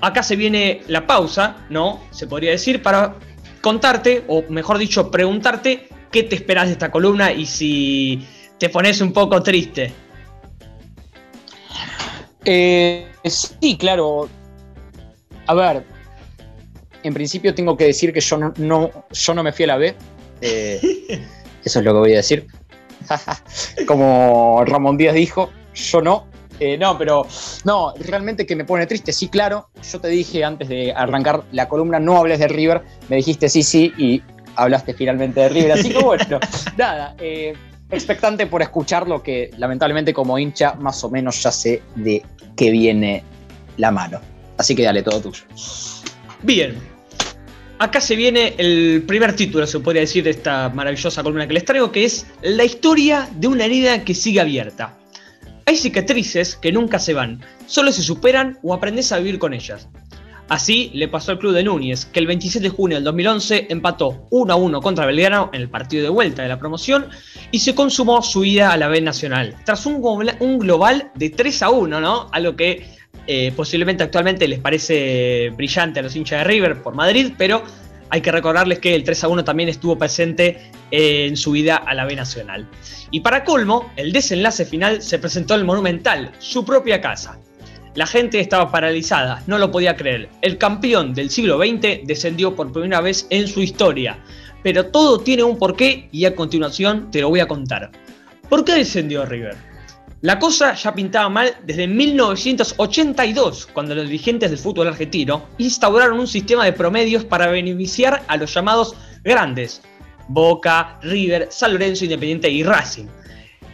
Acá 0.00 0.22
se 0.22 0.36
viene 0.36 0.80
la 0.88 1.06
pausa, 1.06 1.66
¿no? 1.68 2.00
Se 2.10 2.26
podría 2.26 2.50
decir, 2.52 2.82
para 2.82 3.16
contarte, 3.60 4.24
o 4.28 4.42
mejor 4.48 4.78
dicho, 4.78 5.10
preguntarte 5.10 5.88
qué 6.14 6.22
te 6.22 6.36
esperas 6.36 6.66
de 6.66 6.74
esta 6.74 6.92
columna 6.92 7.32
y 7.32 7.44
si 7.44 8.24
te 8.56 8.68
pones 8.68 9.00
un 9.00 9.12
poco 9.12 9.42
triste. 9.42 9.92
Eh, 12.44 13.08
sí, 13.24 13.76
claro. 13.76 14.28
A 15.48 15.54
ver, 15.54 15.84
en 17.02 17.12
principio 17.12 17.52
tengo 17.52 17.76
que 17.76 17.86
decir 17.86 18.12
que 18.12 18.20
yo 18.20 18.38
no, 18.38 18.90
yo 19.10 19.34
no 19.34 19.42
me 19.42 19.52
fui 19.52 19.64
a 19.64 19.66
la 19.68 19.76
B. 19.76 19.96
Eh, 20.40 20.78
eso 21.64 21.80
es 21.80 21.84
lo 21.84 21.92
que 21.92 21.98
voy 21.98 22.12
a 22.12 22.18
decir. 22.18 22.46
Como 23.88 24.64
Ramón 24.66 24.96
Díaz 24.96 25.16
dijo, 25.16 25.50
yo 25.74 26.00
no. 26.00 26.28
Eh, 26.60 26.78
no, 26.78 26.96
pero 26.96 27.26
no, 27.64 27.92
realmente 27.98 28.46
que 28.46 28.54
me 28.54 28.64
pone 28.64 28.86
triste, 28.86 29.12
sí, 29.12 29.26
claro. 29.26 29.68
Yo 29.90 30.00
te 30.00 30.06
dije 30.06 30.44
antes 30.44 30.68
de 30.68 30.92
arrancar 30.92 31.42
la 31.50 31.68
columna, 31.68 31.98
no 31.98 32.16
hables 32.18 32.38
de 32.38 32.46
River, 32.46 32.84
me 33.08 33.16
dijiste 33.16 33.48
sí, 33.48 33.64
sí, 33.64 33.92
y 33.98 34.22
hablaste 34.56 34.94
finalmente 34.94 35.40
de 35.40 35.48
River. 35.48 35.72
Así 35.72 35.90
que 35.90 35.98
bueno, 36.02 36.40
nada, 36.76 37.14
eh, 37.18 37.54
expectante 37.90 38.46
por 38.46 38.62
escuchar 38.62 39.08
lo 39.08 39.22
que 39.22 39.50
lamentablemente 39.56 40.12
como 40.12 40.38
hincha 40.38 40.74
más 40.74 41.02
o 41.04 41.10
menos 41.10 41.42
ya 41.42 41.50
sé 41.50 41.82
de 41.94 42.22
qué 42.56 42.70
viene 42.70 43.22
la 43.76 43.90
mano. 43.90 44.20
Así 44.58 44.74
que 44.74 44.82
dale, 44.82 45.02
todo 45.02 45.20
tuyo. 45.20 45.42
Bien. 46.42 46.74
Acá 47.78 48.00
se 48.00 48.14
viene 48.14 48.54
el 48.58 49.02
primer 49.06 49.34
título, 49.34 49.66
se 49.66 49.80
podría 49.80 50.02
decir, 50.02 50.22
de 50.22 50.30
esta 50.30 50.68
maravillosa 50.68 51.22
columna 51.22 51.46
que 51.46 51.54
les 51.54 51.64
traigo, 51.64 51.90
que 51.90 52.04
es 52.04 52.26
La 52.40 52.64
historia 52.64 53.28
de 53.34 53.48
una 53.48 53.64
herida 53.64 54.04
que 54.04 54.14
sigue 54.14 54.40
abierta. 54.40 54.96
Hay 55.66 55.76
cicatrices 55.76 56.56
que 56.56 56.70
nunca 56.70 56.98
se 56.98 57.14
van, 57.14 57.40
solo 57.66 57.90
se 57.90 58.02
superan 58.02 58.58
o 58.62 58.74
aprendes 58.74 59.10
a 59.12 59.18
vivir 59.18 59.38
con 59.38 59.54
ellas. 59.54 59.88
Así 60.48 60.90
le 60.92 61.08
pasó 61.08 61.32
al 61.32 61.38
club 61.38 61.54
de 61.54 61.64
Núñez, 61.64 62.04
que 62.04 62.20
el 62.20 62.26
26 62.26 62.62
de 62.62 62.68
junio 62.68 62.96
del 62.98 63.04
2011 63.04 63.68
empató 63.70 64.26
1 64.30 64.52
a 64.52 64.56
1 64.56 64.80
contra 64.82 65.06
Belgrano 65.06 65.48
en 65.54 65.62
el 65.62 65.70
partido 65.70 66.02
de 66.02 66.10
vuelta 66.10 66.42
de 66.42 66.48
la 66.48 66.58
promoción 66.58 67.06
y 67.50 67.60
se 67.60 67.74
consumó 67.74 68.20
su 68.20 68.44
ida 68.44 68.72
a 68.72 68.76
la 68.76 68.88
B 68.88 69.00
Nacional, 69.00 69.56
tras 69.64 69.86
un, 69.86 70.02
global 70.58 71.10
de 71.14 71.30
3 71.30 71.62
a 71.62 71.70
1, 71.70 72.00
¿no? 72.00 72.28
Algo 72.30 72.56
que 72.56 72.86
eh, 73.26 73.52
posiblemente 73.56 74.04
actualmente 74.04 74.46
les 74.46 74.60
parece 74.60 75.50
brillante 75.56 76.00
a 76.00 76.02
los 76.02 76.14
hinchas 76.14 76.40
de 76.40 76.44
River 76.44 76.82
por 76.82 76.94
Madrid, 76.94 77.32
pero 77.38 77.62
hay 78.10 78.20
que 78.20 78.30
recordarles 78.30 78.80
que 78.80 78.94
el 78.94 79.02
3 79.02 79.24
a 79.24 79.28
1 79.28 79.44
también 79.44 79.70
estuvo 79.70 79.96
presente 79.96 80.70
en 80.90 81.38
su 81.38 81.56
ida 81.56 81.76
a 81.76 81.94
la 81.94 82.04
B 82.04 82.14
Nacional. 82.14 82.68
Y 83.10 83.20
para 83.20 83.44
colmo, 83.44 83.90
el 83.96 84.12
desenlace 84.12 84.66
final 84.66 85.00
se 85.00 85.18
presentó 85.18 85.54
en 85.54 85.60
el 85.60 85.66
Monumental, 85.66 86.32
su 86.38 86.64
propia 86.66 87.00
casa. 87.00 87.38
La 87.94 88.06
gente 88.06 88.40
estaba 88.40 88.72
paralizada, 88.72 89.42
no 89.46 89.56
lo 89.56 89.70
podía 89.70 89.94
creer. 89.96 90.28
El 90.42 90.58
campeón 90.58 91.14
del 91.14 91.30
siglo 91.30 91.58
XX 91.58 92.04
descendió 92.04 92.56
por 92.56 92.72
primera 92.72 93.00
vez 93.00 93.26
en 93.30 93.46
su 93.46 93.60
historia. 93.62 94.18
Pero 94.64 94.86
todo 94.86 95.20
tiene 95.20 95.44
un 95.44 95.58
porqué 95.58 96.08
y 96.10 96.24
a 96.24 96.34
continuación 96.34 97.10
te 97.12 97.20
lo 97.20 97.28
voy 97.28 97.38
a 97.38 97.46
contar. 97.46 97.92
¿Por 98.48 98.64
qué 98.64 98.72
descendió 98.72 99.24
River? 99.24 99.56
La 100.22 100.38
cosa 100.38 100.74
ya 100.74 100.94
pintaba 100.94 101.28
mal 101.28 101.54
desde 101.64 101.86
1982, 101.86 103.66
cuando 103.66 103.94
los 103.94 104.06
dirigentes 104.06 104.50
del 104.50 104.58
fútbol 104.58 104.88
argentino 104.88 105.50
instauraron 105.58 106.18
un 106.18 106.26
sistema 106.26 106.64
de 106.64 106.72
promedios 106.72 107.24
para 107.24 107.46
beneficiar 107.48 108.22
a 108.26 108.36
los 108.36 108.52
llamados 108.52 108.96
grandes, 109.22 109.82
Boca, 110.28 110.98
River, 111.02 111.48
San 111.50 111.74
Lorenzo, 111.74 112.04
Independiente 112.04 112.48
y 112.50 112.62
Racing. 112.62 113.06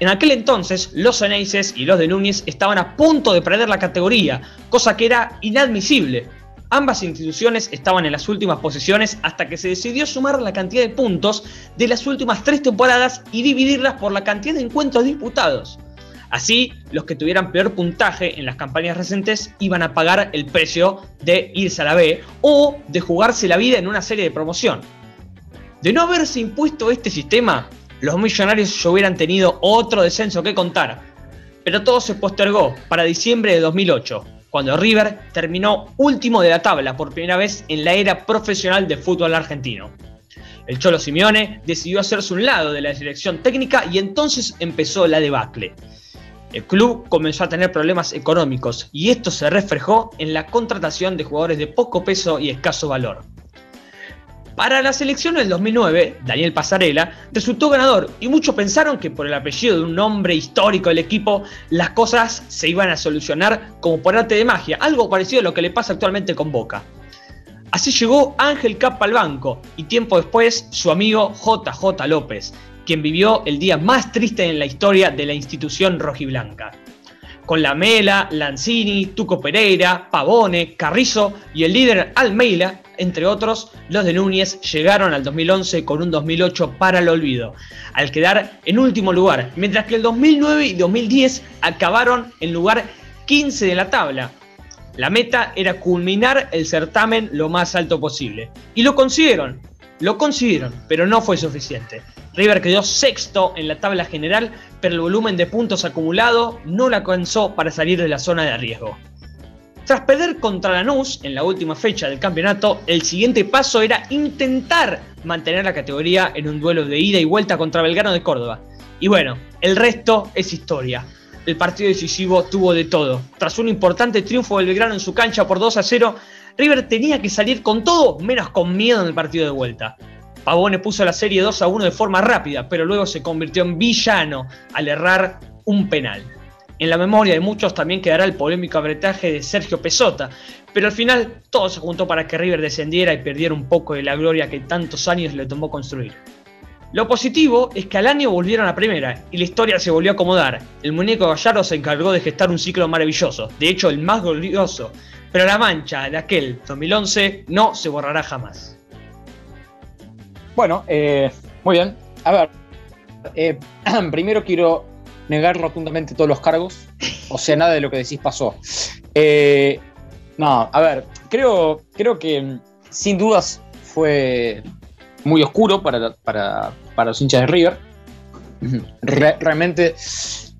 En 0.01 0.09
aquel 0.09 0.31
entonces, 0.31 0.91
los 0.95 1.21
Eneises 1.21 1.75
y 1.77 1.85
los 1.85 1.99
de 1.99 2.09
Núñez 2.09 2.43
estaban 2.47 2.79
a 2.79 2.97
punto 2.97 3.35
de 3.35 3.43
perder 3.43 3.69
la 3.69 3.79
categoría, 3.79 4.41
cosa 4.71 4.97
que 4.97 5.05
era 5.05 5.39
inadmisible. 5.43 6.27
Ambas 6.71 7.03
instituciones 7.03 7.69
estaban 7.71 8.07
en 8.07 8.13
las 8.13 8.27
últimas 8.27 8.61
posiciones 8.61 9.19
hasta 9.23 9.47
que 9.47 9.59
se 9.59 9.69
decidió 9.69 10.07
sumar 10.07 10.41
la 10.41 10.55
cantidad 10.55 10.83
de 10.83 10.89
puntos 10.89 11.45
de 11.77 11.87
las 11.87 12.07
últimas 12.07 12.43
tres 12.45 12.63
temporadas 12.63 13.23
y 13.31 13.43
dividirlas 13.43 13.95
por 13.95 14.13
la 14.13 14.25
cantidad 14.25 14.55
de 14.55 14.63
encuentros 14.63 15.05
disputados. 15.05 15.79
Así, 16.31 16.73
los 16.93 17.05
que 17.05 17.17
tuvieran 17.17 17.53
peor 17.53 17.73
puntaje 17.73 18.39
en 18.39 18.47
las 18.47 18.57
campañas 18.57 18.97
recientes 18.97 19.53
iban 19.59 19.83
a 19.83 19.93
pagar 19.93 20.31
el 20.33 20.47
precio 20.47 21.03
de 21.23 21.51
irse 21.55 21.83
a 21.83 21.87
la 21.87 21.95
B 21.95 22.23
o 22.41 22.79
de 22.89 23.01
jugarse 23.01 23.49
la 23.49 23.59
vida 23.59 23.77
en 23.77 23.89
una 23.89 24.01
serie 24.01 24.25
de 24.25 24.31
promoción. 24.31 24.81
De 25.83 25.93
no 25.93 26.03
haberse 26.03 26.41
impuesto 26.41 26.91
este 26.91 27.11
sistema, 27.11 27.69
los 28.01 28.19
millonarios 28.19 28.83
ya 28.83 28.91
hubieran 28.91 29.17
tenido 29.17 29.59
otro 29.61 30.03
descenso 30.03 30.43
que 30.43 30.55
contar. 30.55 31.01
Pero 31.65 31.83
todo 31.83 32.01
se 32.01 32.15
postergó 32.15 32.75
para 32.89 33.05
diciembre 33.05 33.55
de 33.55 33.61
2008, 33.61 34.25
cuando 34.49 34.77
River 34.77 35.19
terminó 35.33 35.95
último 35.97 36.43
de 36.43 36.51
la 36.51 36.63
tabla 36.63 36.97
por 36.97 37.13
primera 37.13 37.37
vez 37.37 37.65
en 37.69 37.85
la 37.85 37.95
era 37.95 38.27
profesional 38.27 38.89
de 38.89 38.97
fútbol 38.97 39.35
argentino. 39.35 39.91
El 40.67 40.79
Cholo 40.79 40.99
Simeone 40.99 41.61
decidió 41.67 42.01
hacerse 42.01 42.33
un 42.33 42.45
lado 42.45 42.73
de 42.73 42.81
la 42.81 42.93
dirección 42.93 43.39
técnica 43.39 43.85
y 43.91 43.99
entonces 43.99 44.55
empezó 44.61 45.07
la 45.07 45.21
debacle. 45.21 45.75
El 46.53 46.65
club 46.65 47.09
comenzó 47.09 47.45
a 47.45 47.49
tener 47.49 47.71
problemas 47.71 48.13
económicos 48.13 48.89
y 48.93 49.11
esto 49.11 49.31
se 49.31 49.51
reflejó 49.51 50.11
en 50.19 50.33
la 50.35 50.47
contratación 50.47 51.17
de 51.17 51.25
jugadores 51.25 51.59
de 51.59 51.69
poco 51.69 52.03
peso 52.03 52.41
y 52.41 52.51
escaso 52.51 52.89
valor. 52.89 53.23
Para 54.61 54.83
la 54.83 54.93
selección 54.93 55.37
del 55.37 55.49
2009, 55.49 56.19
Daniel 56.27 56.53
Pasarela 56.53 57.15
resultó 57.33 57.71
ganador 57.71 58.11
y 58.21 58.29
muchos 58.29 58.55
pensaron 58.55 58.99
que 58.99 59.11
por 59.11 59.27
el 59.27 59.33
apellido 59.33 59.79
de 59.79 59.85
un 59.85 59.99
hombre 59.99 60.35
histórico 60.35 60.91
del 60.91 60.99
equipo 60.99 61.45
las 61.71 61.93
cosas 61.93 62.43
se 62.49 62.69
iban 62.69 62.91
a 62.91 62.99
solucionar 62.99 63.79
como 63.81 64.03
por 64.03 64.19
arte 64.19 64.35
de 64.35 64.45
magia, 64.45 64.77
algo 64.79 65.09
parecido 65.09 65.41
a 65.41 65.45
lo 65.45 65.55
que 65.55 65.63
le 65.63 65.71
pasa 65.71 65.95
actualmente 65.95 66.35
con 66.35 66.53
Boca. 66.53 66.83
Así 67.71 67.91
llegó 67.91 68.35
Ángel 68.37 68.77
Capa 68.77 69.07
al 69.07 69.15
banco 69.15 69.63
y 69.79 69.85
tiempo 69.85 70.19
después 70.19 70.69
su 70.71 70.91
amigo 70.91 71.33
JJ 71.33 72.07
López, 72.07 72.53
quien 72.85 73.01
vivió 73.01 73.43
el 73.47 73.59
día 73.59 73.79
más 73.79 74.13
triste 74.13 74.45
en 74.45 74.59
la 74.59 74.67
historia 74.67 75.11
de 75.11 75.25
la 75.25 75.33
institución 75.33 75.99
rojiblanca. 75.99 76.73
Con 77.47 77.63
la 77.63 77.75
Mela, 77.75 78.29
Lanzini, 78.31 79.07
Tuco 79.07 79.41
Pereira, 79.41 80.11
Pavone, 80.11 80.77
Carrizo 80.77 81.33
y 81.55 81.65
el 81.65 81.73
líder 81.73 82.13
Almeida, 82.15 82.83
entre 83.01 83.27
otros, 83.27 83.73
los 83.89 84.05
de 84.05 84.13
Núñez 84.13 84.61
llegaron 84.61 85.15
al 85.15 85.25
2011 85.25 85.85
con 85.87 86.03
un 86.03 86.11
2008 86.11 86.75
para 86.79 86.99
el 86.99 87.09
olvido, 87.09 87.55
al 87.95 88.11
quedar 88.11 88.61
en 88.67 88.79
último 88.79 89.13
lugar, 89.13 89.51
mientras 89.57 89.87
que 89.87 89.97
el 89.97 90.03
2009 90.03 90.67
y 90.67 90.75
2010 90.75 91.43
acabaron 91.63 92.33
en 92.41 92.53
lugar 92.53 92.85
15 93.25 93.67
de 93.67 93.75
la 93.75 93.89
tabla. 93.89 94.31
La 94.97 95.09
meta 95.09 95.53
era 95.57 95.81
culminar 95.81 96.51
el 96.53 96.67
certamen 96.67 97.31
lo 97.33 97.49
más 97.49 97.75
alto 97.75 97.99
posible. 97.99 98.51
Y 98.75 98.83
lo 98.83 98.95
consiguieron, 98.95 99.59
lo 100.01 100.19
consiguieron, 100.19 100.75
pero 100.87 101.07
no 101.07 101.23
fue 101.23 101.39
suficiente. 101.39 102.03
River 102.35 102.61
quedó 102.61 102.83
sexto 102.83 103.55
en 103.57 103.67
la 103.67 103.81
tabla 103.81 104.05
general, 104.05 104.53
pero 104.83 104.95
el 104.95 105.01
volumen 105.01 105.39
de 105.39 105.47
puntos 105.47 105.87
acumulado 105.87 106.61
no 106.67 106.91
le 106.91 106.97
alcanzó 106.97 107.55
para 107.55 107.71
salir 107.71 108.01
de 108.01 108.09
la 108.09 108.19
zona 108.19 108.45
de 108.45 108.59
riesgo. 108.59 108.97
Tras 109.91 110.03
perder 110.03 110.39
contra 110.39 110.71
Lanús 110.71 111.19
en 111.25 111.35
la 111.35 111.43
última 111.43 111.75
fecha 111.75 112.09
del 112.09 112.21
campeonato, 112.21 112.81
el 112.87 113.03
siguiente 113.03 113.45
paso 113.45 113.83
era 113.83 114.05
intentar 114.11 115.01
mantener 115.25 115.65
la 115.65 115.75
categoría 115.75 116.31
en 116.33 116.49
un 116.49 116.61
duelo 116.61 116.85
de 116.85 116.97
ida 116.97 117.19
y 117.19 117.25
vuelta 117.25 117.59
contra 117.59 117.83
Belgrano 117.83 118.13
de 118.13 118.23
Córdoba. 118.23 118.61
Y 119.01 119.09
bueno, 119.09 119.37
el 119.61 119.75
resto 119.75 120.31
es 120.37 120.53
historia. 120.53 121.05
El 121.45 121.57
partido 121.57 121.89
decisivo 121.89 122.45
tuvo 122.45 122.73
de 122.73 122.85
todo. 122.85 123.21
Tras 123.37 123.59
un 123.59 123.69
importante 123.69 124.23
triunfo 124.23 124.59
del 124.59 124.69
Belgrano 124.69 124.95
en 124.95 125.01
su 125.01 125.13
cancha 125.13 125.49
por 125.49 125.59
2 125.59 125.79
a 125.79 125.83
0, 125.83 126.15
River 126.57 126.87
tenía 126.87 127.21
que 127.21 127.29
salir 127.29 127.61
con 127.61 127.83
todo 127.83 128.21
menos 128.21 128.51
con 128.51 128.77
miedo 128.77 129.01
en 129.01 129.09
el 129.09 129.15
partido 129.15 129.47
de 129.47 129.51
vuelta. 129.51 129.97
Pavone 130.45 130.79
puso 130.79 131.05
la 131.05 131.13
serie 131.13 131.43
2 131.43 131.63
a 131.63 131.67
1 131.67 131.87
de 131.87 131.91
forma 131.91 132.21
rápida, 132.21 132.69
pero 132.69 132.85
luego 132.85 133.07
se 133.07 133.25
convirtió 133.25 133.65
en 133.65 133.77
villano 133.77 134.47
al 134.73 134.87
errar 134.87 135.41
un 135.65 135.89
penal. 135.89 136.23
En 136.81 136.89
la 136.89 136.97
memoria 136.97 137.35
de 137.35 137.41
muchos 137.41 137.75
también 137.75 138.01
quedará 138.01 138.25
el 138.25 138.33
polémico 138.33 138.79
abretaje 138.79 139.31
de 139.33 139.43
Sergio 139.43 139.83
Pesota, 139.83 140.31
pero 140.73 140.87
al 140.87 140.93
final 140.93 141.43
todo 141.51 141.69
se 141.69 141.79
juntó 141.79 142.09
para 142.09 142.27
que 142.27 142.39
River 142.39 142.63
descendiera 142.63 143.13
y 143.13 143.19
perdiera 143.19 143.55
un 143.55 143.69
poco 143.69 143.93
de 143.93 144.03
la 144.03 144.17
gloria 144.17 144.49
que 144.49 144.61
tantos 144.61 145.07
años 145.07 145.35
le 145.35 145.45
tomó 145.45 145.71
construir. 145.71 146.15
Lo 146.95 147.07
positivo 147.07 147.69
es 147.75 147.85
que 147.85 147.99
al 147.99 148.07
año 148.07 148.31
volvieron 148.31 148.67
a 148.67 148.75
primera 148.75 149.27
y 149.31 149.37
la 149.37 149.45
historia 149.45 149.79
se 149.79 149.91
volvió 149.91 150.13
a 150.13 150.15
acomodar. 150.15 150.59
El 150.83 150.93
muñeco 150.93 151.29
Gallardo 151.29 151.63
se 151.63 151.75
encargó 151.75 152.13
de 152.13 152.21
gestar 152.21 152.49
un 152.49 152.59
ciclo 152.59 152.89
maravilloso, 152.89 153.51
de 153.59 153.69
hecho 153.69 153.91
el 153.91 153.99
más 153.99 154.23
glorioso, 154.23 154.91
pero 155.33 155.45
la 155.45 155.59
mancha 155.59 156.09
de 156.09 156.17
aquel 156.17 156.61
2011 156.67 157.45
no 157.49 157.75
se 157.75 157.91
borrará 157.91 158.23
jamás. 158.23 158.79
Bueno, 160.57 160.85
eh, 160.89 161.31
muy 161.63 161.77
bien. 161.77 161.95
A 162.25 162.33
ver, 162.33 162.51
eh, 163.35 163.59
primero 164.11 164.43
quiero 164.43 164.87
negar 165.31 165.57
rotundamente 165.57 166.15
todos 166.15 166.29
los 166.29 166.41
cargos, 166.41 166.89
o 167.31 167.39
sea, 167.39 167.55
nada 167.57 167.73
de 167.73 167.81
lo 167.81 167.91
que 167.91 167.99
decís 167.99 168.19
pasó. 168.19 168.57
Eh, 169.15 169.79
no, 170.37 170.69
a 170.73 170.81
ver, 170.81 171.07
creo, 171.31 171.83
creo 171.95 172.19
que 172.19 172.59
sin 172.91 173.17
dudas 173.17 173.63
fue 173.85 174.63
muy 175.25 175.43
oscuro 175.43 175.83
para, 175.83 176.15
para, 176.25 176.73
para 176.97 177.11
los 177.11 177.23
hinchas 177.23 177.43
de 177.43 177.47
River. 177.47 177.79
realmente 179.03 179.95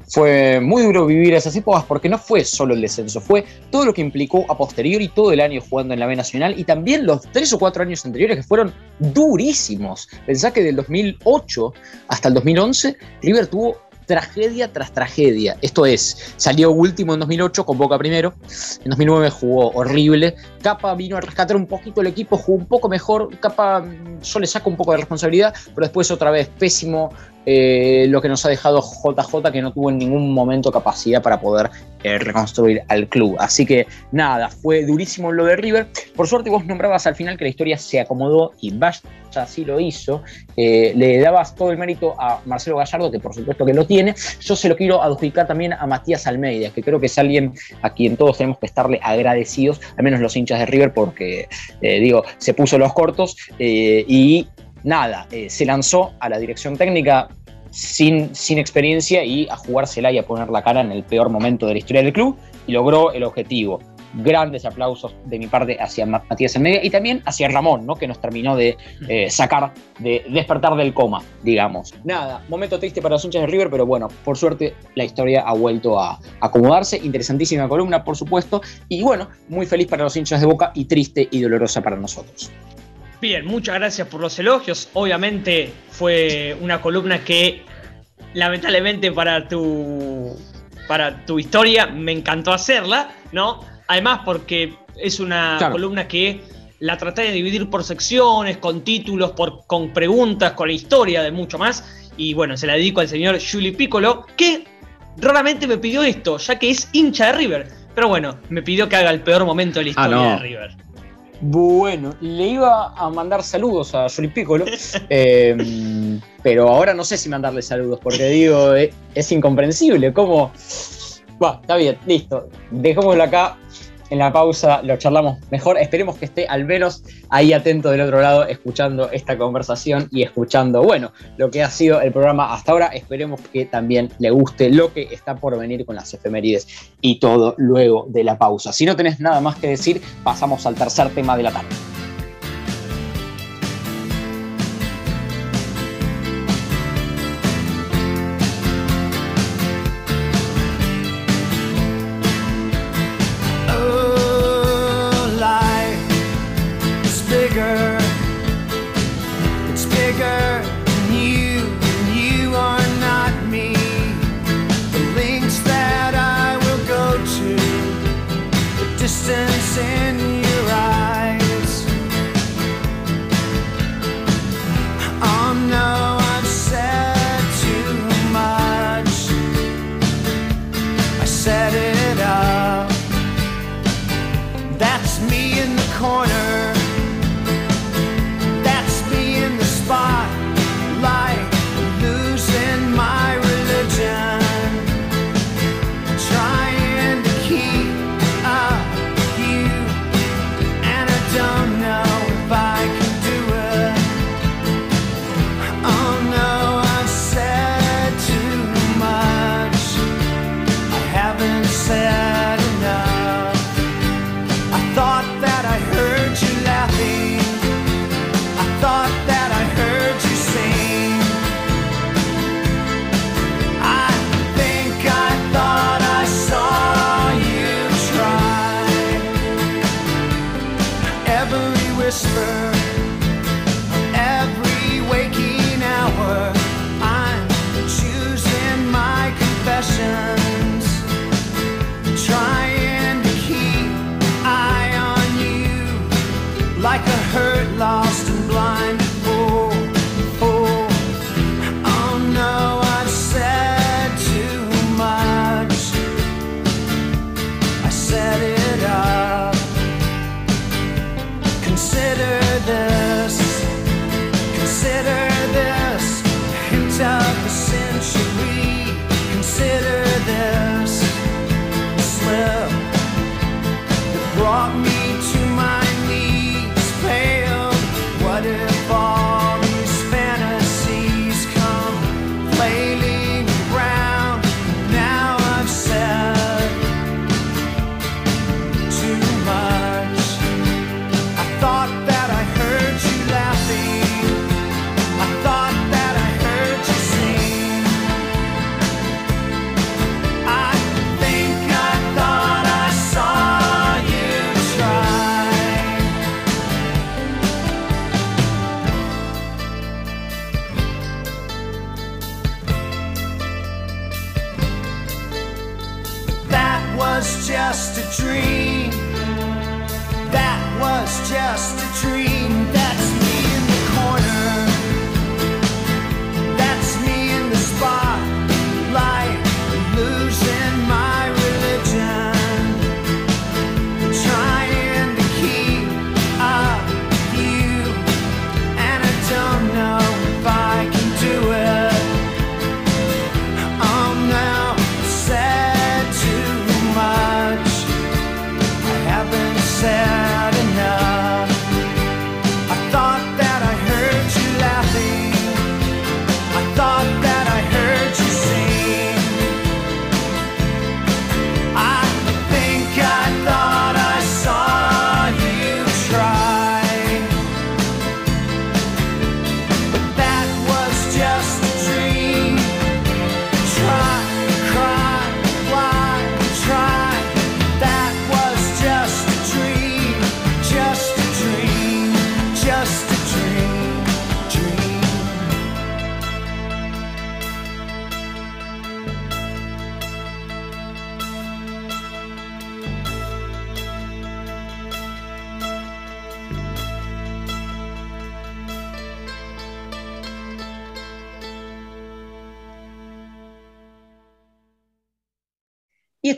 fue 0.09 0.61
muy 0.61 0.83
duro 0.85 1.07
vivir 1.07 1.35
esas 1.35 1.55
épocas 1.57 1.85
porque 1.85 2.09
no 2.09 2.19
fue 2.19 2.45
solo 2.45 2.75
el 2.75 2.81
descenso, 2.81 3.21
fue 3.21 3.45
todo 3.71 3.85
lo 3.85 3.93
que 3.93 4.01
implicó 4.01 4.45
a 4.49 4.57
posteriori 4.57 5.09
todo 5.09 5.33
el 5.33 5.41
año 5.41 5.61
jugando 5.61 5.95
en 5.95 6.01
la 6.01 6.07
B 6.07 6.15
Nacional 6.15 6.55
y 6.57 6.65
también 6.65 7.07
los 7.07 7.23
tres 7.33 7.53
o 7.53 7.59
cuatro 7.59 7.83
años 7.83 8.05
anteriores 8.07 8.37
que 8.37 8.43
fueron 8.45 8.73
durísimos. 9.01 10.09
Pensá 10.27 10.53
que 10.53 10.63
del 10.63 10.77
2008 10.77 11.75
hasta 12.09 12.29
el 12.29 12.35
2011 12.35 12.97
River 13.23 13.47
tuvo 13.49 13.90
tragedia 14.11 14.73
tras 14.73 14.91
tragedia. 14.91 15.57
Esto 15.63 15.87
es, 15.87 16.35
salió 16.37 16.73
último 16.73 17.15
en 17.15 17.21
2008 17.21 17.65
con 17.65 17.79
Boca 17.79 17.97
primero, 17.97 18.35
en 18.83 18.91
2009 18.91 19.31
jugó 19.31 19.71
horrible, 19.71 20.35
Capa 20.63 20.93
vino 20.97 21.17
a 21.17 21.21
rescatar 21.21 21.57
un 21.57 21.69
poquito 21.69 22.01
el 22.01 22.09
equipo, 22.09 22.37
jugó 22.37 22.59
un 22.59 22.67
poco 22.67 22.89
mejor, 22.89 23.39
Capa 23.39 23.83
mm, 23.83 24.21
yo 24.21 24.41
le 24.41 24.49
saco 24.49 24.69
un 24.69 24.77
poco 24.77 24.91
de 24.91 24.97
responsabilidad, 24.99 25.55
pero 25.77 25.87
después 25.87 26.11
otra 26.11 26.33
vez 26.33 26.49
pésimo, 26.59 27.13
eh, 27.47 28.07
lo 28.09 28.21
que 28.21 28.29
nos 28.29 28.45
ha 28.45 28.51
dejado 28.51 28.83
JJ, 28.83 29.51
que 29.51 29.63
no 29.63 29.73
tuvo 29.73 29.91
en 29.91 29.99
ningún 29.99 30.33
momento 30.35 30.71
capacidad 30.71 31.23
para 31.23 31.41
poder 31.41 31.71
eh, 32.03 32.19
reconstruir 32.19 32.83
al 32.89 33.09
club. 33.09 33.37
Así 33.39 33.65
que 33.65 33.87
nada, 34.13 34.51
fue 34.51 34.85
durísimo 34.85 35.33
lo 35.33 35.47
de 35.47 35.57
River. 35.57 35.89
Por 36.15 36.29
suerte 36.29 36.51
vos 36.51 36.67
nombrabas 36.67 37.07
al 37.07 37.15
final 37.15 37.39
que 37.39 37.45
la 37.45 37.51
historia 37.51 37.79
se 37.79 38.01
acomodó 38.01 38.53
y 38.61 38.77
vaya, 38.77 39.01
así 39.35 39.65
lo 39.65 39.81
hizo. 39.81 40.23
Eh, 40.57 40.93
le 40.95 41.19
dabas 41.21 41.55
todo 41.55 41.73
el 41.73 41.79
mérito 41.79 42.15
a 42.21 42.41
Marcelo 42.45 42.77
Gallardo, 42.77 43.11
que 43.11 43.19
por 43.19 43.35
supuesto 43.35 43.65
que 43.65 43.73
lo 43.73 43.87
tiene. 43.87 44.15
Yo 44.41 44.55
se 44.55 44.69
lo 44.69 44.77
quiero 44.77 45.03
adjudicar 45.03 45.47
también 45.47 45.73
a 45.73 45.87
Matías 45.87 46.27
Almeida, 46.27 46.71
que 46.71 46.83
creo 46.83 47.01
que 47.01 47.07
es 47.07 47.19
alguien 47.19 47.55
a 47.81 47.91
quien 47.91 48.19
todos 48.19 48.37
tenemos 48.37 48.59
que 48.59 48.67
estarle 48.67 49.01
agradecidos, 49.03 49.81
al 49.97 50.05
menos 50.05 50.21
los 50.21 50.37
hinchas 50.37 50.59
de 50.59 50.67
River, 50.67 50.93
porque 50.93 51.49
digo, 51.81 52.25
se 52.37 52.53
puso 52.53 52.77
los 52.77 52.93
cortos 52.93 53.37
y 53.59 54.47
nada, 54.85 55.27
eh, 55.31 55.51
se 55.51 55.65
lanzó 55.65 56.13
a 56.21 56.29
la 56.29 56.39
dirección 56.39 56.77
técnica 56.77 57.29
sin, 57.71 58.35
sin 58.35 58.59
experiencia 58.59 59.25
y 59.25 59.49
a 59.49 59.57
jugársela 59.57 60.13
y 60.13 60.19
a 60.19 60.27
poner 60.27 60.49
la 60.51 60.63
cara 60.63 60.81
en 60.81 60.93
el 60.93 61.05
peor 61.05 61.29
momento 61.29 61.67
de 61.67 61.75
la 61.75 61.79
historia 61.79 62.03
del 62.03 62.13
club 62.13 62.37
y 62.67 62.73
logró 62.73 63.13
el 63.13 63.25
objetivo. 63.25 63.81
Grandes 64.13 64.65
aplausos 64.65 65.15
de 65.27 65.39
mi 65.39 65.47
parte 65.47 65.77
hacia 65.81 66.05
Matías 66.05 66.57
Enmedia 66.57 66.85
y 66.85 66.91
también 66.91 67.23
hacia 67.27 67.47
Ramón, 67.47 67.87
¿no? 67.87 67.95
que 67.95 68.09
nos 68.09 68.21
terminó 68.21 68.57
de 68.57 68.77
eh, 69.09 69.31
sacar, 69.31 69.73
de 70.01 70.25
despertar 70.29 70.75
del 70.75 70.93
coma, 70.93 71.23
digamos. 71.45 71.95
Nada, 72.03 72.43
momento 72.49 72.81
triste 72.81 73.01
para 73.01 73.15
los 73.15 73.25
hinchas 73.25 73.43
de 73.43 73.47
River, 73.47 73.71
pero 73.71 73.87
bueno, 73.87 74.09
por 74.25 74.37
suerte 74.37 74.75
la 74.97 75.05
historia 75.05 75.43
ha 75.43 75.55
vuelto 75.55 76.01
a 76.01 76.19
acomodarse. 76.41 76.99
Interesantísima 76.99 77.69
columna, 77.69 78.03
por 78.03 78.17
supuesto. 78.17 78.61
Y 78.89 79.01
bueno, 79.05 79.29
muy 79.49 79.65
feliz 79.65 79.87
para 79.87 80.03
los 80.03 80.17
hinchas 80.17 80.41
de 80.41 80.47
Boca 80.47 80.73
y 80.75 80.87
triste 80.87 81.29
y 81.31 81.41
dolorosa 81.41 81.81
para 81.81 81.95
nosotros. 81.95 82.51
Bien, 83.21 83.45
muchas 83.45 83.75
gracias 83.75 84.09
por 84.09 84.21
los 84.21 84.39
elogios. 84.39 84.89
Obviamente 84.95 85.73
fue 85.91 86.57
una 86.61 86.81
columna 86.81 87.23
que 87.23 87.63
lamentablemente 88.35 89.13
para 89.13 89.47
tu 89.47 90.37
para 90.89 91.25
tu 91.25 91.39
historia 91.39 91.87
me 91.87 92.13
encantó 92.13 92.53
hacerla, 92.53 93.15
¿no? 93.33 93.61
Además 93.87 94.21
porque 94.25 94.75
es 94.97 95.21
una 95.21 95.59
columna 95.71 96.09
que 96.09 96.41
la 96.81 96.97
traté 96.97 97.23
de 97.23 97.33
dividir 97.33 97.69
por 97.69 97.85
secciones, 97.85 98.57
con 98.57 98.83
títulos, 98.83 99.33
por, 99.33 99.67
con 99.67 99.93
preguntas, 99.93 100.53
con 100.53 100.69
la 100.69 100.75
historia 100.75 101.23
de 101.23 101.31
mucho 101.31 101.59
más. 101.59 101.85
Y 102.17 102.35
bueno, 102.35 102.57
se 102.57 102.67
la 102.67 102.75
dedico 102.75 103.01
al 103.01 103.09
señor 103.09 103.39
Juli 103.41 103.73
Piccolo, 103.73 104.27
que 104.37 104.65
raramente 105.19 105.67
me 105.67 105.79
pidió 105.79 106.03
esto, 106.03 106.39
ya 106.39 106.59
que 106.59 106.71
es 106.71 106.89
hincha 106.93 107.27
de 107.27 107.33
River. 107.33 107.69
Pero 107.95 108.09
bueno, 108.09 108.39
me 108.49 108.63
pidió 108.63 108.89
que 108.89 108.97
haga 108.97 109.11
el 109.11 109.21
peor 109.21 109.45
momento 109.45 109.79
de 109.79 109.87
la 109.87 109.91
ah, 109.91 110.07
historia 110.07 110.31
de 110.31 110.39
River. 110.39 110.77
Bueno, 111.41 112.15
le 112.21 112.49
iba 112.49 112.93
a 112.95 113.09
mandar 113.09 113.43
saludos 113.43 113.95
a 113.95 114.09
Juli 114.09 114.29
Piccolo, 114.29 114.67
em, 115.09 116.21
pero 116.43 116.69
ahora 116.69 116.93
no 116.93 117.03
sé 117.05 117.17
si 117.17 117.29
mandarle 117.29 117.63
saludos, 117.63 117.99
porque 118.03 118.29
digo, 118.29 118.75
eh, 118.75 118.93
es, 119.15 119.33
incomprensible. 119.33 120.13
¿Cómo? 120.13 120.53
Va, 121.43 121.59
está 121.63 121.77
bien, 121.77 121.99
listo. 122.07 122.49
Dejémoslo 122.71 123.23
acá 123.23 123.57
en 124.11 124.19
la 124.19 124.33
pausa 124.33 124.83
lo 124.83 124.97
charlamos 124.97 125.39
mejor. 125.51 125.79
Esperemos 125.79 126.17
que 126.17 126.27
esté 126.27 126.47
al 126.47 126.65
menos 126.65 127.03
ahí 127.31 127.53
atento 127.53 127.91
del 127.91 128.03
otro 128.03 128.21
lado, 128.21 128.45
escuchando 128.45 129.11
esta 129.11 129.39
conversación 129.39 130.09
y 130.11 130.23
escuchando, 130.23 130.83
bueno, 130.83 131.13
lo 131.37 131.51
que 131.51 131.63
ha 131.63 131.71
sido 131.71 132.01
el 132.01 132.13
programa 132.13 132.53
hasta 132.53 132.73
ahora. 132.73 132.87
Esperemos 132.89 133.41
que 133.53 133.65
también 133.67 134.11
le 134.19 134.31
guste 134.31 134.71
lo 134.71 134.93
que 134.93 135.09
está 135.11 135.37
por 135.37 135.59
venir 135.59 135.87
con 135.87 135.97
las 135.97 136.13
efemérides 136.13 136.67
y 137.01 137.19
todo 137.19 137.55
luego 137.57 138.07
de 138.09 138.25
la 138.25 138.37
pausa. 138.37 138.73
Si 138.73 138.85
no 138.85 138.97
tenés 138.97 139.21
nada 139.21 139.41
más 139.41 139.57
que 139.57 139.69
decir, 139.69 140.03
pasamos 140.23 140.67
al 140.67 140.75
tercer 140.75 141.09
tema 141.11 141.37
de 141.37 141.45
la 141.45 141.53
tarde. 141.53 141.90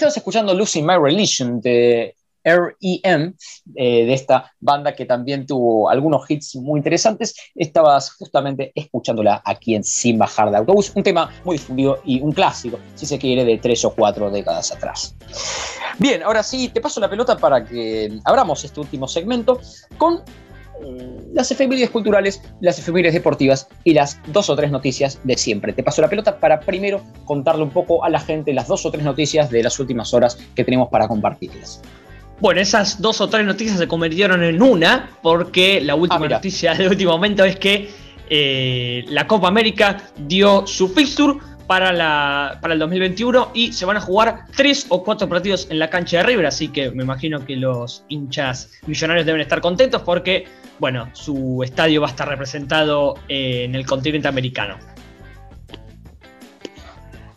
Estabas 0.03 0.17
escuchando 0.17 0.53
Losing 0.53 0.85
My 0.85 0.97
Religion 0.97 1.61
de 1.61 2.17
R.E.M., 2.43 3.35
eh, 3.77 4.05
de 4.05 4.13
esta 4.13 4.53
banda 4.59 4.97
que 4.97 5.05
también 5.05 5.47
tuvo 5.47 5.89
algunos 5.89 6.29
hits 6.29 6.57
muy 6.57 6.79
interesantes. 6.79 7.37
Estabas 7.55 8.11
justamente 8.11 8.73
escuchándola 8.75 9.41
aquí 9.45 9.77
en 9.77 9.85
Sin 9.85 10.19
Bajar 10.19 10.51
de 10.51 10.57
Autobús, 10.57 10.91
un 10.97 11.05
tema 11.05 11.31
muy 11.45 11.57
difundido 11.57 12.01
y 12.05 12.21
un 12.21 12.33
clásico, 12.33 12.81
si 12.97 13.07
se 13.07 13.17
quiere, 13.17 13.45
de 13.45 13.59
tres 13.59 13.85
o 13.85 13.95
cuatro 13.95 14.29
décadas 14.29 14.73
atrás. 14.73 15.15
Bien, 16.01 16.25
ahora 16.25 16.43
sí, 16.43 16.69
te 16.69 16.81
paso 16.81 16.99
la 16.99 17.09
pelota 17.09 17.37
para 17.37 17.65
que 17.65 18.19
abramos 18.25 18.65
este 18.65 18.81
último 18.81 19.07
segmento 19.07 19.61
con 19.99 20.25
las 21.33 21.51
efemérides 21.51 21.91
culturales, 21.91 22.43
las 22.61 22.79
efemérides 22.79 23.15
deportivas 23.15 23.69
y 23.85 23.95
las 23.95 24.21
dos 24.27 24.51
o 24.51 24.57
tres 24.57 24.71
noticias 24.71 25.19
de 25.25 25.37
siempre. 25.37 25.73
Te 25.73 25.83
paso 25.83 26.03
la 26.03 26.09
pelota 26.09 26.39
para 26.39 26.61
primero 26.61 27.01
contarle 27.25 27.63
un 27.63 27.71
poco 27.71 28.05
a 28.05 28.11
la 28.11 28.21
gente 28.21 28.53
las 28.53 28.69
dos 28.69 28.85
o 28.87 28.91
tres 28.91 29.05
noticias 29.05 29.51
de 29.51 29.63
las 29.63 29.79
últimas 29.81 30.13
horas 30.15 30.39
que 30.55 30.65
tenemos 30.65 30.89
para 30.89 31.09
compartirles. 31.09 31.81
Bueno, 32.41 32.61
esas 32.61 33.01
dos 33.01 33.21
o 33.21 33.29
tres 33.29 33.47
noticias 33.47 33.79
se 33.79 33.87
convirtieron 33.87 34.43
en 34.43 34.61
una, 34.63 35.11
porque 35.23 35.81
la 35.81 35.95
última 35.95 36.19
mira. 36.19 36.37
noticia 36.39 36.75
del 36.75 36.89
último 36.89 37.13
momento 37.13 37.45
es 37.45 37.57
que 37.57 37.89
eh, 38.29 39.05
la 39.09 39.27
Copa 39.27 39.49
América 39.49 40.03
dio 40.17 40.67
su 40.67 40.89
fixture 40.89 41.39
para, 41.67 41.93
la, 41.93 42.59
para 42.61 42.75
el 42.75 42.81
2021 42.81 43.53
y 43.55 43.73
se 43.73 43.85
van 43.85 43.97
a 43.97 44.01
jugar 44.01 44.47
tres 44.57 44.87
o 44.89 45.03
cuatro 45.05 45.29
partidos 45.29 45.69
en 45.71 45.79
la 45.79 45.89
cancha 45.89 46.19
de 46.19 46.25
River, 46.25 46.47
así 46.47 46.69
que 46.69 46.91
me 46.91 47.03
imagino 47.03 47.45
que 47.45 47.57
los 47.57 48.05
hinchas 48.09 48.71
millonarios 48.87 49.25
deben 49.25 49.41
estar 49.41 49.61
contentos 49.61 50.03
porque, 50.03 50.47
bueno, 50.83 51.09
su 51.13 51.63
estadio 51.63 52.01
va 52.01 52.09
a 52.09 52.11
estar 52.11 52.27
representado 52.27 53.15
eh, 53.29 53.63
en 53.63 53.77
el 53.77 53.87
continente 53.87 54.27
americano. 54.27 54.79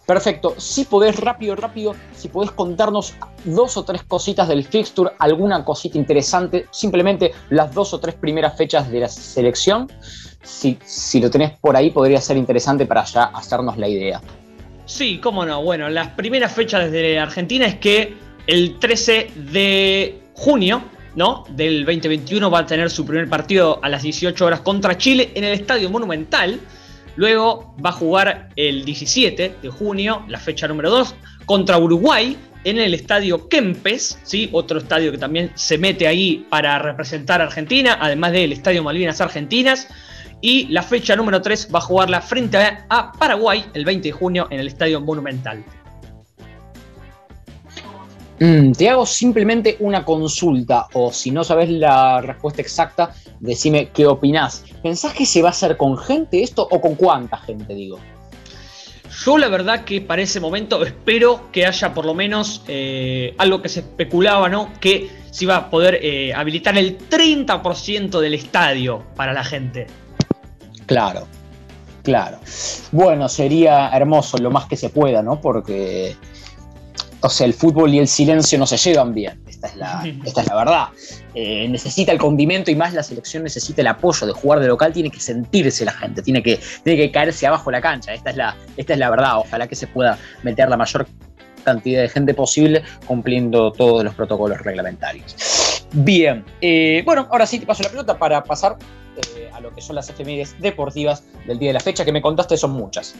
Perfecto. 0.07 0.55
Si 0.57 0.85
podés, 0.85 1.19
rápido, 1.19 1.55
rápido, 1.55 1.95
si 2.15 2.27
podés 2.27 2.49
contarnos 2.49 3.13
dos 3.43 3.77
o 3.77 3.85
tres 3.85 4.01
cositas 4.01 4.47
del 4.47 4.63
fixture, 4.63 5.11
alguna 5.19 5.63
cosita 5.63 5.99
interesante, 5.99 6.65
simplemente 6.71 7.33
las 7.51 7.71
dos 7.71 7.93
o 7.93 7.99
tres 7.99 8.15
primeras 8.15 8.57
fechas 8.57 8.89
de 8.89 9.01
la 9.01 9.09
selección. 9.09 9.91
Si, 10.41 10.79
si 10.83 11.19
lo 11.19 11.29
tenés 11.29 11.51
por 11.51 11.75
ahí, 11.75 11.91
podría 11.91 12.21
ser 12.21 12.37
interesante 12.37 12.87
para 12.87 13.03
ya 13.03 13.25
hacernos 13.25 13.77
la 13.77 13.87
idea. 13.87 14.21
Sí, 14.87 15.19
cómo 15.19 15.45
no. 15.45 15.61
Bueno, 15.61 15.87
las 15.89 16.07
primeras 16.13 16.51
fechas 16.51 16.85
desde 16.91 17.19
Argentina 17.19 17.67
es 17.67 17.75
que 17.75 18.17
el 18.47 18.79
13 18.79 19.33
de 19.35 20.19
junio, 20.33 20.81
¿no? 21.15 21.43
Del 21.49 21.85
2021 21.85 22.49
va 22.51 22.59
a 22.59 22.65
tener 22.65 22.89
su 22.89 23.05
primer 23.05 23.29
partido 23.29 23.79
a 23.83 23.89
las 23.89 24.03
18 24.03 24.45
horas 24.45 24.61
contra 24.61 24.97
Chile 24.97 25.31
en 25.35 25.43
el 25.43 25.53
Estadio 25.53 25.89
Monumental. 25.89 26.59
Luego 27.15 27.75
va 27.83 27.89
a 27.89 27.93
jugar 27.93 28.49
el 28.55 28.83
17 28.83 29.55
de 29.61 29.69
junio, 29.69 30.25
la 30.27 30.39
fecha 30.39 30.67
número 30.67 30.89
2, 30.89 31.15
contra 31.45 31.77
Uruguay 31.77 32.37
en 32.65 32.79
el 32.79 32.93
estadio 32.93 33.47
Kempes, 33.47 34.19
¿sí? 34.23 34.49
otro 34.51 34.79
estadio 34.79 35.11
que 35.11 35.17
también 35.17 35.51
se 35.53 35.77
mete 35.77 36.07
ahí 36.07 36.45
para 36.49 36.77
representar 36.79 37.39
a 37.39 37.45
Argentina, 37.45 37.97
además 38.01 38.33
del 38.33 38.51
Estadio 38.51 38.83
Malvinas 38.83 39.21
Argentinas. 39.21 39.87
Y 40.41 40.67
la 40.67 40.83
fecha 40.83 41.15
número 41.15 41.41
3 41.41 41.69
va 41.73 41.79
a 41.79 41.81
jugarla 41.81 42.21
frente 42.21 42.57
a, 42.57 43.11
Paraguay 43.13 43.65
el 43.73 43.85
20 43.85 44.09
de 44.09 44.11
junio 44.11 44.47
en 44.49 44.59
el 44.59 44.67
Estadio 44.67 44.99
Monumental. 44.99 45.63
Mm, 48.39 48.73
te 48.73 48.89
hago 48.89 49.05
simplemente 49.05 49.77
una 49.79 50.03
consulta, 50.03 50.87
o 50.93 51.11
si 51.11 51.31
no 51.31 51.43
sabes 51.43 51.69
la 51.69 52.21
respuesta 52.21 52.61
exacta, 52.61 53.13
decime 53.39 53.89
qué 53.93 54.05
opinás. 54.05 54.65
¿Pensás 54.83 55.13
que 55.13 55.25
se 55.25 55.41
va 55.41 55.49
a 55.49 55.51
hacer 55.51 55.77
con 55.77 55.97
gente 55.97 56.43
esto 56.43 56.67
o 56.69 56.81
con 56.81 56.95
cuánta 56.95 57.37
gente, 57.37 57.73
digo? 57.73 57.99
Yo 59.23 59.37
la 59.37 59.47
verdad 59.47 59.85
que 59.85 60.01
para 60.01 60.21
ese 60.21 60.39
momento 60.39 60.83
espero 60.83 61.49
que 61.51 61.65
haya 61.65 61.93
por 61.93 62.05
lo 62.05 62.13
menos 62.13 62.63
eh, 62.67 63.33
algo 63.37 63.61
que 63.61 63.69
se 63.69 63.79
especulaba, 63.79 64.49
¿no? 64.49 64.71
Que 64.81 65.09
se 65.31 65.45
iba 65.45 65.55
a 65.55 65.69
poder 65.69 65.99
eh, 66.01 66.33
habilitar 66.33 66.77
el 66.77 66.97
30% 66.97 68.19
del 68.19 68.33
estadio 68.33 69.03
para 69.15 69.31
la 69.31 69.43
gente. 69.43 69.87
Claro, 70.85 71.27
claro. 72.03 72.39
Bueno, 72.91 73.29
sería 73.29 73.89
hermoso 73.89 74.37
lo 74.37 74.51
más 74.51 74.65
que 74.65 74.75
se 74.75 74.89
pueda, 74.89 75.23
¿no? 75.23 75.39
Porque, 75.39 76.15
o 77.25 77.29
sea, 77.29 77.47
el 77.47 77.53
fútbol 77.53 77.93
y 77.93 77.99
el 77.99 78.07
silencio 78.07 78.59
no 78.59 78.67
se 78.67 78.77
llevan 78.77 79.13
bien. 79.13 79.41
Esta 79.47 79.67
es 79.67 79.75
la, 79.75 80.03
esta 80.25 80.41
es 80.41 80.47
la 80.47 80.55
verdad. 80.55 80.87
Eh, 81.33 81.67
necesita 81.67 82.11
el 82.11 82.19
condimento 82.19 82.71
y 82.71 82.75
más 82.75 82.93
la 82.93 83.03
selección 83.03 83.43
necesita 83.43 83.81
el 83.81 83.87
apoyo 83.87 84.27
de 84.27 84.33
jugar 84.33 84.59
de 84.59 84.67
local. 84.67 84.93
Tiene 84.93 85.09
que 85.09 85.19
sentirse 85.19 85.85
la 85.85 85.91
gente, 85.91 86.21
tiene 86.21 86.43
que, 86.43 86.59
tiene 86.83 87.01
que 87.01 87.11
caerse 87.11 87.47
abajo 87.47 87.71
la 87.71 87.81
cancha. 87.81 88.13
Esta 88.13 88.29
es 88.29 88.37
la, 88.37 88.55
esta 88.77 88.93
es 88.93 88.99
la 88.99 89.09
verdad. 89.09 89.39
Ojalá 89.39 89.67
que 89.67 89.75
se 89.75 89.87
pueda 89.87 90.17
meter 90.43 90.69
la 90.69 90.77
mayor 90.77 91.07
cantidad 91.63 92.01
de 92.01 92.09
gente 92.09 92.33
posible 92.33 92.83
cumpliendo 93.07 93.71
todos 93.71 94.03
los 94.03 94.13
protocolos 94.13 94.61
reglamentarios. 94.61 95.35
Bien, 95.91 96.45
eh, 96.61 97.01
bueno, 97.05 97.27
ahora 97.31 97.45
sí 97.45 97.59
te 97.59 97.65
paso 97.65 97.83
la 97.83 97.89
pelota 97.89 98.17
para 98.17 98.43
pasar 98.43 98.77
eh, 99.17 99.49
a 99.53 99.61
lo 99.61 99.73
que 99.73 99.81
son 99.81 99.95
las 99.95 100.09
efemérides 100.09 100.55
deportivas 100.59 101.23
del 101.47 101.57
día 101.57 101.69
de 101.69 101.73
la 101.73 101.79
fecha, 101.79 102.05
que 102.05 102.11
me 102.11 102.21
contaste 102.21 102.57
son 102.57 102.71
muchas. 102.71 103.15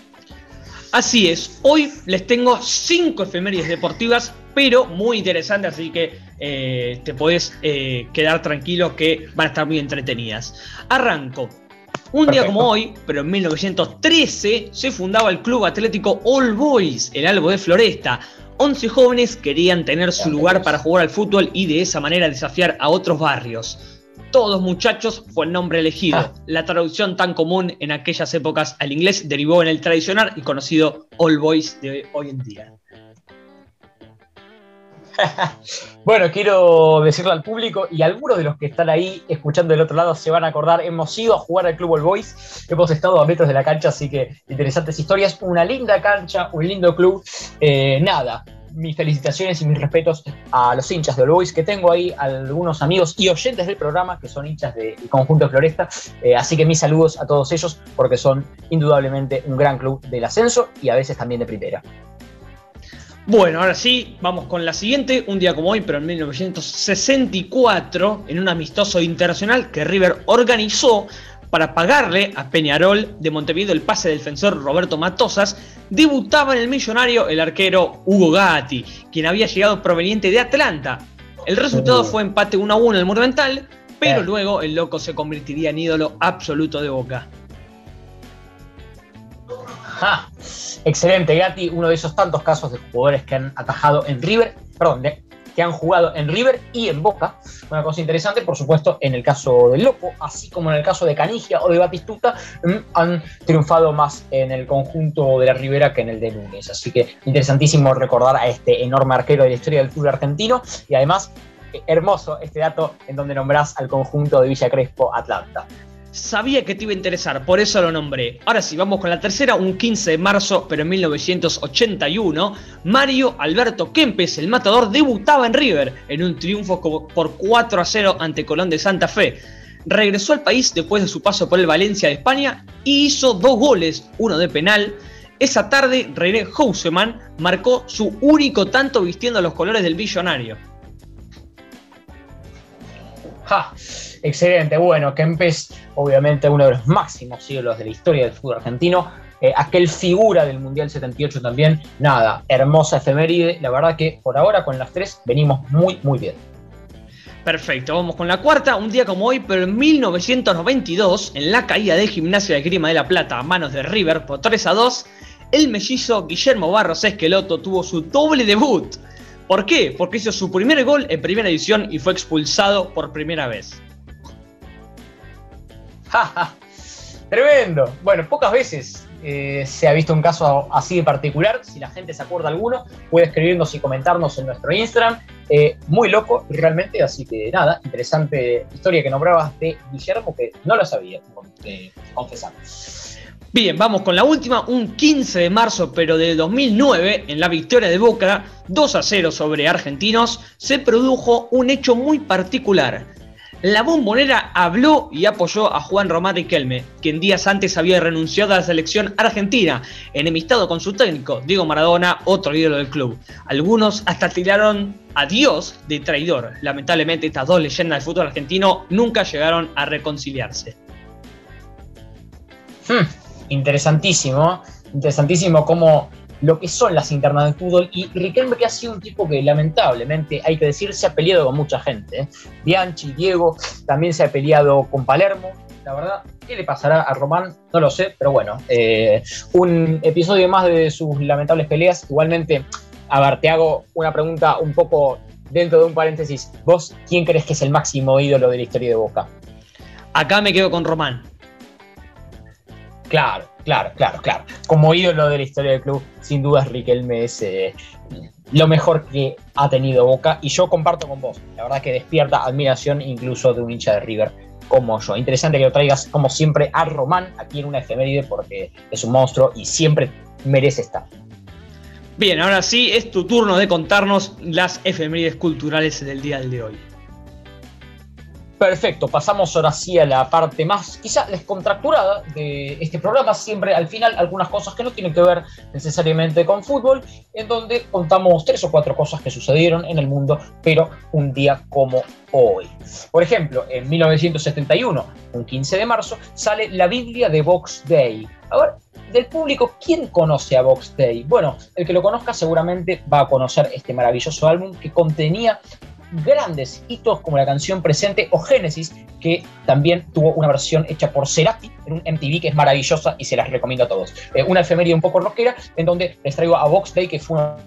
Así 0.96 1.28
es, 1.28 1.60
hoy 1.64 1.92
les 2.06 2.26
tengo 2.26 2.58
cinco 2.62 3.24
efemérides 3.24 3.68
deportivas, 3.68 4.34
pero 4.54 4.86
muy 4.86 5.18
interesantes, 5.18 5.74
así 5.74 5.90
que 5.90 6.18
eh, 6.40 7.02
te 7.04 7.14
podés 7.14 7.52
quedar 7.62 8.42
tranquilo 8.42 8.96
que 8.96 9.28
van 9.36 9.48
a 9.48 9.50
estar 9.50 9.68
muy 9.68 9.78
entretenidas. 9.78 10.54
Arranco. 10.88 11.50
Un 12.14 12.28
día 12.28 12.46
como 12.46 12.62
hoy, 12.62 12.94
pero 13.06 13.20
en 13.20 13.30
1913, 13.30 14.70
se 14.72 14.90
fundaba 14.90 15.30
el 15.32 15.42
Club 15.42 15.66
Atlético 15.66 16.22
All 16.24 16.54
Boys, 16.54 17.12
el 17.14 17.28
Albo 17.28 17.50
de 17.50 17.58
Floresta. 17.58 18.22
11 18.56 18.88
jóvenes 18.88 19.36
querían 19.36 19.84
tener 19.84 20.14
su 20.14 20.32
lugar 20.32 20.64
para 20.64 20.80
jugar 20.80 21.04
al 21.04 21.10
fútbol 21.10 21.50
y 21.52 21.66
de 21.66 21.82
esa 21.82 22.00
manera 22.00 22.30
desafiar 22.30 22.78
a 22.80 22.88
otros 22.88 23.20
barrios. 23.20 23.95
Todos 24.36 24.62
muchachos 24.62 25.24
fue 25.34 25.46
el 25.46 25.54
nombre 25.54 25.80
elegido. 25.80 26.18
Ah. 26.18 26.34
La 26.46 26.66
traducción 26.66 27.16
tan 27.16 27.34
común 27.34 27.78
en 27.80 27.94
aquellas 27.94 28.34
épocas 28.34 28.76
al 28.80 28.92
inglés 28.92 29.30
derivó 29.30 29.62
en 29.62 29.70
el 29.70 29.80
tradicional 29.80 30.34
y 30.36 30.42
conocido 30.42 31.08
All 31.16 31.40
Boys 31.40 31.80
de 31.80 32.06
hoy 32.12 32.32
en 32.32 32.40
día. 32.40 32.74
bueno, 36.04 36.30
quiero 36.34 37.00
decirle 37.00 37.32
al 37.32 37.44
público 37.44 37.88
y 37.90 38.02
algunos 38.02 38.38
de 38.38 38.44
los 38.44 38.58
que 38.58 38.66
están 38.66 38.90
ahí 38.90 39.24
escuchando 39.30 39.72
del 39.72 39.80
otro 39.80 39.96
lado 39.96 40.14
se 40.16 40.32
van 40.32 40.44
a 40.44 40.48
acordar, 40.48 40.82
hemos 40.82 41.18
ido 41.18 41.34
a 41.34 41.38
jugar 41.38 41.68
al 41.68 41.78
Club 41.78 41.92
All 41.92 42.02
Boys, 42.02 42.66
hemos 42.68 42.92
estado 42.92 43.22
a 43.22 43.26
metros 43.26 43.48
de 43.48 43.54
la 43.54 43.64
cancha, 43.64 43.88
así 43.88 44.10
que 44.10 44.42
interesantes 44.50 45.00
historias, 45.00 45.38
una 45.40 45.64
linda 45.64 46.02
cancha, 46.02 46.50
un 46.52 46.68
lindo 46.68 46.94
club, 46.94 47.24
eh, 47.62 48.02
nada. 48.02 48.44
Mis 48.76 48.96
felicitaciones 48.96 49.62
y 49.62 49.66
mis 49.66 49.80
respetos 49.80 50.24
a 50.52 50.76
los 50.76 50.90
hinchas 50.92 51.16
de 51.16 51.24
All 51.24 51.32
Boys, 51.32 51.54
que 51.54 51.64
tengo 51.64 51.92
ahí 51.92 52.14
algunos 52.18 52.82
amigos 52.82 53.16
y 53.18 53.30
oyentes 53.30 53.66
del 53.66 53.78
programa 53.78 54.20
que 54.20 54.28
son 54.28 54.46
hinchas 54.46 54.76
del 54.76 54.96
conjunto 55.10 55.46
de 55.46 55.52
Floresta. 55.52 55.90
Eh, 56.22 56.36
así 56.36 56.58
que 56.58 56.66
mis 56.66 56.80
saludos 56.80 57.20
a 57.20 57.26
todos 57.26 57.52
ellos 57.52 57.80
porque 57.96 58.18
son 58.18 58.46
indudablemente 58.70 59.44
un 59.48 59.58
gran 59.58 59.78
club 59.78 60.02
del 60.08 60.26
ascenso 60.26 60.70
y 60.82 60.90
a 60.90 60.96
veces 60.96 61.18
también 61.18 61.40
de 61.40 61.46
primera. 61.46 61.82
Bueno, 63.28 63.60
ahora 63.60 63.74
sí, 63.74 64.18
vamos 64.22 64.46
con 64.46 64.66
la 64.66 64.74
siguiente. 64.74 65.24
Un 65.26 65.40
día 65.40 65.56
como 65.56 65.70
hoy, 65.70 65.82
pero 65.82 65.98
en 65.98 66.06
1964, 66.06 68.26
en 68.28 68.38
un 68.38 68.48
amistoso 68.48 69.02
internacional 69.02 69.72
que 69.72 69.84
River 69.84 70.22
organizó 70.28 71.08
para 71.56 71.74
pagarle 71.74 72.34
a 72.36 72.50
Peñarol 72.50 73.16
de 73.18 73.32
Montevideo 73.32 73.72
el 73.72 73.82
pase 73.82 74.10
del 74.10 74.18
defensor 74.18 74.62
Roberto 74.62 74.98
Matosas, 74.98 75.56
debutaba 75.90 76.54
en 76.54 76.60
el 76.60 76.68
millonario 76.68 77.30
el 77.30 77.40
arquero 77.40 78.04
Hugo 78.06 78.32
Gatti, 78.32 78.84
quien 79.10 79.26
había 79.26 79.48
llegado 79.48 79.82
proveniente 79.82 80.30
de 80.32 80.42
Atlanta. 80.42 81.00
El 81.46 81.56
resultado 81.56 82.04
fue 82.04 82.24
empate 82.24 82.58
1 82.58 82.74
a 82.74 82.76
1 82.76 82.92
en 82.92 82.96
el 82.98 83.06
Monumental, 83.06 83.70
pero 84.02 84.22
luego 84.22 84.62
el 84.62 84.76
loco 84.76 85.00
se 85.00 85.16
convertiría 85.16 85.70
en 85.70 85.80
ídolo 85.80 86.18
absoluto 86.20 86.82
de 86.82 86.90
Boca. 86.90 87.30
Excelente, 90.84 91.38
Gatti, 91.38 91.70
uno 91.70 91.88
de 91.88 91.96
esos 91.96 92.18
tantos 92.18 92.44
casos 92.44 92.74
de 92.74 92.80
jugadores 92.92 93.24
que 93.24 93.36
han 93.36 93.54
atajado 93.56 94.06
en 94.08 94.22
River, 94.22 94.56
perdón, 94.78 95.04
que 95.56 95.64
han 95.64 95.72
jugado 95.72 96.16
en 96.16 96.28
River 96.28 96.60
y 96.74 96.90
en 96.90 97.02
Boca. 97.02 97.36
Una 97.72 97.82
cosa 97.82 98.02
interesante, 98.02 98.42
por 98.42 98.58
supuesto, 98.58 98.98
en 99.02 99.16
el 99.16 99.24
caso 99.24 99.70
del 99.70 99.84
Loco, 99.84 100.12
así 100.20 100.50
como 100.50 100.72
en 100.72 100.78
el 100.78 100.84
caso 100.84 101.06
de 101.06 101.16
Canigia 101.16 101.62
o 101.62 101.70
de 101.70 101.80
Batistuta, 101.80 102.36
mm, 102.64 102.76
han 102.94 103.24
triunfado 103.46 103.94
más 103.94 104.26
en 104.32 104.52
el 104.52 104.68
conjunto 104.68 105.40
de 105.40 105.48
la 105.48 105.54
Ribera 105.54 105.94
que 105.94 106.02
en 106.02 106.10
el 106.10 106.20
de 106.20 106.32
Núñez. 106.32 106.70
Así 106.70 106.92
que 106.92 107.16
interesantísimo 107.26 107.94
recordar 107.94 108.36
a 108.36 108.48
este 108.48 108.84
enorme 108.84 109.16
arquero 109.16 109.44
de 109.44 109.50
la 109.50 109.56
historia 109.56 109.80
del 109.80 109.90
fútbol 109.90 110.10
argentino 110.10 110.62
y 110.90 110.96
además 110.96 111.32
hermoso 111.88 112.40
este 112.40 112.60
dato 112.60 112.96
en 113.08 113.16
donde 113.16 113.36
nombrás 113.36 113.78
al 113.78 113.88
conjunto 113.88 114.42
de 114.42 114.50
Villa 114.50 114.70
Crespo 114.70 115.14
Atlanta. 115.16 115.66
Sabía 116.16 116.64
que 116.64 116.76
te 116.76 116.86
iba 116.86 116.94
a 116.94 116.96
interesar, 116.96 117.46
por 117.46 117.60
eso 117.60 117.82
lo 117.82 117.92
nombré. 117.92 118.40
Ahora 118.46 118.62
sí, 118.62 118.78
vamos 118.78 119.02
con 119.02 119.10
la 119.10 119.20
tercera, 119.20 119.56
un 119.56 119.78
15 119.78 120.12
de 120.12 120.18
marzo, 120.18 120.66
pero 120.66 120.84
en 120.84 120.88
1981, 120.88 122.54
Mario 122.86 123.36
Alberto 123.38 123.92
Kempes, 123.92 124.38
el 124.38 124.48
matador, 124.48 124.92
debutaba 124.92 125.46
en 125.46 125.54
River 125.54 125.94
en 126.08 126.24
un 126.24 126.40
triunfo 126.40 126.80
por 127.14 127.36
4 127.36 127.82
a 127.82 127.84
0 127.84 128.16
ante 128.18 128.46
Colón 128.46 128.70
de 128.70 128.80
Santa 128.80 129.10
Fe. 129.10 129.42
Regresó 129.86 130.32
al 130.32 130.42
país 130.42 130.74
después 130.74 131.04
de 131.04 131.10
su 131.10 131.22
paso 131.22 131.50
por 131.50 131.60
el 131.60 131.68
Valencia 131.68 132.08
de 132.08 132.16
España 132.16 132.66
y 132.86 133.08
hizo 133.08 133.34
dos 133.34 133.60
goles, 133.60 134.10
uno 134.18 134.38
de 134.38 134.48
penal. 134.48 134.96
Esa 135.40 135.70
tarde, 135.70 136.10
René 136.16 136.46
Houseman 136.46 137.20
marcó 137.40 137.84
su 137.88 138.18
único 138.22 138.68
tanto 138.68 139.02
vistiendo 139.02 139.42
los 139.42 139.54
colores 139.54 139.84
del 139.84 139.96
billonario. 139.96 140.56
¡Ja! 143.46 143.74
Excelente, 144.24 144.78
bueno, 144.78 145.14
Kempes, 145.14 145.74
obviamente 145.96 146.50
uno 146.50 146.66
de 146.66 146.72
los 146.72 146.88
máximos 146.88 147.50
ídolos 147.50 147.78
de 147.78 147.86
la 147.86 147.92
historia 147.92 148.26
del 148.26 148.34
fútbol 148.34 148.58
argentino, 148.58 149.12
eh, 149.42 149.54
aquel 149.56 149.88
figura 149.88 150.46
del 150.46 150.60
Mundial 150.60 150.90
78 150.90 151.42
también, 151.42 151.82
nada, 152.00 152.44
hermosa 152.48 152.98
efeméride, 152.98 153.60
la 153.62 153.70
verdad 153.70 153.96
que 153.96 154.20
por 154.24 154.38
ahora 154.38 154.66
con 154.66 154.80
las 154.80 154.92
tres 154.92 155.22
venimos 155.26 155.70
muy, 155.70 156.00
muy 156.04 156.20
bien. 156.20 156.36
Perfecto, 157.44 157.94
vamos 157.94 158.16
con 158.16 158.28
la 158.28 158.42
cuarta, 158.42 158.76
un 158.76 158.90
día 158.90 159.06
como 159.06 159.28
hoy, 159.28 159.40
pero 159.40 159.64
en 159.64 159.78
1992, 159.78 161.34
en 161.36 161.52
la 161.52 161.68
caída 161.68 161.96
de 161.96 162.08
Gimnasia 162.08 162.56
de 162.56 162.64
Grima 162.64 162.88
de 162.88 162.96
la 162.96 163.08
Plata 163.08 163.38
a 163.38 163.44
manos 163.44 163.72
de 163.72 163.84
River 163.84 164.26
por 164.26 164.42
3 164.42 164.66
a 164.66 164.74
2, 164.74 165.06
el 165.52 165.68
mellizo 165.68 166.26
Guillermo 166.26 166.72
Barros 166.72 167.04
Esqueloto 167.04 167.60
tuvo 167.60 167.84
su 167.84 168.02
doble 168.02 168.46
debut. 168.46 168.96
¿Por 169.48 169.66
qué? 169.66 169.94
Porque 169.98 170.18
hizo 170.18 170.32
su 170.32 170.52
primer 170.52 170.84
gol 170.84 171.06
en 171.10 171.22
primera 171.22 171.48
edición 171.50 171.88
y 171.92 172.00
fue 172.00 172.14
expulsado 172.14 172.94
por 172.94 173.12
primera 173.12 173.48
vez. 173.48 173.80
Tremendo. 177.30 177.94
Bueno, 178.04 178.28
pocas 178.28 178.52
veces 178.52 179.08
eh, 179.24 179.66
se 179.66 179.88
ha 179.88 179.94
visto 179.94 180.14
un 180.14 180.22
caso 180.22 180.68
así 180.72 180.98
de 180.98 181.04
particular. 181.04 181.62
Si 181.64 181.80
la 181.80 181.90
gente 181.90 182.14
se 182.14 182.24
acuerda 182.24 182.50
alguno, 182.50 182.86
puede 183.10 183.28
escribirnos 183.28 183.74
y 183.76 183.80
comentarnos 183.80 184.38
en 184.38 184.48
nuestro 184.48 184.72
Instagram. 184.72 185.20
Eh, 185.50 185.78
muy 185.88 186.10
loco, 186.10 186.46
realmente. 186.50 187.02
Así 187.02 187.26
que 187.26 187.52
nada, 187.52 187.80
interesante 187.84 188.66
historia 188.74 189.04
que 189.04 189.10
nombrabas 189.10 189.58
de 189.60 189.78
Guillermo, 189.92 190.36
que 190.36 190.52
no 190.64 190.76
lo 190.76 190.86
sabía, 190.86 191.22
eh, 191.64 191.92
Bien, 193.52 193.78
vamos 193.78 194.02
con 194.02 194.16
la 194.16 194.24
última. 194.24 194.62
Un 194.68 194.96
15 194.96 195.40
de 195.40 195.50
marzo, 195.50 195.92
pero 195.94 196.18
de 196.18 196.36
2009, 196.36 197.26
en 197.28 197.40
la 197.40 197.48
victoria 197.48 197.90
de 197.90 197.98
Boca, 197.98 198.46
2 198.68 198.96
a 198.96 199.04
0 199.04 199.32
sobre 199.32 199.68
Argentinos, 199.68 200.42
se 200.58 200.80
produjo 200.80 201.48
un 201.52 201.70
hecho 201.70 201.96
muy 201.96 202.20
particular 202.20 203.16
la 203.66 203.82
bombonera 203.82 204.52
habló 204.54 205.10
y 205.12 205.26
apoyó 205.26 205.74
a 205.74 205.82
Juan 205.82 206.08
Román 206.08 206.36
Riquelme, 206.36 206.84
quien 207.02 207.20
días 207.20 207.48
antes 207.48 207.80
había 207.80 208.00
renunciado 208.00 208.54
a 208.54 208.58
la 208.58 208.64
selección 208.64 209.16
argentina, 209.18 209.82
enemistado 210.14 210.68
con 210.68 210.80
su 210.80 210.94
técnico, 210.94 211.42
Diego 211.44 211.66
Maradona, 211.66 212.20
otro 212.26 212.56
ídolo 212.56 212.78
del 212.78 212.90
club. 212.90 213.18
Algunos 213.48 214.04
hasta 214.06 214.30
tiraron 214.30 214.96
a 215.16 215.26
Dios 215.26 215.80
de 215.88 216.00
traidor. 216.00 216.54
Lamentablemente 216.62 217.26
estas 217.26 217.48
dos 217.48 217.60
leyendas 217.60 218.00
del 218.00 218.06
fútbol 218.06 218.28
argentino 218.28 218.86
nunca 218.92 219.24
llegaron 219.24 219.72
a 219.76 219.86
reconciliarse. 219.86 220.76
Hmm, 222.88 223.08
interesantísimo, 223.50 224.62
interesantísimo 224.94 225.66
cómo 225.66 226.10
lo 226.42 226.60
que 226.60 226.68
son 226.68 226.94
las 226.94 227.12
internas 227.12 227.46
de 227.46 227.54
fútbol. 227.54 227.90
Y 227.92 228.08
Riquelme, 228.08 228.56
que 228.56 228.66
ha 228.66 228.70
sido 228.70 228.94
un 228.94 229.00
tipo 229.00 229.28
que 229.28 229.42
lamentablemente, 229.42 230.42
hay 230.46 230.58
que 230.58 230.66
decir, 230.66 230.94
se 230.94 231.08
ha 231.08 231.14
peleado 231.14 231.46
con 231.48 231.56
mucha 231.56 231.80
gente. 231.80 232.22
¿eh? 232.22 232.28
Bianchi, 232.64 233.14
Diego, 233.14 233.58
también 233.86 234.14
se 234.14 234.24
ha 234.24 234.32
peleado 234.32 234.84
con 234.90 235.06
Palermo. 235.06 235.52
La 235.84 235.94
verdad, 235.94 236.24
¿qué 236.48 236.56
le 236.56 236.64
pasará 236.64 237.02
a 237.02 237.14
Román? 237.14 237.56
No 237.72 237.80
lo 237.80 237.90
sé, 237.92 238.16
pero 238.18 238.32
bueno, 238.32 238.58
eh, 238.70 239.22
un 239.54 240.00
episodio 240.02 240.50
más 240.50 240.66
de 240.66 240.90
sus 240.90 241.22
lamentables 241.22 241.68
peleas. 241.68 242.10
Igualmente, 242.10 242.66
a 243.10 243.22
ver, 243.22 243.40
te 243.40 243.50
hago 243.50 243.86
una 243.94 244.12
pregunta 244.12 244.58
un 244.58 244.74
poco 244.74 245.20
dentro 245.52 245.80
de 245.80 245.86
un 245.86 245.94
paréntesis. 245.94 246.52
¿Vos 246.66 246.96
quién 247.08 247.24
crees 247.24 247.46
que 247.46 247.54
es 247.54 247.62
el 247.62 247.70
máximo 247.70 248.20
ídolo 248.20 248.50
de 248.50 248.58
la 248.58 248.64
historia 248.64 248.90
de 248.90 248.96
Boca? 248.96 249.28
Acá 250.14 250.42
me 250.42 250.54
quedo 250.54 250.72
con 250.72 250.86
Román. 250.86 251.22
Claro, 253.08 253.46
claro, 253.64 253.92
claro, 253.96 254.22
claro. 254.22 254.46
Como 254.68 254.94
ídolo 254.94 255.30
de 255.30 255.38
la 255.38 255.44
historia 255.44 255.72
del 255.72 255.82
club, 255.82 256.02
sin 256.22 256.42
duda 256.42 256.64
Riquelme 256.66 257.26
es 257.26 257.42
eh, 257.42 257.74
lo 258.52 258.68
mejor 258.68 259.06
que 259.08 259.36
ha 259.56 259.70
tenido 259.70 260.06
Boca 260.06 260.40
y 260.42 260.50
yo 260.50 260.68
comparto 260.68 261.08
con 261.08 261.22
vos. 261.22 261.38
La 261.56 261.64
verdad 261.64 261.82
que 261.82 261.92
despierta 261.92 262.44
admiración 262.44 263.02
incluso 263.02 263.54
de 263.54 263.62
un 263.62 263.72
hincha 263.72 263.94
de 263.94 264.00
River 264.02 264.32
como 264.68 265.00
yo. 265.00 265.16
Interesante 265.16 265.58
que 265.58 265.66
lo 265.66 265.72
traigas 265.72 266.08
como 266.08 266.30
siempre 266.30 266.70
a 266.74 266.86
Román 266.86 267.34
aquí 267.38 267.60
en 267.60 267.66
una 267.66 267.80
efeméride 267.80 268.24
porque 268.24 268.72
es 268.90 269.04
un 269.04 269.12
monstruo 269.12 269.52
y 269.56 269.66
siempre 269.66 270.10
merece 270.44 270.82
estar. 270.82 271.06
Bien, 272.18 272.40
ahora 272.40 272.62
sí 272.62 272.92
es 272.92 273.12
tu 273.12 273.26
turno 273.28 273.58
de 273.58 273.68
contarnos 273.68 274.38
las 274.42 274.80
efemérides 274.84 275.36
culturales 275.36 276.04
del 276.04 276.22
día 276.22 276.40
de 276.40 276.64
hoy. 276.64 276.78
Perfecto, 278.58 279.10
pasamos 279.10 279.54
ahora 279.56 279.72
sí 279.72 280.00
a 280.00 280.06
la 280.06 280.30
parte 280.30 280.64
más 280.64 280.98
quizá 280.98 281.26
descontracturada 281.26 282.24
de 282.34 282.78
este 282.80 283.00
programa. 283.00 283.34
Siempre 283.34 283.76
al 283.76 283.88
final 283.88 284.16
algunas 284.18 284.48
cosas 284.48 284.74
que 284.76 284.84
no 284.84 284.92
tienen 284.92 285.14
que 285.14 285.22
ver 285.22 285.44
necesariamente 285.74 286.46
con 286.46 286.64
fútbol, 286.64 287.02
en 287.34 287.50
donde 287.50 287.86
contamos 287.92 288.46
tres 288.46 288.64
o 288.64 288.72
cuatro 288.72 288.96
cosas 288.96 289.22
que 289.22 289.30
sucedieron 289.30 289.84
en 289.84 290.00
el 290.00 290.08
mundo, 290.08 290.40
pero 290.64 290.90
un 291.12 291.34
día 291.34 291.64
como 291.68 292.02
hoy. 292.32 292.70
Por 293.12 293.24
ejemplo, 293.24 293.66
en 293.70 293.90
1971, 293.90 295.06
un 295.34 295.46
15 295.46 295.78
de 295.78 295.86
marzo, 295.86 296.18
sale 296.34 296.70
la 296.70 296.88
Biblia 296.88 297.28
de 297.28 297.42
Box 297.42 297.84
Day. 297.88 298.26
A 298.52 298.58
ver, 298.58 298.70
del 299.12 299.26
público, 299.26 299.74
¿quién 299.84 300.08
conoce 300.08 300.56
a 300.56 300.62
Box 300.62 300.96
Day? 300.96 301.24
Bueno, 301.24 301.58
el 301.76 301.86
que 301.86 301.94
lo 301.94 302.02
conozca 302.02 302.34
seguramente 302.34 303.04
va 303.12 303.22
a 303.22 303.28
conocer 303.28 303.70
este 303.74 303.94
maravilloso 303.94 304.48
álbum 304.48 304.74
que 304.76 304.92
contenía 304.92 305.60
grandes 306.24 306.84
hitos 306.88 307.22
como 307.22 307.38
la 307.38 307.46
canción 307.46 307.82
Presente 307.82 308.28
o 308.32 308.40
Génesis, 308.40 308.94
que 309.20 309.44
también 309.66 310.06
tuvo 310.14 310.34
una 310.34 310.48
versión 310.48 310.86
hecha 310.90 311.12
por 311.12 311.28
Cerati 311.28 311.72
en 311.86 311.94
un 311.94 312.00
MTV 312.00 312.42
que 312.42 312.48
es 312.50 312.56
maravillosa 312.56 313.16
y 313.18 313.26
se 313.26 313.36
las 313.36 313.50
recomiendo 313.50 313.86
a 313.86 313.88
todos. 313.88 314.14
Eh, 314.34 314.44
una 314.44 314.62
efeméride 314.62 314.94
un 314.94 315.02
poco 315.02 315.20
rockera, 315.20 315.56
en 315.76 315.86
donde 315.86 316.18
les 316.24 316.36
traigo 316.36 316.56
a 316.56 316.68
Vox 316.68 316.94
Day, 316.94 317.08
que 317.08 317.20
fue 317.20 317.38
una 317.38 317.58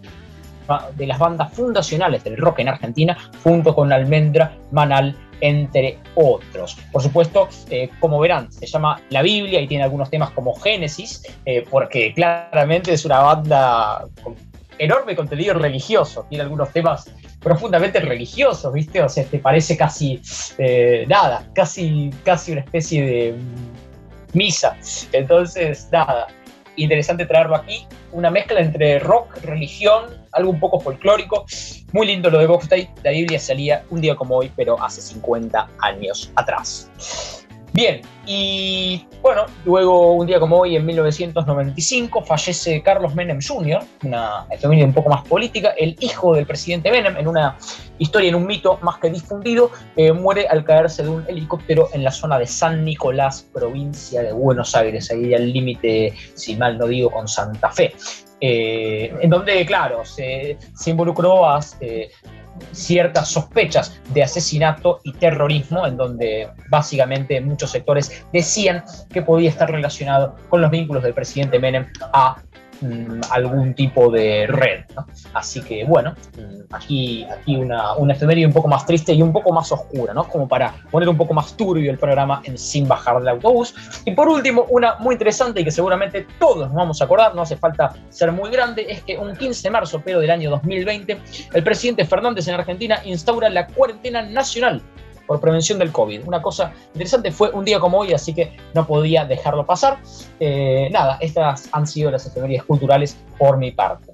de 0.97 1.07
las 1.07 1.19
bandas 1.19 1.53
fundacionales 1.53 2.25
del 2.25 2.37
rock 2.37 2.61
en 2.61 2.69
Argentina, 2.69 3.17
junto 3.43 3.75
con 3.75 3.93
Almendra, 3.93 4.55
Manal, 4.71 5.17
entre 5.41 5.99
otros. 6.15 6.77
Por 6.93 7.03
supuesto, 7.03 7.49
eh, 7.71 7.89
como 8.01 8.19
verán, 8.19 8.51
se 8.53 8.67
llama 8.67 9.01
La 9.11 9.23
Biblia 9.23 9.61
y 9.61 9.67
tiene 9.67 9.85
algunos 9.85 10.11
temas 10.11 10.31
como 10.31 10.55
Génesis, 10.55 11.23
eh, 11.45 11.65
porque 11.71 12.13
claramente 12.13 12.93
es 12.93 13.05
una 13.05 13.21
banda 13.21 14.05
con 14.23 14.35
enorme 14.79 15.17
contenido 15.17 15.55
religioso, 15.55 16.27
tiene 16.29 16.43
algunos 16.43 16.73
temas 16.73 17.13
profundamente 17.41 18.01
religiosos, 18.01 18.73
¿viste? 18.73 19.03
O 19.03 19.09
sea, 19.09 19.25
te 19.25 19.39
parece 19.39 19.77
casi 19.77 20.21
eh, 20.59 21.05
nada, 21.09 21.49
casi, 21.55 22.11
casi 22.25 22.53
una 22.53 22.63
especie 22.63 23.05
de 23.05 23.33
mm, 23.33 24.37
misa. 24.37 24.77
Entonces, 25.13 25.89
nada, 25.93 26.29
interesante 26.77 27.27
traerlo 27.27 27.57
aquí. 27.57 27.87
Una 28.13 28.31
mezcla 28.31 28.61
entre 28.61 28.99
rock, 28.99 29.37
religión, 29.43 30.05
algo 30.33 30.51
un 30.51 30.61
poco 30.61 30.81
folclórico. 30.81 31.45
Muy 31.93 32.07
lindo 32.07 32.31
lo 32.31 32.39
de 32.39 32.47
Box 32.47 32.69
Day. 32.69 32.89
La 33.03 33.11
Biblia 33.11 33.39
salía 33.39 33.85
un 33.91 34.01
día 34.01 34.17
como 34.17 34.37
hoy, 34.37 34.51
pero 34.57 34.83
hace 34.83 35.01
50 35.01 35.69
años 35.81 36.33
atrás. 36.35 37.38
Bien, 37.73 38.01
y 38.27 39.07
bueno, 39.23 39.47
luego 39.65 40.13
un 40.13 40.27
día 40.27 40.41
como 40.41 40.59
hoy, 40.59 40.77
en 40.77 40.87
1995, 40.87 42.25
fallece 42.25 42.83
Carlos 42.83 43.15
Menem 43.15 43.41
Jr., 43.47 43.81
una 44.05 44.47
familia 44.61 44.85
un 44.85 44.93
poco 44.93 45.11
más 45.11 45.23
política, 45.27 45.75
el 45.77 45.97
hijo 46.01 46.35
del 46.35 46.47
presidente 46.47 46.91
Menem, 46.91 47.17
en 47.17 47.29
una 47.29 47.57
historia, 47.99 48.31
en 48.31 48.37
un 48.37 48.47
mito 48.47 48.79
más 48.83 48.99
que 48.99 49.11
difundido, 49.11 49.71
eh, 49.97 50.13
muere 50.13 50.47
al 50.49 50.65
caerse 50.65 51.03
de 51.03 51.11
un 51.11 51.25
helicóptero 51.29 51.89
en 51.93 52.05
la 52.05 52.11
zona 52.11 52.39
de 52.39 52.47
San 52.47 52.85
Nicolás, 52.85 53.47
provincia 53.53 54.23
de 54.23 54.33
Buenos 54.33 54.75
Aires, 54.75 55.11
ahí 55.11 55.35
al 55.35 55.53
límite, 55.53 56.15
si 56.35 56.57
mal 56.57 56.79
no 56.79 56.87
digo, 56.87 57.11
con 57.11 57.29
Santa 57.29 57.71
Fe. 57.71 57.95
Eh, 58.41 59.13
en 59.21 59.31
donde, 59.31 59.67
claro, 59.67 60.05
se, 60.05 60.57
involucró 60.87 61.49
a 61.49 61.61
eh, 61.81 62.11
ciertas 62.73 63.29
sospechas 63.29 64.01
de 64.13 64.23
asesinato 64.23 65.01
y 65.05 65.13
terrorismo, 65.13 65.87
en 65.87 65.97
donde 65.97 66.49
básicamente 66.71 67.41
muchos 67.41 67.71
sectores 67.71 68.25
decían 68.33 68.85
que 69.11 69.23
podía 69.23 69.51
estar 69.51 69.71
relacionado 69.71 70.37
con 70.49 70.61
los 70.61 70.71
vínculos 70.71 71.03
del 71.03 71.15
presidente 71.15 71.59
Menem 71.59 71.87
a 72.13 72.37
Mm, 72.81 73.21
algún 73.31 73.75
tipo 73.75 74.11
de 74.11 74.47
red. 74.47 74.85
Así 75.35 75.61
que 75.63 75.85
bueno, 75.85 76.15
mm, 76.37 76.75
aquí, 76.75 77.25
aquí 77.25 77.57
una, 77.57 77.95
una 77.95 78.13
efeméride 78.13 78.47
un 78.47 78.53
poco 78.53 78.69
más 78.69 78.87
triste 78.87 79.13
y 79.13 79.21
un 79.21 79.33
poco 79.33 79.53
más 79.53 79.73
oscura, 79.73 80.15
¿no? 80.15 80.29
Como 80.29 80.47
para 80.47 80.75
poner 80.91 81.09
un 81.09 81.17
poco 81.17 81.35
más 81.35 81.57
turbio 81.57 81.91
el 81.91 81.99
programa 81.99 82.41
en 82.45 82.57
Sin 82.57 82.87
Bajar 82.87 83.19
del 83.19 83.29
Autobús. 83.29 83.75
Y 84.05 84.13
por 84.13 84.29
último, 84.29 84.67
una 84.69 84.95
muy 85.01 85.15
interesante 85.15 85.61
y 85.61 85.65
que 85.65 85.73
seguramente 85.73 86.27
todos 86.39 86.69
nos 86.69 86.75
vamos 86.75 87.01
a 87.01 87.05
acordar, 87.05 87.35
no 87.35 87.43
hace 87.43 87.57
falta 87.57 87.95
ser 88.11 88.31
muy 88.31 88.51
grande, 88.51 88.87
es 88.89 89.03
que 89.03 89.19
un 89.19 89.35
15 89.35 89.63
de 89.63 89.71
marzo, 89.71 90.01
pero 90.05 90.21
del 90.21 90.31
año 90.31 90.51
2020, 90.51 91.21
el 91.55 91.63
presidente 91.65 92.05
Fernández 92.05 92.47
en 92.47 92.55
Argentina 92.55 93.01
instaura 93.05 93.49
la 93.49 93.67
cuarentena 93.67 94.23
nacional 94.23 94.83
por 95.29 95.41
prevención 95.41 95.79
del 95.79 95.93
COVID. 95.93 96.27
Una 96.27 96.43
cosa 96.43 96.73
interesante 96.95 97.31
fue 97.31 97.51
un 97.51 97.65
día 97.65 97.79
como 97.79 97.99
hoy, 97.99 98.15
así 98.15 98.35
que 98.35 98.57
no 98.75 98.85
podía 98.87 99.25
dejarlo 99.25 99.65
pasar. 99.65 99.99
Eh, 100.41 100.89
nada, 100.91 101.19
estas 101.21 101.69
han 101.71 101.87
sido 101.87 102.11
las 102.11 102.27
efemérides 102.27 102.65
culturales 102.65 103.17
por 103.39 103.59
mi 103.59 103.71
parte. 103.71 104.08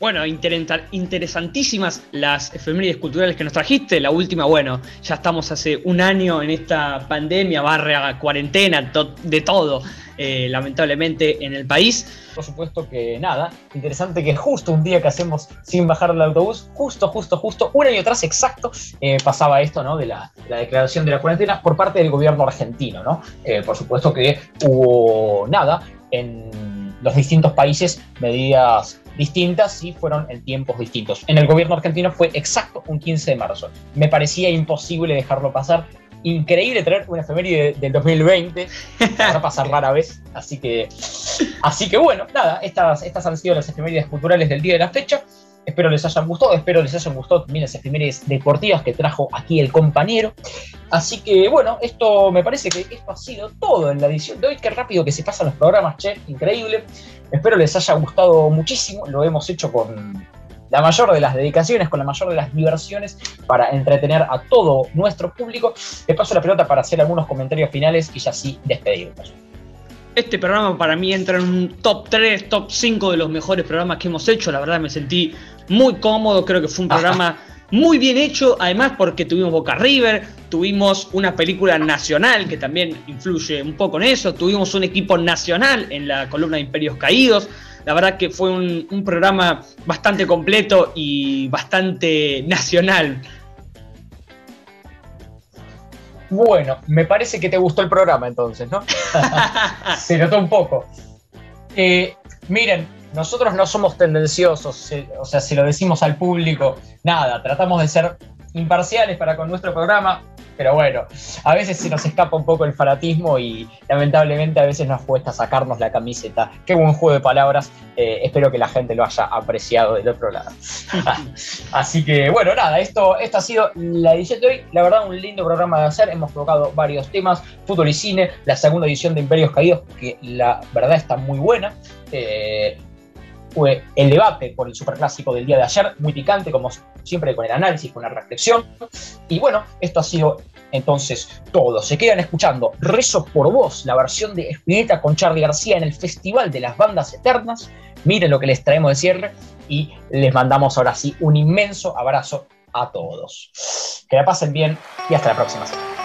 Bueno, 0.00 0.24
interesantísimas 0.24 2.02
las 2.12 2.54
efemérides 2.54 2.96
culturales 2.96 3.36
que 3.36 3.44
nos 3.44 3.52
trajiste. 3.52 4.00
La 4.00 4.10
última, 4.10 4.46
bueno, 4.46 4.80
ya 5.02 5.16
estamos 5.16 5.52
hace 5.52 5.78
un 5.84 6.00
año 6.00 6.40
en 6.40 6.48
esta 6.48 7.06
pandemia, 7.06 7.60
barra 7.60 8.18
cuarentena, 8.18 8.90
de 9.22 9.40
todo, 9.42 9.82
eh, 10.16 10.48
lamentablemente, 10.48 11.44
en 11.44 11.52
el 11.52 11.66
país. 11.66 12.30
Por 12.34 12.42
supuesto 12.42 12.88
que 12.88 13.18
nada, 13.18 13.50
interesante 13.74 14.24
que 14.24 14.34
justo 14.34 14.72
un 14.72 14.82
día 14.82 15.02
que 15.02 15.08
hacemos 15.08 15.50
sin 15.64 15.86
bajar 15.86 16.12
del 16.12 16.22
autobús, 16.22 16.70
justo, 16.72 17.08
justo, 17.08 17.36
justo, 17.36 17.70
un 17.74 17.86
año 17.86 18.00
atrás 18.00 18.24
exacto, 18.24 18.72
eh, 19.02 19.18
pasaba 19.22 19.60
esto, 19.60 19.82
¿no? 19.82 19.98
De 19.98 20.06
la, 20.06 20.32
declaración 20.48 21.04
de 21.04 21.10
la 21.10 21.20
cuarentena 21.20 21.60
por 21.60 21.76
parte 21.76 21.98
del 21.98 22.10
gobierno 22.10 22.44
argentino, 22.44 23.02
¿no? 23.02 23.20
Eh, 23.44 23.62
por 23.62 23.76
supuesto 23.76 24.14
que 24.14 24.40
hubo 24.64 25.46
nada 25.46 25.82
en 26.10 26.70
los 27.02 27.14
distintos 27.14 27.52
países 27.52 28.02
medidas 28.20 28.99
distintas 29.20 29.84
y 29.84 29.92
fueron 29.92 30.26
en 30.30 30.42
tiempos 30.42 30.78
distintos. 30.78 31.24
En 31.26 31.36
el 31.36 31.46
gobierno 31.46 31.74
argentino 31.74 32.10
fue 32.10 32.30
exacto 32.32 32.82
un 32.86 32.98
15 32.98 33.32
de 33.32 33.36
marzo. 33.36 33.68
Me 33.94 34.08
parecía 34.08 34.48
imposible 34.48 35.14
dejarlo 35.14 35.52
pasar. 35.52 35.86
Increíble 36.22 36.82
traer 36.82 37.04
una 37.06 37.20
efeméride 37.20 37.74
del 37.78 37.92
2020. 37.92 38.66
Va 39.20 39.28
a 39.28 39.42
pasar 39.42 39.68
rara 39.74 39.92
vez. 39.92 40.22
Así 40.32 40.56
que, 40.56 40.88
así 41.62 41.90
que 41.90 41.98
bueno, 41.98 42.26
nada, 42.34 42.60
estas, 42.62 43.02
estas 43.02 43.26
han 43.26 43.36
sido 43.36 43.54
las 43.54 43.68
efemérides 43.68 44.06
culturales 44.06 44.48
del 44.48 44.62
día 44.62 44.72
de 44.72 44.78
la 44.78 44.88
fecha. 44.88 45.22
Espero 45.66 45.90
les 45.90 46.02
hayan 46.06 46.26
gustado, 46.26 46.54
espero 46.54 46.82
les 46.82 46.94
hayan 46.94 47.14
gustado 47.14 47.42
también 47.42 47.64
las 47.64 47.74
efemérides 47.74 48.26
deportivas 48.26 48.82
que 48.82 48.94
trajo 48.94 49.28
aquí 49.32 49.60
el 49.60 49.70
compañero. 49.70 50.32
Así 50.88 51.20
que 51.20 51.46
bueno, 51.48 51.76
esto 51.82 52.32
me 52.32 52.42
parece 52.42 52.70
que 52.70 52.80
esto 52.80 53.10
ha 53.10 53.16
sido 53.16 53.50
todo 53.60 53.90
en 53.90 54.00
la 54.00 54.06
edición 54.06 54.40
de 54.40 54.48
hoy. 54.48 54.56
Qué 54.56 54.70
rápido 54.70 55.04
que 55.04 55.12
se 55.12 55.22
pasan 55.22 55.48
los 55.48 55.56
programas, 55.56 55.98
che, 55.98 56.18
increíble. 56.26 56.84
Espero 57.32 57.56
les 57.56 57.74
haya 57.76 57.94
gustado 57.94 58.50
muchísimo. 58.50 59.06
Lo 59.06 59.24
hemos 59.24 59.48
hecho 59.48 59.72
con 59.72 60.26
la 60.70 60.82
mayor 60.82 61.12
de 61.12 61.20
las 61.20 61.34
dedicaciones, 61.34 61.88
con 61.88 61.98
la 61.98 62.04
mayor 62.04 62.30
de 62.30 62.36
las 62.36 62.54
diversiones 62.54 63.18
para 63.46 63.70
entretener 63.70 64.22
a 64.22 64.42
todo 64.48 64.86
nuestro 64.94 65.32
público. 65.34 65.74
Les 66.06 66.16
paso 66.16 66.34
la 66.34 66.40
pelota 66.40 66.66
para 66.66 66.80
hacer 66.80 67.00
algunos 67.00 67.26
comentarios 67.26 67.70
finales 67.70 68.10
y 68.14 68.20
ya 68.20 68.32
sí 68.32 68.58
despedirnos. 68.64 69.32
Este 70.14 70.38
programa 70.38 70.76
para 70.76 70.96
mí 70.96 71.12
entra 71.12 71.38
en 71.38 71.44
un 71.44 71.68
top 71.82 72.08
3, 72.08 72.48
top 72.48 72.70
5 72.70 73.12
de 73.12 73.16
los 73.16 73.28
mejores 73.30 73.64
programas 73.64 73.98
que 73.98 74.08
hemos 74.08 74.28
hecho. 74.28 74.50
La 74.50 74.60
verdad 74.60 74.80
me 74.80 74.90
sentí 74.90 75.34
muy 75.68 75.94
cómodo, 75.96 76.44
creo 76.44 76.60
que 76.60 76.68
fue 76.68 76.84
un 76.84 76.88
programa 76.90 77.36
muy 77.70 77.98
bien 77.98 78.16
hecho, 78.16 78.56
además 78.58 78.92
porque 78.98 79.24
tuvimos 79.24 79.52
Boca 79.52 79.74
River, 79.74 80.26
tuvimos 80.48 81.08
una 81.12 81.34
película 81.34 81.78
nacional 81.78 82.48
que 82.48 82.56
también 82.56 82.96
influye 83.06 83.62
un 83.62 83.74
poco 83.74 83.98
en 83.98 84.04
eso, 84.04 84.34
tuvimos 84.34 84.74
un 84.74 84.84
equipo 84.84 85.16
nacional 85.16 85.86
en 85.90 86.08
la 86.08 86.28
columna 86.28 86.56
de 86.56 86.62
Imperios 86.62 86.96
Caídos. 86.96 87.48
La 87.84 87.94
verdad 87.94 88.18
que 88.18 88.28
fue 88.28 88.50
un, 88.50 88.86
un 88.90 89.04
programa 89.04 89.62
bastante 89.86 90.26
completo 90.26 90.92
y 90.94 91.48
bastante 91.48 92.44
nacional. 92.46 93.22
Bueno, 96.30 96.78
me 96.86 97.04
parece 97.04 97.40
que 97.40 97.48
te 97.48 97.56
gustó 97.56 97.82
el 97.82 97.88
programa 97.88 98.28
entonces, 98.28 98.70
¿no? 98.70 98.84
Se 99.98 100.16
notó 100.16 100.38
un 100.38 100.48
poco. 100.48 100.86
Eh, 101.74 102.14
miren, 102.48 102.86
nosotros 103.14 103.54
no 103.54 103.66
somos 103.66 103.96
tendenciosos, 103.96 104.92
o 105.18 105.24
sea, 105.24 105.40
si 105.40 105.54
lo 105.54 105.64
decimos 105.64 106.02
al 106.02 106.16
público, 106.16 106.76
nada, 107.02 107.42
tratamos 107.42 107.80
de 107.80 107.88
ser 107.88 108.16
imparciales 108.54 109.16
para 109.16 109.36
con 109.36 109.48
nuestro 109.48 109.72
programa, 109.72 110.22
pero 110.60 110.74
bueno, 110.74 111.06
a 111.44 111.54
veces 111.54 111.78
se 111.78 111.88
nos 111.88 112.04
escapa 112.04 112.36
un 112.36 112.44
poco 112.44 112.66
el 112.66 112.74
fanatismo 112.74 113.38
y 113.38 113.66
lamentablemente 113.88 114.60
a 114.60 114.66
veces 114.66 114.86
nos 114.86 115.00
cuesta 115.00 115.32
sacarnos 115.32 115.80
la 115.80 115.90
camiseta. 115.90 116.50
Qué 116.66 116.74
buen 116.74 116.92
juego 116.92 117.14
de 117.14 117.20
palabras, 117.20 117.72
eh, 117.96 118.20
espero 118.24 118.50
que 118.52 118.58
la 118.58 118.68
gente 118.68 118.94
lo 118.94 119.02
haya 119.02 119.24
apreciado 119.24 119.94
del 119.94 120.06
otro 120.06 120.30
lado. 120.30 120.50
Así 121.72 122.04
que 122.04 122.28
bueno, 122.28 122.54
nada, 122.54 122.78
esto, 122.78 123.18
esto 123.18 123.38
ha 123.38 123.40
sido 123.40 123.70
la 123.74 124.14
edición 124.14 124.40
de 124.42 124.46
hoy, 124.48 124.60
la 124.72 124.82
verdad 124.82 125.08
un 125.08 125.18
lindo 125.18 125.46
programa 125.46 125.80
de 125.80 125.86
hacer, 125.86 126.10
hemos 126.10 126.30
tocado 126.34 126.72
varios 126.74 127.08
temas, 127.08 127.42
fútbol 127.66 127.88
y 127.88 127.94
cine, 127.94 128.30
la 128.44 128.54
segunda 128.54 128.86
edición 128.86 129.14
de 129.14 129.22
Imperios 129.22 129.52
Caídos, 129.52 129.80
que 129.98 130.18
la 130.20 130.60
verdad 130.74 130.96
está 130.96 131.16
muy 131.16 131.38
buena. 131.38 131.72
Eh, 132.12 132.76
fue 133.50 133.84
el 133.96 134.10
debate 134.10 134.52
por 134.56 134.68
el 134.68 134.74
superclásico 134.74 135.34
del 135.34 135.46
día 135.46 135.56
de 135.56 135.64
ayer, 135.64 135.94
muy 135.98 136.12
picante, 136.12 136.50
como 136.50 136.68
siempre, 137.02 137.34
con 137.34 137.44
el 137.44 137.52
análisis, 137.52 137.92
con 137.92 138.02
la 138.02 138.08
reflexión. 138.08 138.64
Y 139.28 139.38
bueno, 139.38 139.64
esto 139.80 140.00
ha 140.00 140.02
sido 140.02 140.38
entonces 140.72 141.42
todo. 141.52 141.82
Se 141.82 141.98
quedan 141.98 142.20
escuchando 142.20 142.72
Rezo 142.80 143.24
por 143.24 143.52
Vos, 143.52 143.84
la 143.86 143.96
versión 143.96 144.34
de 144.34 144.50
Espineta 144.50 145.00
con 145.00 145.16
Charlie 145.16 145.40
García 145.40 145.76
en 145.76 145.82
el 145.82 145.92
Festival 145.92 146.50
de 146.50 146.60
las 146.60 146.76
Bandas 146.76 147.14
Eternas. 147.14 147.70
Miren 148.04 148.30
lo 148.30 148.38
que 148.38 148.46
les 148.46 148.64
traemos 148.64 148.90
de 148.90 148.94
cierre 148.94 149.32
y 149.68 149.92
les 150.10 150.32
mandamos 150.32 150.78
ahora 150.78 150.94
sí 150.94 151.14
un 151.20 151.36
inmenso 151.36 151.96
abrazo 151.98 152.46
a 152.72 152.90
todos. 152.90 153.50
Que 154.08 154.16
la 154.16 154.24
pasen 154.24 154.52
bien 154.52 154.78
y 155.08 155.14
hasta 155.14 155.30
la 155.30 155.36
próxima 155.36 155.66
semana. 155.66 155.99